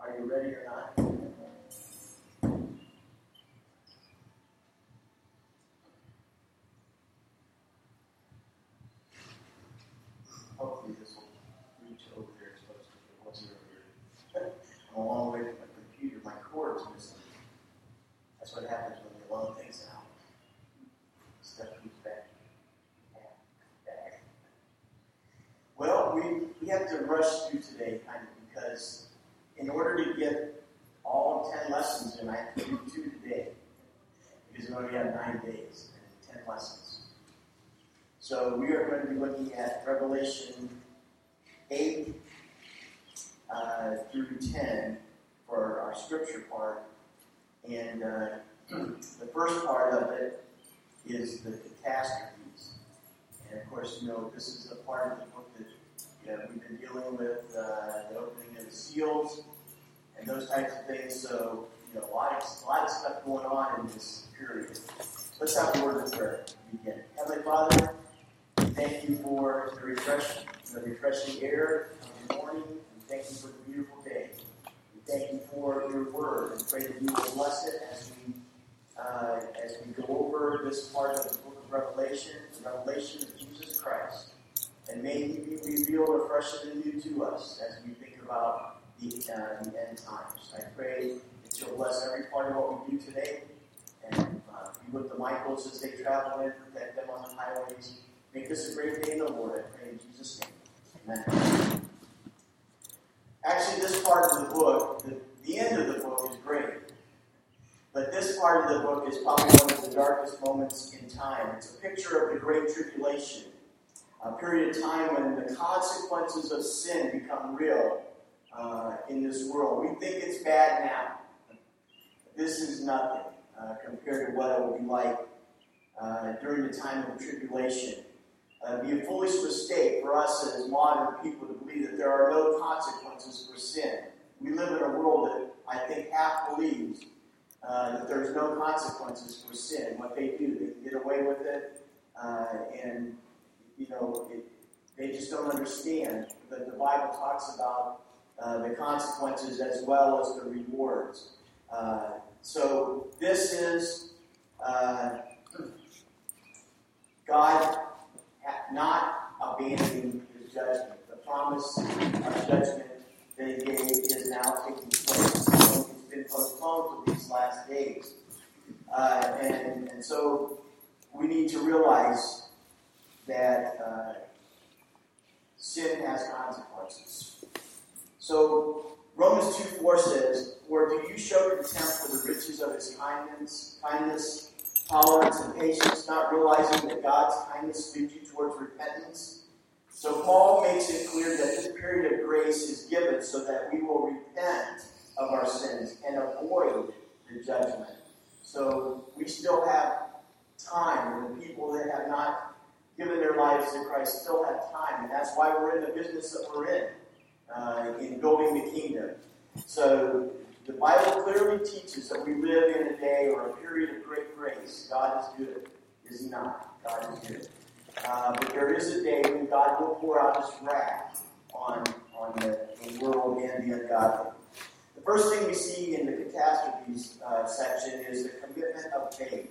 Are 0.00 0.10
you 0.18 0.24
ready 0.24 0.48
or 0.48 0.64
not? 0.66 0.92
Hopefully 10.56 10.96
this 10.98 11.14
will 11.14 11.28
reach 11.88 12.00
over 12.16 12.26
earlier. 14.34 14.50
I'm 14.96 15.00
a 15.00 15.06
long 15.06 15.32
way 15.32 15.38
from 15.40 15.50
my 15.50 15.66
computer. 15.76 16.16
My 16.24 16.32
cord's 16.52 16.82
missing. 16.92 17.18
That's 18.40 18.52
what 18.52 18.68
happens 18.68 18.98
when 19.04 19.14
you 19.14 19.32
loan 19.32 19.54
things 19.56 19.86
out. 19.94 20.02
Stuff 21.42 21.68
back. 22.02 22.28
back. 23.86 24.22
Well, 25.76 26.14
we, 26.16 26.48
we 26.60 26.68
have 26.72 26.88
to 26.88 27.04
rush 27.04 27.48
through 27.48 27.60
today 27.60 28.00
kind 28.06 28.22
of 28.22 28.38
because 28.48 29.06
in 29.56 29.70
order 29.70 30.04
to 30.04 30.18
get 30.18 30.62
all 31.04 31.52
10 31.64 31.72
lessons 31.72 32.18
in, 32.20 32.28
I 32.28 32.36
have 32.36 32.54
to 32.56 32.64
do 32.64 32.80
two 32.92 33.10
today 33.22 33.48
because 34.52 34.68
we 34.68 34.76
only 34.76 34.92
have 34.92 35.14
nine 35.14 35.40
days 35.44 35.88
and 35.94 36.36
10 36.36 36.42
lessons. 36.48 37.00
So 38.28 38.56
we 38.56 38.72
are 38.72 38.84
going 38.84 39.00
to 39.00 39.06
be 39.06 39.18
looking 39.18 39.54
at 39.54 39.82
Revelation 39.86 40.68
8 41.70 42.14
uh, 43.48 43.94
through 44.12 44.36
10 44.52 44.98
for 45.46 45.80
our 45.80 45.94
scripture 45.94 46.44
part. 46.50 46.82
And 47.66 48.02
uh, 48.02 48.28
the 48.68 49.30
first 49.32 49.64
part 49.64 49.94
of 49.94 50.10
it 50.10 50.44
is 51.06 51.40
the 51.40 51.52
catastrophes. 51.52 52.72
And 53.50 53.62
of 53.62 53.70
course, 53.70 54.00
you 54.02 54.08
know, 54.08 54.30
this 54.34 54.48
is 54.48 54.72
a 54.72 54.76
part 54.84 55.10
of 55.10 55.20
the 55.20 55.24
book 55.32 55.50
that 55.56 55.66
you 56.26 56.30
know, 56.30 56.44
we've 56.50 56.68
been 56.68 56.76
dealing 56.76 57.16
with 57.16 57.56
uh, 57.58 58.12
the 58.12 58.18
opening 58.18 58.58
of 58.58 58.66
the 58.66 58.70
seals 58.70 59.40
and 60.18 60.28
those 60.28 60.50
types 60.50 60.74
of 60.74 60.86
things. 60.86 61.18
So, 61.18 61.66
you 61.94 61.98
know, 61.98 62.06
a 62.06 62.14
lot 62.14 62.32
of, 62.32 62.42
a 62.62 62.68
lot 62.68 62.82
of 62.82 62.90
stuff 62.90 63.24
going 63.24 63.46
on 63.46 63.80
in 63.80 63.86
this 63.86 64.26
period. 64.38 64.78
Let's 65.40 65.56
have 65.56 65.74
a 65.76 65.82
word 65.82 66.04
of 66.04 66.12
prayer 66.12 66.44
begin. 66.70 67.00
Heavenly 67.16 67.42
Father, 67.42 67.94
thank 68.78 69.08
you 69.08 69.16
for 69.16 69.72
the 69.74 69.86
refreshing, 69.86 70.44
the 70.72 70.80
refreshing 70.80 71.42
air 71.42 71.90
of 72.00 72.28
the 72.28 72.34
morning. 72.36 72.62
We 72.62 73.00
thank 73.08 73.28
you 73.28 73.36
for 73.36 73.48
the 73.48 73.58
beautiful 73.66 74.00
day. 74.02 74.30
We 74.94 75.00
thank 75.04 75.32
you 75.32 75.40
for 75.50 75.84
your 75.90 76.12
word 76.12 76.52
and 76.52 76.68
pray 76.68 76.82
that 76.82 77.02
you 77.02 77.12
will 77.12 77.34
bless 77.34 77.66
it 77.66 77.82
as 77.90 78.12
we 78.26 78.34
uh, 78.96 79.40
as 79.64 79.76
we 79.84 79.92
go 79.92 80.06
over 80.08 80.62
this 80.64 80.88
part 80.88 81.16
of 81.16 81.28
the 81.28 81.38
book 81.38 81.64
of 81.64 81.72
Revelation, 81.72 82.36
the 82.56 82.68
revelation 82.68 83.22
of 83.22 83.38
Jesus 83.38 83.80
Christ. 83.80 84.30
And 84.90 85.02
may 85.02 85.22
he 85.22 85.38
be 85.38 85.56
revealed 85.56 86.22
afresh 86.22 86.46
and 86.64 86.84
anew 86.84 87.00
to 87.00 87.24
us 87.24 87.60
as 87.64 87.84
we 87.84 87.94
think 87.94 88.18
about 88.22 88.80
the, 89.00 89.08
uh, 89.32 89.62
the 89.62 89.88
end 89.88 89.98
times. 89.98 90.52
I 90.56 90.62
pray 90.76 91.12
that 91.44 91.60
you'll 91.60 91.76
bless 91.76 92.06
every 92.06 92.24
part 92.24 92.50
of 92.50 92.56
what 92.56 92.90
we 92.90 92.96
do 92.96 93.04
today 93.04 93.42
and 94.10 94.42
uh, 94.52 94.68
be 94.84 94.90
with 94.90 95.10
the 95.10 95.18
Michaels 95.18 95.66
as 95.66 95.80
they 95.80 95.90
travel 96.02 96.40
in, 96.40 96.52
protect 96.72 96.96
them 96.96 97.10
on 97.10 97.22
the 97.22 97.34
highways. 97.36 98.00
Make 98.38 98.48
this 98.48 98.72
a 98.72 98.76
great 98.76 99.02
day 99.02 99.12
in 99.14 99.18
the 99.18 99.32
Lord. 99.32 99.64
I 99.64 99.76
pray 99.76 99.90
in 99.90 99.98
Jesus' 99.98 100.38
name. 100.38 101.18
Amen. 101.26 101.82
Actually, 103.44 103.80
this 103.80 104.00
part 104.04 104.30
of 104.30 104.46
the 104.46 104.54
book, 104.54 105.02
the, 105.02 105.16
the 105.44 105.58
end 105.58 105.76
of 105.76 105.88
the 105.88 105.98
book 105.98 106.28
is 106.30 106.36
great. 106.36 106.92
But 107.92 108.12
this 108.12 108.38
part 108.38 108.64
of 108.64 108.76
the 108.76 108.86
book 108.86 109.08
is 109.08 109.18
probably 109.18 109.46
one 109.46 109.72
of 109.72 109.84
the 109.84 109.90
darkest 109.92 110.40
moments 110.40 110.94
in 110.94 111.10
time. 111.10 111.48
It's 111.56 111.74
a 111.74 111.78
picture 111.78 112.28
of 112.28 112.34
the 112.34 112.38
Great 112.38 112.72
Tribulation, 112.72 113.46
a 114.24 114.30
period 114.30 114.76
of 114.76 114.82
time 114.82 115.14
when 115.14 115.44
the 115.44 115.56
consequences 115.56 116.52
of 116.52 116.62
sin 116.62 117.10
become 117.18 117.56
real 117.56 118.02
uh, 118.56 118.98
in 119.08 119.20
this 119.20 119.50
world. 119.50 119.82
We 119.82 119.96
think 119.96 120.22
it's 120.22 120.44
bad 120.44 120.84
now. 120.84 121.56
This 122.36 122.60
is 122.60 122.84
nothing 122.84 123.32
uh, 123.60 123.74
compared 123.84 124.28
to 124.28 124.36
what 124.36 124.60
it 124.60 124.64
will 124.64 124.78
be 124.78 124.84
like 124.84 125.18
uh, 126.00 126.34
during 126.34 126.68
the 126.68 126.72
time 126.72 127.04
of 127.04 127.18
the 127.18 127.24
tribulation. 127.24 128.04
Uh, 128.66 128.78
it'd 128.78 128.90
be 128.90 129.00
a 129.00 129.04
foolish 129.04 129.34
mistake 129.42 130.02
for 130.02 130.16
us 130.16 130.54
as 130.54 130.68
modern 130.68 131.14
people 131.22 131.46
to 131.46 131.54
believe 131.54 131.90
that 131.90 131.96
there 131.96 132.12
are 132.12 132.30
no 132.30 132.58
consequences 132.58 133.48
for 133.50 133.58
sin. 133.58 133.98
We 134.40 134.50
live 134.50 134.70
in 134.70 134.82
a 134.82 134.90
world 134.90 135.28
that 135.28 135.54
I 135.68 135.78
think 135.86 136.10
half 136.10 136.56
believes 136.56 137.04
uh, 137.66 137.92
that 137.92 138.08
there's 138.08 138.34
no 138.34 138.56
consequences 138.56 139.44
for 139.46 139.54
sin. 139.54 139.94
What 139.96 140.16
they 140.16 140.28
do, 140.38 140.56
they 140.58 140.90
get 140.90 141.00
away 141.00 141.22
with 141.22 141.40
it, 141.42 141.86
uh, 142.20 142.46
and 142.82 143.16
you 143.76 143.86
know, 143.88 144.28
it, 144.32 144.44
they 144.96 145.08
just 145.08 145.30
don't 145.30 145.50
understand 145.50 146.26
that 146.50 146.66
the 146.66 146.76
Bible 146.76 147.14
talks 147.14 147.54
about 147.54 148.02
uh, 148.40 148.58
the 148.58 148.70
consequences 148.70 149.60
as 149.60 149.84
well 149.86 150.20
as 150.20 150.42
the 150.42 150.50
rewards. 150.50 151.30
Uh, 151.72 152.10
so 152.42 153.08
this 153.20 153.52
is 153.52 154.14
uh, 154.64 155.18
God 157.26 157.78
not 158.72 159.32
abandoning 159.40 160.22
his 160.38 160.52
judgment. 160.52 161.08
The 161.08 161.16
promise 161.16 161.78
of 161.78 162.48
judgment 162.48 162.90
that 163.36 163.48
he 163.48 163.64
gave 163.64 163.80
is 163.80 164.30
now 164.30 164.54
taking 164.66 164.90
place. 164.90 165.48
It's 165.48 165.84
been 166.10 166.24
postponed 166.24 167.06
to 167.06 167.12
these 167.12 167.30
last 167.30 167.68
days. 167.68 168.14
Uh, 168.94 169.38
and, 169.40 169.88
and 169.88 170.04
so 170.04 170.60
we 171.12 171.26
need 171.26 171.48
to 171.50 171.60
realize 171.60 172.48
that 173.26 173.78
uh, 173.84 174.12
sin 175.56 176.00
has 176.00 176.28
consequences. 176.34 177.44
So 178.18 178.98
Romans 179.16 179.56
2 179.56 179.62
4 179.80 179.98
says, 179.98 180.56
Or 180.68 180.88
do 180.88 181.06
you 181.08 181.18
show 181.18 181.50
contempt 181.50 181.92
for 181.92 182.16
the 182.16 182.22
riches 182.26 182.60
of 182.60 182.74
his 182.74 182.96
kindness, 182.98 183.78
kindness, 183.82 184.52
tolerance, 184.88 185.40
and 185.40 185.54
patience, 185.58 186.08
not 186.08 186.32
realizing 186.32 186.88
that 186.88 187.02
God's 187.02 187.36
kindness 187.52 187.94
leads 187.94 188.14
you 188.14 188.20
towards 188.22 188.60
repentance? 188.60 189.44
So 189.90 190.22
Paul 190.22 190.62
makes 190.62 190.88
it 190.90 191.08
clear 191.08 191.36
that 191.36 191.44
this 191.44 191.68
period 191.78 192.12
of 192.12 192.26
grace 192.26 192.68
is 192.68 192.84
given 192.84 193.22
so 193.22 193.44
that 193.44 193.68
we 193.72 193.82
will 193.82 194.06
repent 194.06 194.86
of 195.16 195.30
our 195.30 195.46
sins 195.46 195.98
and 196.06 196.16
avoid 196.18 196.92
the 197.28 197.42
judgment. 197.44 197.90
So 198.42 199.04
we 199.16 199.26
still 199.26 199.66
have 199.68 200.04
time, 200.56 201.24
and 201.24 201.36
the 201.36 201.46
people 201.46 201.72
that 201.72 201.90
have 201.90 202.08
not 202.08 202.56
given 202.96 203.18
their 203.20 203.36
lives 203.36 203.72
to 203.72 203.84
Christ 203.84 204.22
still 204.22 204.44
have 204.44 204.72
time, 204.72 205.04
and 205.04 205.10
that's 205.10 205.34
why 205.36 205.50
we're 205.50 205.76
in 205.76 205.82
the 205.82 205.92
business 205.92 206.32
that 206.32 206.48
we're 206.54 206.66
in, 206.68 206.88
uh, 207.54 207.92
in 208.00 208.20
building 208.20 208.54
the 208.54 208.70
kingdom. 208.70 209.10
So 209.66 210.30
the 210.68 210.74
Bible 210.74 211.22
clearly 211.22 211.64
teaches 211.64 212.08
that 212.10 212.24
we 212.24 212.34
live 212.34 212.76
in 212.76 212.94
a 212.94 212.96
day 212.96 213.30
or 213.32 213.48
a 213.48 213.56
period 213.56 213.96
of 213.96 214.04
great 214.04 214.36
grace. 214.36 214.88
God 214.92 215.18
is 215.18 215.46
good, 215.46 215.68
is 216.08 216.20
He 216.20 216.28
not? 216.28 216.78
God 216.84 217.08
is 217.12 217.28
good. 217.28 217.48
Uh, 218.06 218.32
but 218.32 218.50
there 218.50 218.72
is 218.74 218.88
a 218.94 219.02
day 219.02 219.22
when 219.24 219.46
God 219.46 219.80
will 219.80 219.96
pour 219.96 220.20
out 220.20 220.36
His 220.36 220.54
wrath 220.62 221.24
on, 221.52 221.82
on 222.16 222.32
the, 222.36 222.68
the 222.86 222.98
world 223.00 223.42
and 223.42 223.68
the 223.68 223.80
ungodly. 223.80 224.30
The 224.94 225.00
first 225.02 225.34
thing 225.34 225.48
we 225.48 225.54
see 225.54 225.96
in 225.96 226.06
the 226.06 226.12
catastrophes 226.12 227.18
uh, 227.26 227.46
section 227.46 228.00
is 228.00 228.24
the 228.24 228.28
commitment 228.28 228.92
of 228.92 229.12
faith 229.14 229.50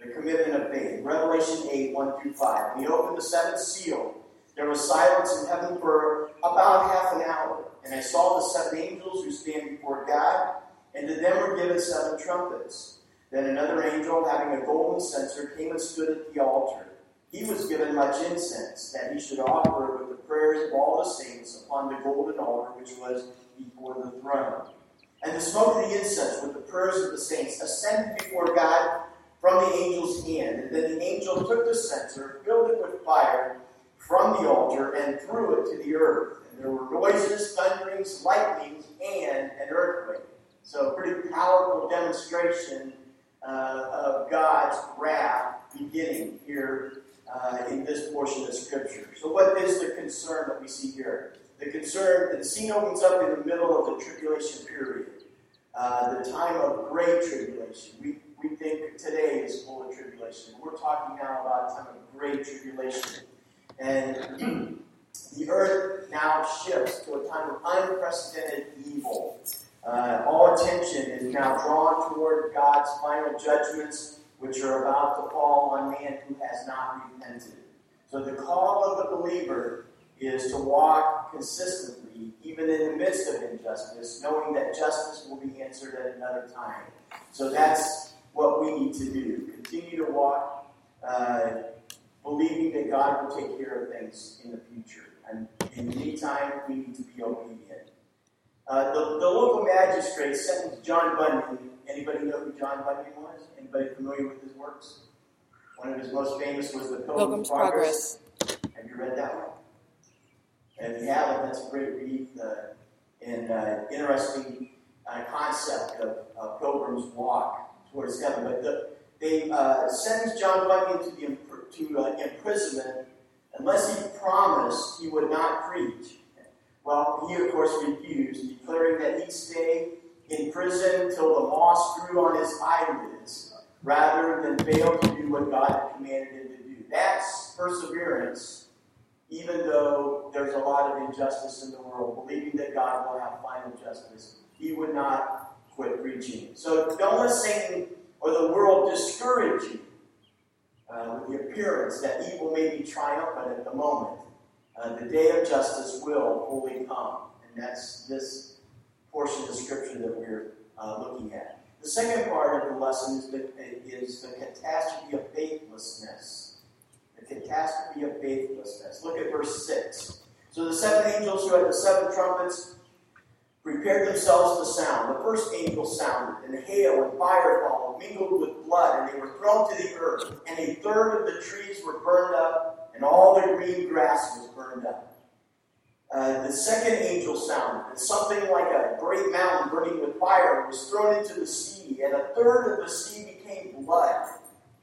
the 0.00 0.10
commitment 0.10 0.62
of 0.62 0.70
faith. 0.70 1.00
Revelation 1.02 1.68
8, 1.70 1.94
1 1.94 2.22
through 2.22 2.32
5. 2.34 2.76
When 2.76 2.84
he 2.84 2.88
opened 2.88 3.18
the 3.18 3.22
seventh 3.22 3.58
seal, 3.58 4.14
there 4.56 4.68
was 4.68 4.88
silence 4.88 5.40
in 5.40 5.48
heaven 5.48 5.78
for 5.80 6.30
about 6.38 6.90
half 6.90 7.14
an 7.14 7.22
hour. 7.22 7.67
And 7.84 7.94
I 7.94 8.00
saw 8.00 8.36
the 8.36 8.48
seven 8.48 8.78
angels 8.78 9.24
who 9.24 9.30
stand 9.30 9.70
before 9.70 10.04
God, 10.06 10.56
and 10.94 11.08
to 11.08 11.14
them 11.14 11.36
were 11.38 11.56
given 11.56 11.80
seven 11.80 12.18
trumpets. 12.18 12.98
Then 13.30 13.44
another 13.46 13.82
angel, 13.82 14.28
having 14.28 14.60
a 14.60 14.64
golden 14.64 15.00
censer, 15.00 15.54
came 15.56 15.70
and 15.70 15.80
stood 15.80 16.10
at 16.10 16.34
the 16.34 16.40
altar. 16.40 16.86
He 17.30 17.44
was 17.44 17.66
given 17.66 17.94
much 17.94 18.22
incense, 18.24 18.92
that 18.92 19.12
he 19.12 19.20
should 19.20 19.38
offer 19.38 19.94
it 19.94 20.00
with 20.00 20.08
the 20.08 20.22
prayers 20.24 20.68
of 20.68 20.74
all 20.74 21.02
the 21.04 21.10
saints 21.10 21.64
upon 21.66 21.92
the 21.92 22.00
golden 22.02 22.38
altar 22.38 22.72
which 22.78 22.92
was 22.98 23.28
before 23.58 23.96
the 24.02 24.18
throne. 24.20 24.68
And 25.22 25.36
the 25.36 25.40
smoke 25.40 25.76
of 25.76 25.90
the 25.90 25.98
incense 25.98 26.42
with 26.42 26.54
the 26.54 26.60
prayers 26.60 27.04
of 27.04 27.10
the 27.10 27.18
saints 27.18 27.60
ascended 27.60 28.16
before 28.18 28.54
God 28.54 29.02
from 29.40 29.56
the 29.56 29.76
angel's 29.76 30.26
hand. 30.26 30.60
And 30.60 30.74
then 30.74 30.98
the 30.98 31.02
angel 31.02 31.44
took 31.44 31.66
the 31.66 31.74
censer, 31.74 32.40
filled 32.44 32.70
it 32.70 32.80
with 32.80 33.04
fire 33.04 33.60
from 33.96 34.42
the 34.42 34.48
altar, 34.48 34.92
and 34.92 35.20
threw 35.20 35.60
it 35.60 35.70
to 35.70 35.82
the 35.82 35.96
earth. 35.96 36.38
There 36.60 36.70
were 36.70 36.90
noises, 36.90 37.54
thunderings, 37.54 38.24
lightnings, 38.24 38.84
and 39.04 39.50
an 39.60 39.68
earthquake. 39.70 40.26
So, 40.62 40.90
a 40.90 40.94
pretty 40.94 41.28
powerful 41.28 41.88
demonstration 41.88 42.92
uh, 43.46 43.90
of 43.92 44.30
God's 44.30 44.76
wrath 44.98 45.56
beginning 45.76 46.40
here 46.46 47.02
uh, 47.32 47.58
in 47.70 47.84
this 47.84 48.12
portion 48.12 48.44
of 48.44 48.54
Scripture. 48.54 49.08
So, 49.20 49.30
what 49.30 49.56
is 49.58 49.80
the 49.80 49.90
concern 49.90 50.48
that 50.48 50.60
we 50.60 50.68
see 50.68 50.90
here? 50.90 51.34
The 51.58 51.70
concern, 51.70 52.38
the 52.38 52.44
scene 52.44 52.70
opens 52.70 53.02
up 53.02 53.22
in 53.22 53.30
the 53.30 53.44
middle 53.44 53.78
of 53.78 53.98
the 53.98 54.04
tribulation 54.04 54.66
period, 54.66 55.06
uh, 55.74 56.22
the 56.22 56.30
time 56.30 56.56
of 56.56 56.88
great 56.90 57.24
tribulation. 57.24 57.94
We 58.02 58.16
we 58.42 58.50
think 58.54 58.98
today 58.98 59.40
is 59.44 59.64
full 59.64 59.88
of 59.88 59.96
tribulation. 59.96 60.54
We're 60.62 60.76
talking 60.76 61.16
now 61.16 61.40
about 61.40 61.72
a 61.72 61.74
time 61.74 61.86
of 61.88 62.18
great 62.18 62.44
tribulation. 62.44 63.24
And 63.80 64.78
the 65.36 65.50
earth 65.50 66.10
now 66.10 66.46
shifts 66.64 67.00
to 67.00 67.14
a 67.14 67.28
time 67.28 67.50
of 67.50 67.60
unprecedented 67.64 68.66
evil. 68.86 69.40
Uh, 69.86 70.24
all 70.26 70.54
attention 70.54 71.10
is 71.10 71.32
now 71.32 71.56
drawn 71.56 72.12
toward 72.12 72.52
God's 72.54 72.90
final 73.02 73.38
judgments, 73.38 74.20
which 74.38 74.60
are 74.60 74.84
about 74.84 75.24
to 75.24 75.30
fall 75.30 75.70
on 75.70 75.90
man 75.90 76.18
who 76.26 76.34
has 76.34 76.66
not 76.66 77.10
repented. 77.12 77.54
So 78.10 78.22
the 78.22 78.32
call 78.32 78.84
of 78.84 78.98
the 78.98 79.16
believer 79.16 79.86
is 80.20 80.50
to 80.50 80.58
walk 80.58 81.32
consistently, 81.32 82.32
even 82.42 82.68
in 82.68 82.90
the 82.92 82.96
midst 82.96 83.28
of 83.28 83.42
injustice, 83.42 84.20
knowing 84.22 84.52
that 84.54 84.74
justice 84.76 85.26
will 85.28 85.36
be 85.36 85.62
answered 85.62 85.94
at 85.94 86.16
another 86.16 86.48
time. 86.54 86.82
So 87.32 87.50
that's 87.50 88.14
what 88.32 88.60
we 88.60 88.78
need 88.78 88.94
to 88.94 89.12
do. 89.12 89.50
Continue 89.52 90.04
to 90.04 90.12
walk, 90.12 90.72
uh, 91.06 91.50
believing 92.22 92.72
that 92.72 92.90
God 92.90 93.28
will 93.28 93.36
take 93.36 93.58
care 93.58 93.84
of 93.84 93.92
things 93.92 94.40
in 94.44 94.50
the 94.50 94.58
future. 94.58 95.07
And 95.30 95.48
in 95.74 95.90
the 95.90 95.96
meantime, 95.96 96.52
we 96.68 96.74
need 96.76 96.94
to 96.96 97.02
be 97.02 97.22
obedient. 97.22 97.90
Uh, 98.66 98.92
the, 98.92 99.18
the 99.18 99.28
local 99.28 99.64
magistrate 99.64 100.36
sentenced 100.36 100.84
John 100.84 101.16
Bunyan. 101.16 101.58
Anybody 101.88 102.24
know 102.24 102.40
who 102.40 102.52
John 102.58 102.84
Bunyan 102.84 103.12
was? 103.16 103.40
Anybody 103.58 103.94
familiar 103.94 104.28
with 104.28 104.42
his 104.42 104.52
works? 104.54 105.00
One 105.78 105.92
of 105.92 106.00
his 106.00 106.12
most 106.12 106.40
famous 106.40 106.74
was 106.74 106.90
The 106.90 106.98
Pilgrim's, 106.98 107.48
Pilgrim's 107.48 107.48
Progress. 107.48 108.18
Progress. 108.38 108.58
Have 108.76 108.86
you 108.86 108.96
read 108.96 109.16
that 109.16 109.34
one? 109.34 109.44
And 110.80 110.94
if 110.94 111.02
you 111.02 111.08
haven't, 111.08 111.46
that's 111.46 111.66
a 111.66 111.70
great 111.70 111.94
read 111.94 112.28
uh, 112.42 112.54
and 113.24 113.50
uh, 113.50 113.80
interesting 113.92 114.70
uh, 115.06 115.24
concept 115.30 116.00
of, 116.00 116.18
of 116.36 116.60
Pilgrim's 116.60 117.12
Walk 117.14 117.90
towards 117.90 118.20
heaven. 118.20 118.44
But 118.44 118.62
the, 118.62 118.90
they 119.20 119.50
uh, 119.50 119.88
sentenced 119.88 120.40
John 120.40 120.68
Bunyan 120.68 121.04
to, 121.04 121.10
the, 121.16 121.36
to 121.76 121.98
uh, 121.98 122.16
imprisonment 122.22 123.07
unless 123.58 123.96
he 123.96 124.18
promised 124.18 125.00
he 125.00 125.08
would 125.08 125.30
not 125.30 125.68
preach. 125.70 126.18
Well, 126.84 127.26
he, 127.28 127.34
of 127.34 127.52
course, 127.52 127.70
refused, 127.86 128.48
declaring 128.48 128.98
that 129.02 129.20
he'd 129.20 129.32
stay 129.32 129.88
in 130.30 130.52
prison 130.52 131.14
till 131.14 131.34
the 131.34 131.48
moss 131.48 132.00
grew 132.00 132.26
on 132.26 132.40
his 132.40 132.54
eyelids 132.62 133.54
rather 133.82 134.42
than 134.42 134.58
fail 134.64 134.96
to 134.98 135.08
do 135.08 135.30
what 135.30 135.50
God 135.50 135.70
had 135.70 135.96
commanded 135.96 136.32
him 136.32 136.48
to 136.48 136.62
do. 136.62 136.76
That's 136.90 137.54
perseverance, 137.56 138.68
even 139.30 139.58
though 139.58 140.30
there's 140.32 140.54
a 140.54 140.58
lot 140.58 140.92
of 140.92 141.08
injustice 141.08 141.62
in 141.64 141.72
the 141.72 141.82
world, 141.82 142.26
believing 142.26 142.56
that 142.56 142.74
God 142.74 143.06
will 143.06 143.20
have 143.20 143.42
final 143.42 143.72
justice. 143.82 144.36
He 144.52 144.72
would 144.72 144.94
not 144.94 145.56
quit 145.70 146.00
preaching. 146.02 146.48
So 146.54 146.96
don't 146.96 147.20
let 147.20 147.30
Satan 147.30 147.86
or 148.20 148.32
the 148.32 148.48
world 148.48 148.90
discourage 148.90 149.62
you 149.64 149.80
uh, 150.90 151.20
with 151.20 151.28
the 151.28 151.48
appearance 151.48 152.00
that 152.00 152.32
evil 152.32 152.52
may 152.52 152.76
be 152.76 152.84
triumphant 152.84 153.58
at 153.58 153.64
the 153.64 153.74
moment. 153.74 154.20
Uh, 154.80 154.96
the 154.96 155.06
day 155.06 155.30
of 155.30 155.48
justice 155.48 156.00
will 156.04 156.46
fully 156.48 156.84
come. 156.86 157.18
And 157.42 157.62
that's 157.62 158.06
this 158.06 158.58
portion 159.12 159.42
of 159.48 159.54
Scripture 159.54 159.98
that 159.98 160.16
we're 160.16 160.52
uh, 160.78 161.02
looking 161.02 161.32
at. 161.34 161.64
The 161.82 161.88
second 161.88 162.30
part 162.30 162.62
of 162.62 162.74
the 162.74 162.78
lesson 162.78 163.18
is 163.18 163.30
the, 163.30 163.48
is 163.86 164.22
the 164.22 164.28
catastrophe 164.28 165.16
of 165.16 165.28
faithlessness. 165.30 166.58
The 167.18 167.34
catastrophe 167.34 168.04
of 168.04 168.20
faithlessness. 168.20 169.02
Look 169.04 169.18
at 169.18 169.30
verse 169.30 169.66
6. 169.66 170.22
So 170.50 170.64
the 170.64 170.74
seven 170.74 171.12
angels 171.12 171.48
who 171.48 171.54
had 171.54 171.68
the 171.68 171.72
seven 171.72 172.12
trumpets 172.12 172.74
prepared 173.74 174.08
themselves 174.08 174.60
to 174.60 174.82
sound. 174.82 175.14
The 175.14 175.20
first 175.20 175.52
angel 175.54 175.84
sounded, 175.84 176.48
and 176.48 176.64
hail 176.64 177.04
and 177.04 177.18
fire 177.18 177.68
followed, 177.68 177.98
mingled 177.98 178.40
with 178.40 178.64
blood, 178.64 179.00
and 179.00 179.12
they 179.12 179.20
were 179.20 179.36
thrown 179.38 179.68
to 179.70 179.82
the 179.82 179.94
earth. 179.94 180.40
And 180.46 180.58
a 180.58 180.74
third 180.76 181.20
of 181.20 181.26
the 181.26 181.40
trees 181.42 181.80
were 181.84 182.00
burned 182.00 182.34
up, 182.34 182.92
and 182.94 183.04
all 183.04 183.34
the 183.34 183.46
green 183.56 183.88
grass 183.88 184.38
was 184.38 184.48
burned 184.48 184.86
up. 184.86 185.14
Uh, 186.12 186.46
the 186.46 186.52
second 186.52 186.94
angel 186.94 187.36
sounded, 187.36 187.90
and 187.90 187.98
something 187.98 188.50
like 188.50 188.72
a 188.72 188.96
great 188.98 189.30
mountain 189.30 189.68
burning 189.70 190.00
with 190.00 190.18
fire 190.18 190.66
was 190.66 190.88
thrown 190.88 191.16
into 191.16 191.34
the 191.34 191.46
sea, 191.46 192.00
and 192.02 192.14
a 192.14 192.28
third 192.34 192.72
of 192.72 192.86
the 192.86 192.90
sea 192.90 193.26
became 193.26 193.84
blood. 193.84 194.24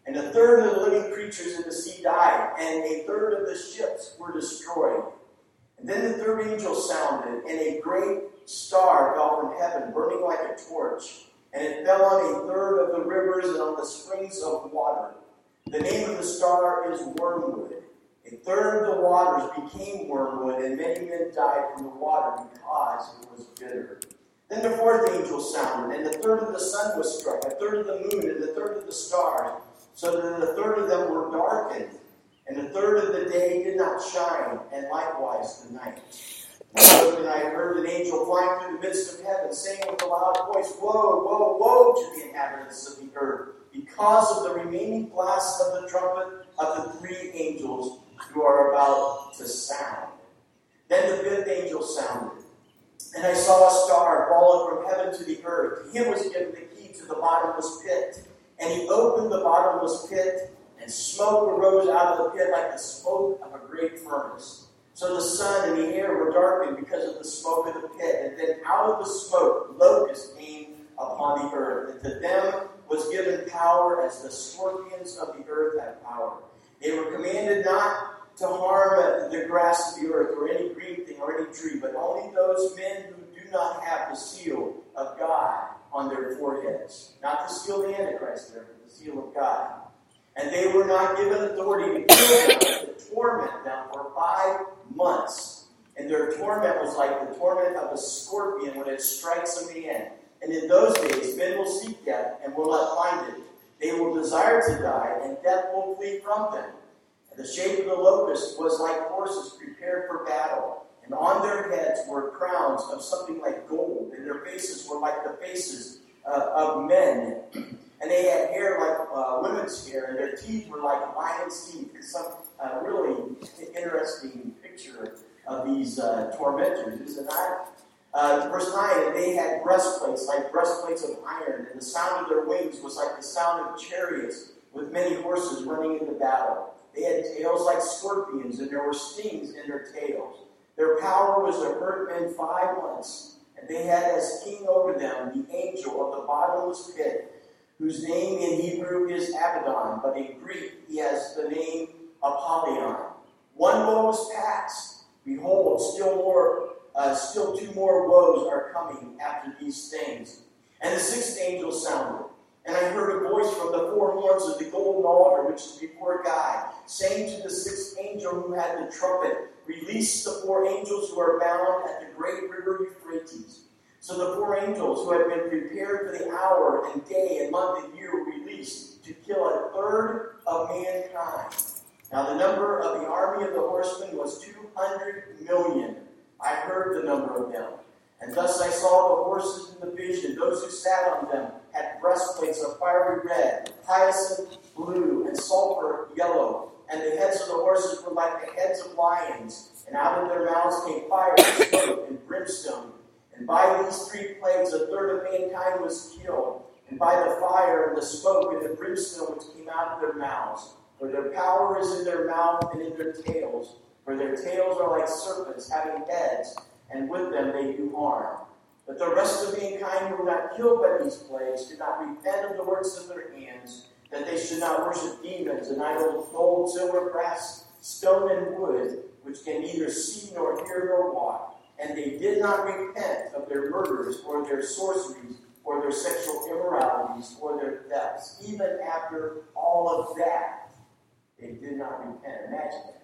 And 0.05 0.15
a 0.17 0.31
third 0.31 0.59
of 0.59 0.75
the 0.75 0.81
living 0.81 1.11
creatures 1.11 1.55
in 1.55 1.63
the 1.63 1.71
sea 1.71 2.03
died, 2.03 2.53
and 2.59 2.83
a 2.83 3.03
third 3.07 3.33
of 3.33 3.47
the 3.47 3.57
ships 3.57 4.15
were 4.19 4.31
destroyed. 4.31 5.03
And 5.79 5.89
then 5.89 6.03
the 6.11 6.17
third 6.19 6.47
angel 6.47 6.75
sounded, 6.75 7.43
and 7.49 7.59
a 7.59 7.81
great 7.81 8.19
star 8.45 9.13
fell 9.15 9.41
from 9.41 9.59
heaven, 9.59 9.93
burning 9.93 10.21
like 10.21 10.39
a 10.39 10.55
torch, 10.69 11.25
and 11.53 11.63
it 11.63 11.85
fell 11.85 12.03
on 12.03 12.21
a 12.21 12.47
third 12.47 12.79
of 12.79 12.91
the 12.91 13.01
rivers 13.01 13.45
and 13.45 13.61
on 13.61 13.75
the 13.75 13.85
springs 13.85 14.41
of 14.41 14.71
water. 14.71 15.15
The 15.67 15.79
name 15.79 16.09
of 16.09 16.17
the 16.17 16.23
star 16.23 16.91
is 16.91 17.01
Wormwood. 17.01 17.73
A 18.31 18.35
third 18.37 18.83
of 18.83 18.95
the 18.95 19.01
waters 19.01 19.51
became 19.55 20.09
wormwood, 20.09 20.63
and 20.63 20.77
many 20.77 21.05
men 21.07 21.31
died 21.35 21.65
from 21.73 21.83
the 21.83 21.89
water 21.89 22.43
because 22.53 23.15
it 23.21 23.31
was 23.31 23.45
bitter. 23.59 23.99
Then 24.49 24.63
the 24.63 24.77
fourth 24.77 25.11
angel 25.13 25.39
sounded, 25.39 25.99
and 25.99 26.07
a 26.07 26.17
third 26.19 26.39
of 26.39 26.53
the 26.53 26.59
sun 26.59 26.97
was 26.97 27.19
struck, 27.19 27.43
a 27.45 27.51
third 27.51 27.79
of 27.79 27.87
the 27.87 27.99
moon, 27.99 28.29
and 28.29 28.43
a 28.43 28.53
third 28.53 28.77
of 28.77 28.85
the 28.87 28.91
stars, 28.91 29.61
so 29.93 30.11
that 30.11 30.41
a 30.41 30.53
third 30.53 30.79
of 30.79 30.87
them 30.87 31.11
were 31.11 31.31
darkened, 31.31 31.99
and 32.47 32.57
a 32.57 32.69
third 32.69 33.03
of 33.03 33.13
the 33.13 33.29
day 33.29 33.63
did 33.63 33.77
not 33.77 34.01
shine, 34.03 34.59
and 34.71 34.87
likewise 34.89 35.61
the 35.61 35.73
night. 35.73 35.99
And 36.77 37.27
I 37.27 37.49
heard 37.49 37.77
an 37.77 37.89
angel 37.89 38.25
flying 38.25 38.59
through 38.59 38.77
the 38.77 38.87
midst 38.87 39.13
of 39.13 39.25
heaven, 39.25 39.53
saying 39.53 39.83
with 39.89 40.01
a 40.01 40.05
loud 40.05 40.53
voice, 40.53 40.73
Woe, 40.81 41.23
woe, 41.23 41.57
woe 41.59 41.93
to 41.93 42.19
the 42.19 42.29
inhabitants 42.29 42.87
of 42.89 42.99
the 42.99 43.09
earth, 43.15 43.55
because 43.71 44.37
of 44.37 44.43
the 44.43 44.63
remaining 44.63 45.07
blast 45.07 45.61
of 45.61 45.81
the 45.81 45.87
trumpet 45.87 46.45
of 46.59 46.75
the 46.75 46.99
three 46.99 47.31
angels 47.33 47.99
who 48.31 48.41
are 48.43 48.71
about 48.71 49.33
to 49.37 49.47
sound. 49.47 50.11
Then 50.87 51.09
the 51.09 51.23
fifth 51.23 51.47
angel 51.47 51.81
sounded, 51.81 52.43
and 53.15 53.25
I 53.25 53.33
saw 53.33 53.67
a 53.67 53.85
star 53.85 54.27
falling 54.29 54.75
from 54.75 54.85
heaven 54.85 55.17
to 55.17 55.23
the 55.23 55.43
earth. 55.45 55.93
To 55.93 55.97
him 55.97 56.11
was 56.11 56.23
given 56.23 56.51
the 56.51 56.75
key 56.75 56.93
to 56.93 57.05
the 57.05 57.15
bottomless 57.15 57.81
pit. 57.85 58.27
And 58.59 58.71
he 58.71 58.87
opened 58.87 59.31
the 59.31 59.39
bottomless 59.39 60.07
pit, 60.07 60.55
and 60.81 60.91
smoke 60.91 61.49
arose 61.49 61.89
out 61.89 62.17
of 62.17 62.25
the 62.25 62.37
pit 62.37 62.49
like 62.51 62.71
the 62.71 62.77
smoke 62.77 63.41
of 63.43 63.53
a 63.53 63.65
great 63.67 63.99
furnace. 63.99 64.64
So 64.95 65.13
the 65.13 65.21
sun 65.21 65.71
and 65.71 65.77
the 65.77 65.93
air 65.93 66.15
were 66.15 66.31
darkened 66.31 66.77
because 66.77 67.09
of 67.09 67.17
the 67.17 67.25
smoke 67.25 67.67
of 67.67 67.81
the 67.81 67.89
pit. 67.99 68.15
And 68.23 68.39
then 68.39 68.61
out 68.65 68.93
of 68.93 68.99
the 68.99 69.11
smoke, 69.11 69.75
locusts 69.77 70.33
came 70.37 70.87
upon 70.97 71.51
the 71.51 71.53
earth. 71.53 71.95
And 71.95 72.13
to 72.13 72.19
them 72.21 72.69
was 72.87 73.09
given 73.09 73.49
power 73.49 74.01
as 74.05 74.23
the 74.23 74.31
scorpions 74.31 75.17
of 75.17 75.35
the 75.35 75.43
earth 75.49 75.81
have 75.81 76.01
power. 76.01 76.43
They 76.81 76.97
were 76.97 77.11
commanded 77.11 77.65
not 77.65 78.37
to 78.37 78.47
harm 78.47 79.31
the 79.31 79.45
grass 79.47 79.97
of 79.97 80.01
the 80.01 80.13
earth 80.13 80.33
or 80.37 80.47
any 80.47 80.73
green 80.73 81.05
thing 81.05 81.17
or 81.19 81.41
any 81.41 81.53
tree, 81.53 81.77
but 81.81 81.93
only 81.95 82.33
those 82.33 82.73
men 82.77 83.03
who 83.09 83.37
do 83.37 83.51
not 83.51 83.83
have 83.83 84.11
the 84.11 84.15
seal 84.15 84.77
of 84.95 85.19
God 85.19 85.71
on 85.91 86.07
their 86.07 86.37
foreheads. 86.37 87.15
Not 87.21 87.49
the 87.49 87.53
seal 87.53 87.83
of 87.83 87.89
the 87.89 87.99
Antichrist 87.99 88.53
there, 88.53 88.63
but 88.63 88.87
the 88.87 88.95
seal 88.95 89.27
of 89.27 89.35
God. 89.35 89.84
And 90.37 90.51
they 90.53 90.67
were 90.67 90.85
not 90.85 91.15
given 91.17 91.41
authority 91.43 92.01
to 92.01 92.07
kill 92.07 92.47
them, 92.47 92.57
but 92.59 92.99
to 92.99 93.05
torment 93.13 93.63
them 93.63 93.85
for 93.93 94.11
five 94.15 94.65
months. 94.93 95.65
And 95.97 96.09
their 96.09 96.37
torment 96.37 96.81
was 96.81 96.97
like 96.97 97.29
the 97.29 97.35
torment 97.37 97.77
of 97.77 97.93
a 97.93 97.97
scorpion 97.97 98.77
when 98.77 98.87
it 98.87 99.01
strikes 99.01 99.61
a 99.61 99.73
man. 99.73 100.09
And 100.41 100.51
in 100.51 100.67
those 100.67 100.93
days, 100.95 101.37
men 101.37 101.57
will 101.57 101.69
seek 101.69 102.03
death 102.05 102.39
and 102.43 102.53
will 102.55 102.69
not 102.69 102.97
find 102.97 103.29
it. 103.33 103.41
They 103.79 103.93
will 103.93 104.13
desire 104.13 104.61
to 104.61 104.81
die, 104.81 105.19
and 105.23 105.37
death 105.43 105.65
will 105.73 105.95
flee 105.95 106.19
from 106.19 106.53
them. 106.53 106.71
And 107.31 107.43
the 107.43 107.47
shape 107.47 107.79
of 107.79 107.85
the 107.85 107.95
locust 107.95 108.59
was 108.59 108.79
like 108.79 109.07
horses 109.07 109.57
prepared 109.57 110.07
for 110.07 110.25
battle. 110.25 110.85
And 111.03 111.13
on 111.13 111.41
their 111.41 111.69
heads 111.69 112.01
were 112.09 112.31
crowns 112.31 112.81
of 112.91 113.01
something 113.01 113.39
like 113.39 113.69
gold, 113.69 114.13
and 114.17 114.25
their 114.25 114.43
faces 114.45 114.87
were 114.89 114.99
like 114.99 115.23
the 115.23 115.37
faces 115.41 115.99
uh, 116.25 116.49
of 116.55 116.85
men. 116.87 117.41
And 118.01 118.11
they 118.11 118.25
had 118.25 118.49
hair 118.49 118.79
like 118.79 119.07
uh, 119.13 119.39
women's 119.41 119.87
hair, 119.87 120.05
and 120.05 120.17
their 120.17 120.35
teeth 120.35 120.67
were 120.69 120.81
like 120.81 121.15
lion's 121.15 121.71
teeth. 121.71 121.91
It's 121.95 122.11
some 122.11 122.27
uh, 122.59 122.79
really 122.81 123.35
interesting 123.75 124.53
picture 124.61 125.15
of 125.47 125.65
these 125.65 125.99
uh, 125.99 126.35
tormentors, 126.37 126.99
is 126.99 127.17
it 127.17 127.25
not? 127.25 127.69
Uh, 128.13 128.47
verse 128.49 128.73
9, 128.73 129.07
and 129.07 129.15
they 129.15 129.35
had 129.35 129.61
breastplates 129.61 130.25
like 130.27 130.49
breastplates 130.51 131.03
of 131.03 131.17
iron, 131.27 131.67
and 131.69 131.81
the 131.81 131.83
sound 131.85 132.23
of 132.23 132.29
their 132.29 132.45
wings 132.45 132.79
was 132.81 132.95
like 132.95 133.17
the 133.17 133.23
sound 133.23 133.67
of 133.67 133.79
chariots 133.79 134.51
with 134.71 134.91
many 134.91 135.21
horses 135.21 135.65
running 135.65 135.99
into 135.99 136.13
battle. 136.13 136.73
They 136.95 137.03
had 137.03 137.25
tails 137.37 137.65
like 137.65 137.81
scorpions, 137.81 138.59
and 138.59 138.69
there 138.69 138.83
were 138.83 138.93
stings 138.93 139.53
in 139.53 139.67
their 139.67 139.91
tails. 139.93 140.37
Their 140.77 140.97
power 140.99 141.43
was 141.43 141.57
to 141.59 141.77
hurt 141.79 142.09
men 142.09 142.33
five 142.33 142.77
months, 142.77 143.35
and 143.59 143.67
they 143.67 143.83
had 143.83 144.03
as 144.03 144.41
king 144.45 144.65
over 144.67 144.97
them 144.97 145.31
the 145.35 145.53
angel 145.55 146.05
of 146.05 146.19
the 146.19 146.25
bottomless 146.25 146.93
pit, 146.95 147.34
whose 147.79 148.03
name 148.03 148.39
in 148.39 148.61
Hebrew 148.61 149.09
is 149.09 149.29
Abaddon, 149.29 149.99
but 150.03 150.17
in 150.17 150.39
Greek 150.39 150.83
he 150.87 150.97
has 150.97 151.35
the 151.35 151.49
name 151.49 151.89
Apollyon. 152.23 152.95
One 153.55 153.87
woe 153.87 154.11
is 154.11 154.29
past. 154.35 155.03
Behold, 155.25 155.81
still 155.93 156.15
more, 156.17 156.69
uh, 156.95 157.15
still 157.15 157.57
two 157.57 157.71
more 157.73 158.07
woes 158.09 158.47
are 158.51 158.71
coming 158.71 159.17
after 159.19 159.55
these 159.59 159.89
things. 159.89 160.41
And 160.81 160.93
the 160.93 160.99
sixth 160.99 161.39
angel 161.41 161.71
sounded, 161.71 162.25
and 162.65 162.75
I 162.75 162.89
heard 162.89 163.25
a 163.25 163.29
voice 163.29 163.53
from 163.55 163.71
the 163.71 163.91
four 163.93 164.11
horns 164.11 164.43
of 164.43 164.59
the 164.59 164.65
golden 164.65 165.03
altar 165.05 165.49
which 165.49 165.61
is 165.61 165.77
before 165.79 166.23
God, 166.23 166.71
saying 166.85 167.35
to 167.35 167.43
the 167.43 167.49
sixth 167.49 167.97
angel 167.99 168.33
who 168.33 168.53
had 168.53 168.77
the 168.77 168.91
trumpet, 168.91 169.51
Release 169.67 170.23
the 170.23 170.41
four 170.45 170.67
angels 170.67 171.09
who 171.09 171.19
are 171.19 171.39
bound 171.39 171.89
at 171.89 171.99
the 171.99 172.15
great 172.15 172.49
river 172.49 172.81
Euphrates. 172.83 173.61
So 174.05 174.15
the 174.19 174.35
four 174.35 174.55
angels 174.55 174.99
who 175.03 175.17
had 175.17 175.27
been 175.29 175.49
prepared 175.49 176.05
for 176.05 176.23
the 176.23 176.29
hour 176.29 176.91
and 176.93 177.03
day 177.09 177.39
and 177.41 177.49
month 177.49 177.85
and 177.85 177.97
year 177.97 178.11
were 178.13 178.29
released 178.33 179.03
to 179.03 179.13
kill 179.13 179.43
a 179.47 179.71
third 179.73 180.35
of 180.45 180.69
mankind. 180.69 181.55
Now 182.11 182.27
the 182.27 182.35
number 182.35 182.81
of 182.81 183.01
the 183.01 183.07
army 183.07 183.45
of 183.45 183.55
the 183.55 183.61
horsemen 183.61 184.15
was 184.15 184.39
200 184.45 185.41
million. 185.41 185.95
I 186.39 186.53
heard 186.53 187.01
the 187.01 187.07
number 187.07 187.35
of 187.35 187.51
them. 187.51 187.71
And 188.21 188.35
thus 188.35 188.61
I 188.61 188.69
saw 188.69 189.09
the 189.09 189.23
horses 189.23 189.73
in 189.73 189.89
the 189.89 189.95
vision. 189.95 190.35
Those 190.35 190.63
who 190.63 190.69
sat 190.69 191.11
on 191.11 191.31
them 191.31 191.53
had 191.73 191.99
breastplates 191.99 192.63
of 192.63 192.77
fiery 192.77 193.21
red, 193.25 193.71
hyacinth 193.87 194.55
blue, 194.75 195.25
and 195.27 195.35
sulfur 195.35 196.09
yellow. 196.15 196.73
And 196.91 197.01
the 197.01 197.17
heads 197.17 197.41
of 197.41 197.47
the 197.47 197.55
horses 197.55 198.03
were 198.05 198.13
like 198.13 198.45
the 198.45 198.61
heads 198.61 198.81
of 198.81 198.93
lions. 198.93 199.83
And 199.87 199.97
out 199.97 200.21
of 200.21 200.29
their 200.29 200.45
mouths 200.45 200.85
came 200.85 201.09
fire 201.09 201.33
and 201.35 201.69
smoke 201.69 202.05
and 202.07 202.27
brimstone. 202.27 202.91
And 203.37 203.47
by 203.47 203.83
these 203.83 204.07
three 204.07 204.35
plagues, 204.39 204.73
a 204.73 204.87
third 204.87 205.17
of 205.17 205.23
mankind 205.23 205.81
was 205.81 206.17
killed. 206.21 206.63
And 206.89 206.99
by 206.99 207.15
the 207.15 207.35
fire 207.41 207.89
and 207.89 207.97
the 207.97 208.05
smoke 208.05 208.53
and 208.53 208.63
the 208.63 208.75
brimstone 208.75 209.35
which 209.35 209.53
came 209.55 209.69
out 209.69 209.93
of 209.93 210.01
their 210.01 210.13
mouths. 210.13 210.73
For 210.99 211.11
their 211.11 211.31
power 211.31 211.79
is 211.79 211.99
in 211.99 212.05
their 212.05 212.27
mouth 212.27 212.73
and 212.73 212.81
in 212.81 212.97
their 212.97 213.11
tails. 213.11 213.77
For 214.05 214.15
their 214.15 214.35
tails 214.35 214.79
are 214.79 214.97
like 214.97 215.09
serpents 215.09 215.71
having 215.71 216.05
heads, 216.07 216.55
and 216.91 217.09
with 217.09 217.31
them 217.31 217.51
they 217.51 217.73
do 217.73 217.93
harm. 217.95 218.37
But 218.87 218.99
the 218.99 219.13
rest 219.13 219.43
of 219.43 219.57
mankind 219.57 220.09
who 220.09 220.17
were 220.17 220.31
not 220.31 220.55
killed 220.55 220.83
by 220.83 221.03
these 221.03 221.17
plagues 221.17 221.65
did 221.65 221.79
not 221.79 221.99
repent 221.99 222.51
of 222.51 222.57
the 222.57 222.63
works 222.63 222.97
of 222.97 223.07
their 223.07 223.31
hands, 223.33 223.87
that 224.11 224.27
they 224.27 224.37
should 224.37 224.59
not 224.59 224.85
worship 224.85 225.23
demons 225.23 225.69
and 225.69 225.81
idols, 225.81 226.27
of 226.27 226.31
gold, 226.31 226.71
silver, 226.71 227.09
brass, 227.09 227.65
stone, 227.81 228.31
and 228.31 228.55
wood, 228.57 229.03
which 229.23 229.43
can 229.43 229.63
neither 229.63 229.89
see 229.89 230.33
nor 230.35 230.63
hear 230.65 230.85
nor 230.85 231.11
walk. 231.11 231.54
And 231.79 231.97
they 231.97 232.17
did 232.17 232.39
not 232.39 232.65
repent 232.65 233.33
of 233.35 233.49
their 233.49 233.69
murders, 233.69 234.21
or 234.25 234.45
their 234.45 234.61
sorceries, 234.61 235.37
or 235.63 235.81
their 235.81 235.91
sexual 235.91 236.45
immoralities, 236.49 237.35
or 237.41 237.57
their 237.57 237.83
thefts. 237.89 238.41
Even 238.47 238.79
after 238.87 239.43
all 239.55 239.89
of 239.89 240.17
that, 240.17 240.71
they 241.39 241.51
did 241.53 241.77
not 241.77 241.99
repent. 241.99 242.47
Imagine 242.47 242.81
that. 242.85 243.03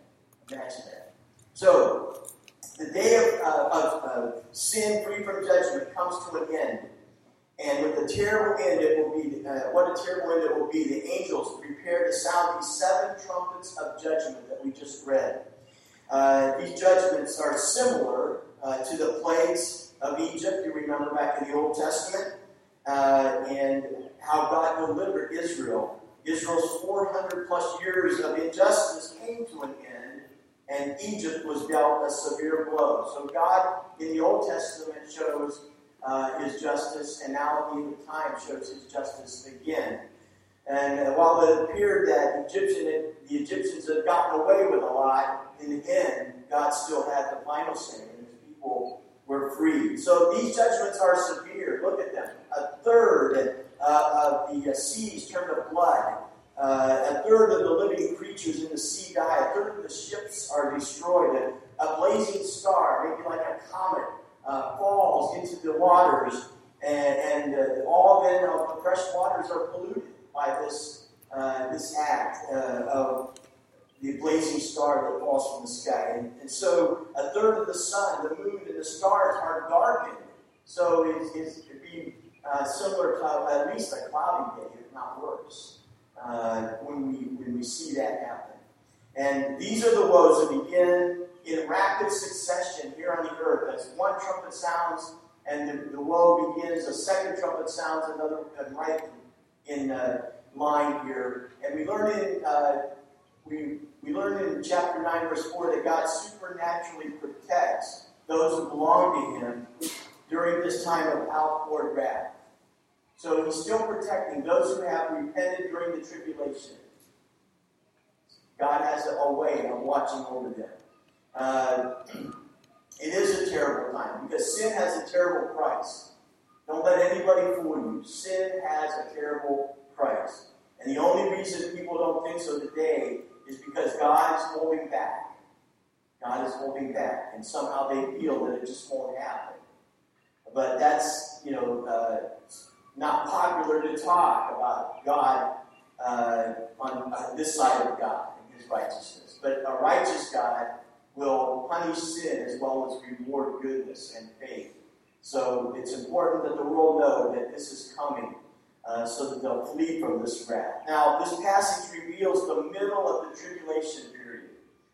Imagine 0.51 0.81
that. 0.85 1.13
So, 1.53 2.29
the 2.77 2.91
day 2.91 3.15
of, 3.17 3.45
uh, 3.45 3.69
of, 3.71 4.03
of 4.03 4.43
sin 4.51 5.03
free 5.03 5.23
from 5.23 5.45
judgment 5.45 5.93
comes 5.93 6.15
to 6.29 6.37
an 6.37 6.47
end. 6.57 6.79
And 7.63 7.83
with 7.83 7.95
the 7.95 8.11
terrible 8.11 8.63
end, 8.63 8.81
it 8.81 8.97
will 8.97 9.21
be, 9.21 9.45
uh, 9.45 9.71
what 9.71 9.91
a 9.91 10.03
terrible 10.03 10.33
end 10.33 10.43
it 10.49 10.57
will 10.57 10.71
be. 10.71 10.83
The 10.85 11.11
angels 11.11 11.61
prepare 11.61 12.07
to 12.07 12.13
sound 12.13 12.59
these 12.59 12.79
seven 12.79 13.15
trumpets 13.23 13.77
of 13.77 14.01
judgment 14.01 14.49
that 14.49 14.65
we 14.65 14.71
just 14.71 15.05
read. 15.05 15.41
Uh, 16.09 16.57
these 16.57 16.79
judgments 16.79 17.39
are 17.39 17.57
similar 17.57 18.41
uh, 18.63 18.83
to 18.83 18.97
the 18.97 19.19
plagues 19.21 19.93
of 20.01 20.19
Egypt, 20.19 20.65
you 20.65 20.73
remember 20.73 21.13
back 21.13 21.41
in 21.41 21.49
the 21.49 21.53
Old 21.55 21.75
Testament, 21.75 22.35
uh, 22.87 23.43
and 23.49 23.85
how 24.19 24.49
God 24.49 24.87
delivered 24.87 25.31
Israel. 25.33 26.01
Israel's 26.25 26.81
400 26.81 27.47
plus 27.47 27.81
years 27.81 28.19
of 28.19 28.37
injustice 28.37 29.15
came 29.25 29.45
to 29.47 29.63
an 29.63 29.73
end, 29.85 30.21
and 30.69 30.95
Egypt 31.03 31.45
was 31.45 31.65
dealt 31.67 32.05
a 32.05 32.11
severe 32.11 32.69
blow. 32.71 33.07
So 33.13 33.27
God, 33.27 33.81
in 33.99 34.13
the 34.13 34.19
Old 34.19 34.47
Testament, 34.47 35.11
shows 35.11 35.65
uh, 36.05 36.39
his 36.43 36.61
justice, 36.61 37.21
and 37.23 37.33
now 37.33 37.65
at 37.65 37.73
the 37.73 37.81
end 37.81 37.93
of 37.93 38.05
time 38.05 38.33
shows 38.47 38.69
his 38.69 38.91
justice 38.91 39.47
again. 39.47 40.01
And 40.67 41.15
while 41.15 41.41
it 41.41 41.63
appeared 41.63 42.07
that 42.09 42.45
Egyptian, 42.47 43.13
the 43.27 43.35
Egyptians 43.35 43.87
had 43.87 44.05
gotten 44.05 44.39
away 44.39 44.67
with 44.69 44.83
a 44.83 44.93
lot, 44.93 45.53
in 45.59 45.79
the 45.79 45.91
end, 45.91 46.33
God 46.49 46.69
still 46.69 47.09
had 47.09 47.31
the 47.31 47.43
final 47.45 47.75
say, 47.75 48.03
people 48.61 49.01
were 49.25 49.55
freed. 49.57 49.99
So 49.99 50.33
these 50.37 50.55
judgments 50.55 50.99
are 50.99 51.17
severe. 51.17 51.81
Look 51.83 51.99
at 51.99 52.13
them. 52.13 52.29
A 52.57 52.77
third 52.83 53.65
uh, 53.79 54.47
of 54.49 54.63
the 54.63 54.71
uh, 54.71 54.73
seas 54.73 55.27
turned 55.27 55.47
to 55.47 55.65
blood. 55.71 56.17
Uh, 56.57 57.21
a 57.21 57.27
third 57.27 57.51
of 57.53 57.59
the 57.63 57.71
living 57.71 58.15
creatures 58.15 58.63
in 58.63 58.69
the 58.69 58.77
sea 58.77 59.13
die. 59.15 59.49
A 59.49 59.53
third 59.53 59.77
of 59.77 59.83
the 59.83 59.93
ships 59.93 60.51
are 60.51 60.77
destroyed. 60.77 61.35
A, 61.35 61.83
a 61.83 61.97
blazing 61.97 62.43
star, 62.43 63.09
maybe 63.09 63.27
like 63.27 63.39
a 63.39 63.59
comet, 63.71 64.07
uh, 64.45 64.77
falls 64.77 65.35
into 65.37 65.61
the 65.65 65.77
waters, 65.79 66.49
and, 66.85 67.53
and 67.53 67.55
uh, 67.55 67.83
all 67.87 68.23
then 68.23 68.43
of 68.43 68.75
the 68.75 68.81
fresh 68.83 68.99
waters 69.15 69.49
are 69.49 69.67
polluted 69.67 70.03
by 70.33 70.55
this 70.61 71.07
uh, 71.33 71.71
this 71.71 71.97
act 71.97 72.45
of 72.51 73.39
the 74.01 74.17
blazing 74.17 74.59
star 74.59 75.11
that 75.11 75.19
falls 75.19 75.53
from 75.53 75.61
the 75.63 75.71
sky. 75.71 76.17
And, 76.17 76.31
and 76.41 76.49
so 76.49 77.07
a 77.15 77.29
third 77.29 77.59
of 77.59 77.67
the 77.67 77.73
sun, 77.73 78.23
the 78.23 78.35
moon, 78.35 78.61
and 78.67 78.79
the 78.79 78.83
stars 78.83 79.35
are 79.41 79.67
darkened. 79.69 80.17
So 80.65 81.03
it's, 81.09 81.35
it's, 81.35 81.69
it'd 81.69 81.81
be 81.83 82.15
uh, 82.43 82.65
similar 82.65 83.19
to 83.19 83.47
at 83.51 83.73
least 83.73 83.93
a 83.93 84.09
cloudy 84.09 84.61
day, 84.61 84.67
if 84.79 84.93
not 84.93 85.21
worse, 85.21 85.79
uh, 86.21 86.69
when, 86.83 87.11
we, 87.11 87.17
when 87.43 87.57
we 87.57 87.63
see 87.63 87.93
that 87.95 88.19
happen. 88.25 88.57
And 89.15 89.59
these 89.59 89.83
are 89.85 89.93
the 89.93 90.07
woes 90.07 90.49
that 90.49 90.63
begin 90.63 91.25
in 91.45 91.67
rapid 91.67 92.11
succession 92.11 92.93
here 92.95 93.13
on 93.13 93.25
the 93.25 93.31
earth. 93.37 93.75
As 93.75 93.91
one 93.95 94.19
trumpet 94.19 94.53
sounds 94.53 95.13
and 95.45 95.67
the, 95.67 95.91
the 95.91 96.01
woe 96.01 96.53
begins, 96.53 96.85
a 96.85 96.93
second 96.93 97.39
trumpet 97.39 97.69
sounds, 97.69 98.05
another 98.13 98.45
uh, 98.59 98.69
right 98.73 99.01
in 99.67 99.91
uh, 99.91 100.21
line 100.55 101.05
here. 101.05 101.51
And 101.65 101.77
we 101.77 101.85
learn 101.85 102.11
in 102.17 102.45
uh, 102.45 102.81
we, 103.45 103.79
we 104.03 104.13
learn 104.13 104.55
in 104.55 104.63
chapter 104.63 105.01
9, 105.01 105.29
verse 105.29 105.51
4, 105.51 105.75
that 105.75 105.83
God 105.83 106.07
supernaturally 106.07 107.11
protects 107.11 108.07
those 108.27 108.57
who 108.57 108.69
belong 108.69 109.39
to 109.39 109.45
Him 109.45 109.67
during 110.29 110.61
this 110.61 110.83
time 110.83 111.07
of 111.07 111.29
outpoured 111.29 111.95
wrath. 111.95 112.33
So 113.15 113.45
He's 113.45 113.55
still 113.55 113.85
protecting 113.85 114.43
those 114.43 114.75
who 114.75 114.83
have 114.83 115.11
repented 115.11 115.69
during 115.71 115.99
the 115.99 116.07
tribulation. 116.07 116.77
God 118.59 118.81
has 118.81 119.07
a 119.07 119.31
way 119.31 119.69
of 119.71 119.79
watching 119.81 120.25
over 120.29 120.49
them. 120.49 120.69
Uh, 121.35 121.93
it 122.99 123.13
is 123.13 123.47
a 123.47 123.51
terrible 123.51 123.97
time 123.97 124.27
because 124.27 124.57
sin 124.57 124.71
has 124.73 124.97
a 124.97 125.11
terrible 125.11 125.53
price. 125.55 126.11
Don't 126.67 126.85
let 126.85 127.11
anybody 127.11 127.55
fool 127.55 127.77
you. 127.77 128.03
Sin 128.05 128.61
has 128.67 128.91
a 128.91 129.13
terrible 129.13 129.77
price. 129.95 130.47
And 130.79 130.95
the 130.95 130.99
only 130.99 131.35
reason 131.35 131.75
people 131.75 131.97
don't 131.97 132.25
think 132.25 132.39
so 132.39 132.59
today 132.59 133.21
because 133.73 133.95
God 133.97 134.35
is 134.35 134.45
holding 134.47 134.89
back. 134.89 135.37
God 136.23 136.47
is 136.47 136.53
holding 136.53 136.93
back. 136.93 137.31
And 137.33 137.45
somehow 137.45 137.87
they 137.87 138.19
feel 138.19 138.45
that 138.45 138.55
it 138.55 138.65
just 138.65 138.91
won't 138.91 139.17
happen. 139.17 139.55
But 140.53 140.79
that's, 140.79 141.41
you 141.45 141.51
know, 141.51 141.85
uh, 141.85 142.29
not 142.97 143.27
popular 143.27 143.81
to 143.81 143.97
talk 143.97 144.53
about 144.57 145.05
God 145.05 145.55
uh, 146.03 146.53
on 146.79 147.13
uh, 147.13 147.35
this 147.35 147.55
side 147.55 147.87
of 147.87 147.99
God 147.99 148.27
and 148.37 148.59
His 148.59 148.69
righteousness. 148.69 149.39
But 149.41 149.63
a 149.65 149.73
righteous 149.81 150.29
God 150.31 150.67
will 151.15 151.67
punish 151.71 151.97
sin 151.97 152.45
as 152.45 152.59
well 152.61 153.01
as 153.03 153.19
reward 153.19 153.61
goodness 153.61 154.15
and 154.17 154.29
faith. 154.45 154.73
So 155.21 155.73
it's 155.77 155.93
important 155.93 156.43
that 156.43 156.57
the 156.57 156.63
world 156.63 156.99
know 156.99 157.33
that 157.33 157.51
this 157.51 157.71
is 157.71 157.93
coming 157.95 158.35
uh, 158.85 159.05
so 159.05 159.29
that 159.29 159.41
they'll 159.41 159.65
flee 159.65 159.99
from 159.99 160.21
this 160.21 160.47
wrath. 160.49 160.83
Now, 160.87 161.19
this 161.19 161.39
passage 161.41 161.99
reveals 161.99 162.47
the 162.47 162.69
middle 162.71 163.07
of 163.07 163.29
the 163.29 163.37
tribulation 163.39 164.11
period 164.13 164.49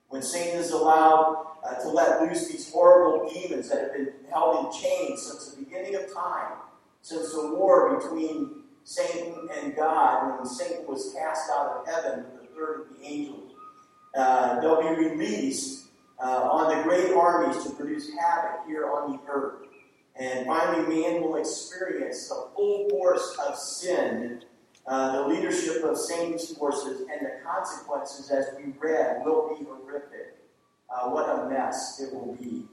when 0.09 0.21
Satan 0.21 0.59
is 0.59 0.71
allowed 0.71 1.47
uh, 1.63 1.75
to 1.81 1.89
let 1.89 2.21
loose 2.21 2.47
these 2.47 2.71
horrible 2.71 3.29
demons 3.29 3.69
that 3.69 3.81
have 3.81 3.93
been 3.93 4.11
held 4.31 4.65
in 4.65 4.81
chains 4.81 5.21
since 5.21 5.51
the 5.51 5.63
beginning 5.63 5.95
of 5.95 6.13
time, 6.13 6.53
since 7.01 7.33
the 7.33 7.53
war 7.53 7.97
between 7.99 8.63
Satan 8.83 9.49
and 9.53 9.75
God, 9.75 10.37
when 10.37 10.45
Satan 10.45 10.85
was 10.87 11.13
cast 11.13 11.49
out 11.51 11.77
of 11.77 11.87
heaven 11.87 12.25
with 12.31 12.41
the 12.41 12.55
third 12.55 12.81
of 12.81 12.97
the 12.97 13.05
angels. 13.05 13.51
Uh, 14.15 14.59
they'll 14.61 14.81
be 14.81 15.09
released 15.09 15.87
uh, 16.23 16.49
on 16.51 16.75
the 16.75 16.83
great 16.83 17.13
armies 17.13 17.63
to 17.63 17.69
produce 17.71 18.09
havoc 18.19 18.65
here 18.65 18.89
on 18.89 19.11
the 19.11 19.19
earth. 19.29 19.66
And 20.19 20.47
finally, 20.47 21.03
man 21.03 21.21
will 21.21 21.35
experience 21.35 22.27
the 22.29 22.47
full 22.55 22.89
force 22.89 23.37
of 23.45 23.57
sin, 23.57 24.43
uh, 24.87 25.21
the 25.21 25.27
leadership 25.27 25.83
of 25.83 25.97
Satan's 25.97 26.49
forces, 26.57 27.01
and 27.01 27.25
the 27.25 27.33
consequences, 27.45 28.31
as 28.31 28.47
we 28.57 28.73
read, 28.79 29.23
will 29.23 29.55
be 29.55 29.63
horrific. 29.63 30.37
Uh, 30.89 31.09
what 31.09 31.29
a 31.29 31.49
mess 31.49 32.01
it 32.01 32.13
will 32.13 32.35
be. 32.35 32.63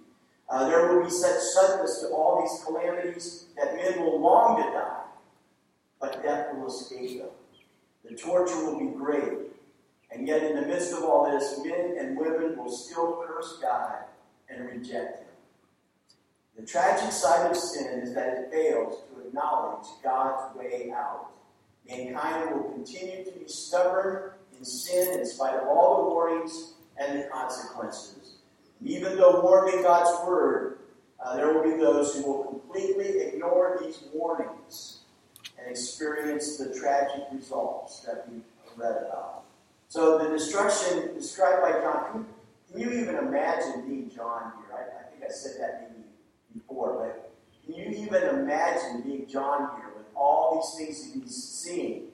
Uh, 0.49 0.69
there 0.69 0.95
will 0.95 1.05
be 1.05 1.11
such 1.11 1.39
suddenness 1.39 2.01
to 2.01 2.09
all 2.09 2.41
these 2.41 2.65
calamities 2.65 3.47
that 3.57 3.75
men 3.77 4.01
will 4.01 4.21
long 4.21 4.63
to 4.63 4.71
die, 4.71 5.03
but 6.01 6.23
death 6.23 6.55
will 6.55 6.69
escape 6.69 7.19
them. 7.19 7.29
The 8.05 8.15
torture 8.15 8.65
will 8.65 8.79
be 8.79 8.97
great. 8.97 9.51
And 10.11 10.29
yet, 10.29 10.45
in 10.45 10.55
the 10.57 10.67
midst 10.67 10.93
of 10.93 11.03
all 11.03 11.31
this, 11.31 11.59
men 11.65 11.97
and 11.99 12.17
women 12.17 12.57
will 12.57 12.71
still 12.71 13.25
curse 13.27 13.59
God 13.61 14.05
and 14.49 14.67
reject 14.67 15.21
Him. 15.21 15.24
The 16.57 16.65
tragic 16.65 17.11
side 17.13 17.51
of 17.51 17.57
sin 17.57 18.01
is 18.01 18.15
that 18.15 18.29
it 18.29 18.51
fails 18.53 19.03
to 19.11 19.27
acknowledge 19.27 19.87
God's 20.03 20.57
way 20.57 20.93
out. 20.95 21.31
Mankind 21.89 22.55
will 22.55 22.71
continue 22.71 23.25
to 23.25 23.33
be 23.33 23.49
stubborn 23.49 24.31
in 24.57 24.65
sin 24.65 25.19
in 25.19 25.27
spite 25.27 25.55
of 25.55 25.69
all 25.69 26.05
the 26.05 26.15
warnings 26.15 26.75
and 26.97 27.19
the 27.19 27.25
consequences. 27.25 28.37
Even 28.83 29.17
though 29.17 29.41
warned 29.41 29.75
in 29.75 29.83
God's 29.83 30.27
word, 30.27 30.79
uh, 31.25 31.37
there 31.37 31.53
will 31.53 31.63
be 31.63 31.77
those 31.77 32.15
who 32.15 32.27
will 32.27 32.45
completely 32.45 33.21
ignore 33.21 33.79
these 33.83 34.05
warnings 34.13 35.01
and 35.59 35.69
experience 35.69 36.57
the 36.57 36.75
tragic 36.79 37.25
results 37.33 38.01
that 38.01 38.29
we 38.29 38.41
read 38.77 38.97
about. 39.07 39.45
So 39.89 40.19
the 40.19 40.29
destruction 40.29 41.15
described 41.15 41.63
by 41.63 41.81
John, 41.81 42.27
can, 42.71 42.81
you 42.81 42.91
even 42.91 43.17
imagine 43.17 43.87
being 43.87 44.11
John 44.11 44.53
here? 44.59 44.77
I, 44.77 45.05
I 45.05 45.11
think 45.11 45.23
I 45.25 45.33
said 45.33 45.61
that 45.61 45.83
maybe 45.83 46.04
before, 46.55 46.99
but 46.99 47.33
can 47.65 47.75
you 47.75 48.05
even 48.05 48.23
imagine 48.23 49.03
being 49.03 49.27
John 49.27 49.71
here 49.77 49.91
with 49.97 50.07
all 50.15 50.57
these 50.57 50.87
things 50.87 51.13
that 51.13 51.21
he's 51.21 51.35
seeing 51.35 52.05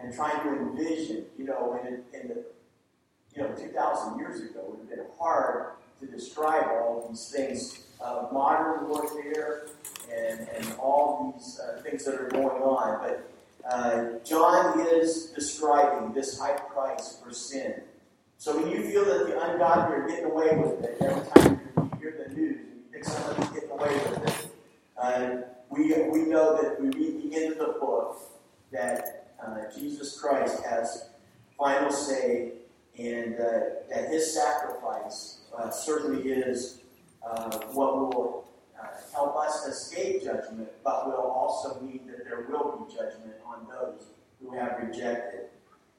and 0.00 0.14
trying 0.14 0.42
to 0.42 0.48
envision, 0.48 1.24
you 1.38 1.44
know, 1.44 1.78
in, 1.82 2.02
in 2.18 2.28
the, 2.28 2.44
you 3.34 3.42
know, 3.42 3.54
2,000 3.54 4.18
years 4.18 4.40
ago, 4.40 4.60
it 4.60 4.70
would 4.70 4.78
have 4.80 4.88
been 4.88 5.06
hard 5.18 5.72
to 6.00 6.06
describe 6.06 6.64
all 6.68 7.06
these 7.08 7.28
things 7.28 7.80
of 8.00 8.32
modern 8.32 8.88
warfare 8.88 9.66
and, 10.12 10.48
and 10.56 10.74
all 10.78 11.34
these 11.36 11.60
uh, 11.60 11.82
things 11.82 12.04
that 12.04 12.14
are 12.14 12.28
going 12.28 12.62
on. 12.62 13.00
But 13.00 13.30
uh, 13.68 14.18
John 14.24 14.80
is 14.80 15.32
describing 15.34 16.14
this 16.14 16.38
high 16.38 16.56
price 16.56 17.18
for 17.22 17.32
sin. 17.32 17.82
So 18.38 18.56
when 18.56 18.70
you 18.70 18.84
feel 18.84 19.04
that 19.04 19.26
the 19.26 19.40
ungodly 19.40 19.96
are 19.96 20.08
getting 20.08 20.26
away 20.26 20.56
with 20.56 20.84
it 20.84 20.96
every 21.00 21.26
time 21.30 21.60
you 21.76 21.90
hear 22.00 22.24
the 22.28 22.34
news, 22.34 22.68
think 22.92 23.04
somebody's 23.04 23.36
getting 23.36 23.47
away 23.78 23.94
with 23.94 24.26
it. 24.26 24.46
Uh, 25.00 25.36
we, 25.70 25.94
we 26.10 26.22
know 26.22 26.60
that 26.60 26.80
we 26.80 26.88
read 26.88 27.30
the 27.30 27.36
end 27.36 27.52
of 27.52 27.58
the 27.58 27.78
book 27.78 28.20
that 28.72 29.32
uh, 29.44 29.58
Jesus 29.76 30.18
Christ 30.20 30.64
has 30.64 31.10
final 31.56 31.90
say 31.90 32.52
and 32.98 33.34
uh, 33.34 33.60
that 33.88 34.08
his 34.08 34.34
sacrifice 34.34 35.40
uh, 35.56 35.70
certainly 35.70 36.30
is 36.30 36.80
uh, 37.24 37.58
what 37.72 37.96
will 37.96 38.48
uh, 38.80 38.86
help 39.14 39.36
us 39.36 39.66
escape 39.66 40.24
judgment, 40.24 40.68
but 40.84 41.06
will 41.06 41.30
also 41.30 41.80
mean 41.80 42.00
that 42.06 42.24
there 42.24 42.46
will 42.48 42.84
be 42.84 42.94
judgment 42.94 43.34
on 43.46 43.66
those 43.68 44.06
who 44.40 44.52
have 44.56 44.78
rejected. 44.82 45.46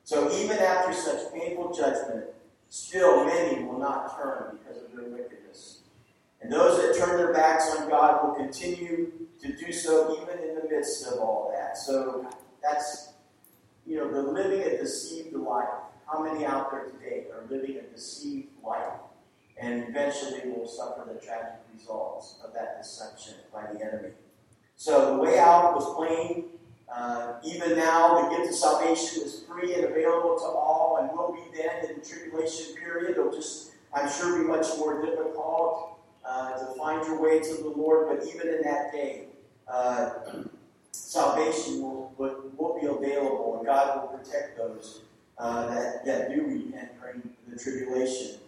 So 0.04 0.32
even 0.38 0.58
after 0.58 0.94
such 0.94 1.32
painful 1.34 1.74
judgment, 1.74 2.26
still 2.70 3.26
many 3.26 3.64
will 3.64 3.80
not 3.80 4.18
turn 4.18 4.58
because 4.58 4.84
of 4.84 4.92
their 4.96 5.10
wickedness. 5.10 5.79
And 6.42 6.52
those 6.52 6.82
that 6.82 6.96
turn 6.98 7.18
their 7.18 7.34
backs 7.34 7.76
on 7.76 7.90
God 7.90 8.24
will 8.24 8.36
continue 8.36 9.12
to 9.42 9.54
do 9.54 9.72
so 9.72 10.22
even 10.22 10.44
in 10.44 10.56
the 10.56 10.70
midst 10.70 11.08
of 11.08 11.20
all 11.20 11.52
that. 11.54 11.78
So 11.78 12.28
that's, 12.62 13.14
you 13.86 13.98
know, 13.98 14.12
the 14.12 14.22
living 14.22 14.62
a 14.62 14.78
deceived 14.78 15.34
life. 15.34 15.68
How 16.06 16.24
many 16.24 16.46
out 16.46 16.72
there 16.72 16.86
today 16.86 17.26
are 17.32 17.44
living 17.50 17.78
a 17.78 17.82
deceived 17.84 18.48
life 18.64 18.94
and 19.62 19.84
eventually 19.90 20.50
will 20.50 20.68
suffer 20.68 21.08
the 21.08 21.20
tragic 21.24 21.60
results 21.74 22.40
of 22.44 22.54
that 22.54 22.82
deception 22.82 23.36
by 23.54 23.72
the 23.74 23.84
enemy? 23.86 24.14
So 24.76 25.16
the 25.16 25.22
way 25.22 25.38
out 25.38 25.76
was 25.76 25.94
plain. 25.96 26.46
Uh, 26.92 27.34
even 27.44 27.78
now, 27.78 28.22
the 28.22 28.36
gift 28.36 28.50
of 28.50 28.56
salvation 28.56 29.24
is 29.24 29.44
free 29.48 29.76
and 29.76 29.84
available 29.84 30.38
to 30.40 30.46
all 30.46 30.98
and 31.02 31.12
will 31.12 31.34
be 31.34 31.56
then 31.56 31.86
in 31.86 32.00
the 32.00 32.06
tribulation 32.06 32.76
period. 32.76 33.12
It'll 33.12 33.32
just, 33.32 33.74
I'm 33.94 34.10
sure, 34.10 34.42
be 34.42 34.48
much 34.48 34.66
more 34.80 35.06
difficult 35.06 35.99
uh, 36.30 36.58
to 36.60 36.66
find 36.78 37.06
your 37.06 37.20
way 37.20 37.40
to 37.40 37.56
the 37.56 37.70
Lord, 37.70 38.08
but 38.08 38.28
even 38.28 38.48
in 38.48 38.62
that 38.62 38.92
day, 38.92 39.26
uh, 39.68 40.12
salvation 40.92 41.82
will, 41.82 42.14
will, 42.18 42.52
will, 42.56 42.80
be 42.80 42.86
available, 42.86 43.58
and 43.58 43.66
God 43.66 44.02
will 44.02 44.18
protect 44.18 44.58
those 44.58 45.02
uh, 45.40 45.68
that, 45.68 46.06
that 46.06 46.30
do 46.30 46.72
during 47.02 47.30
the 47.48 47.58
tribulation. 47.58 48.40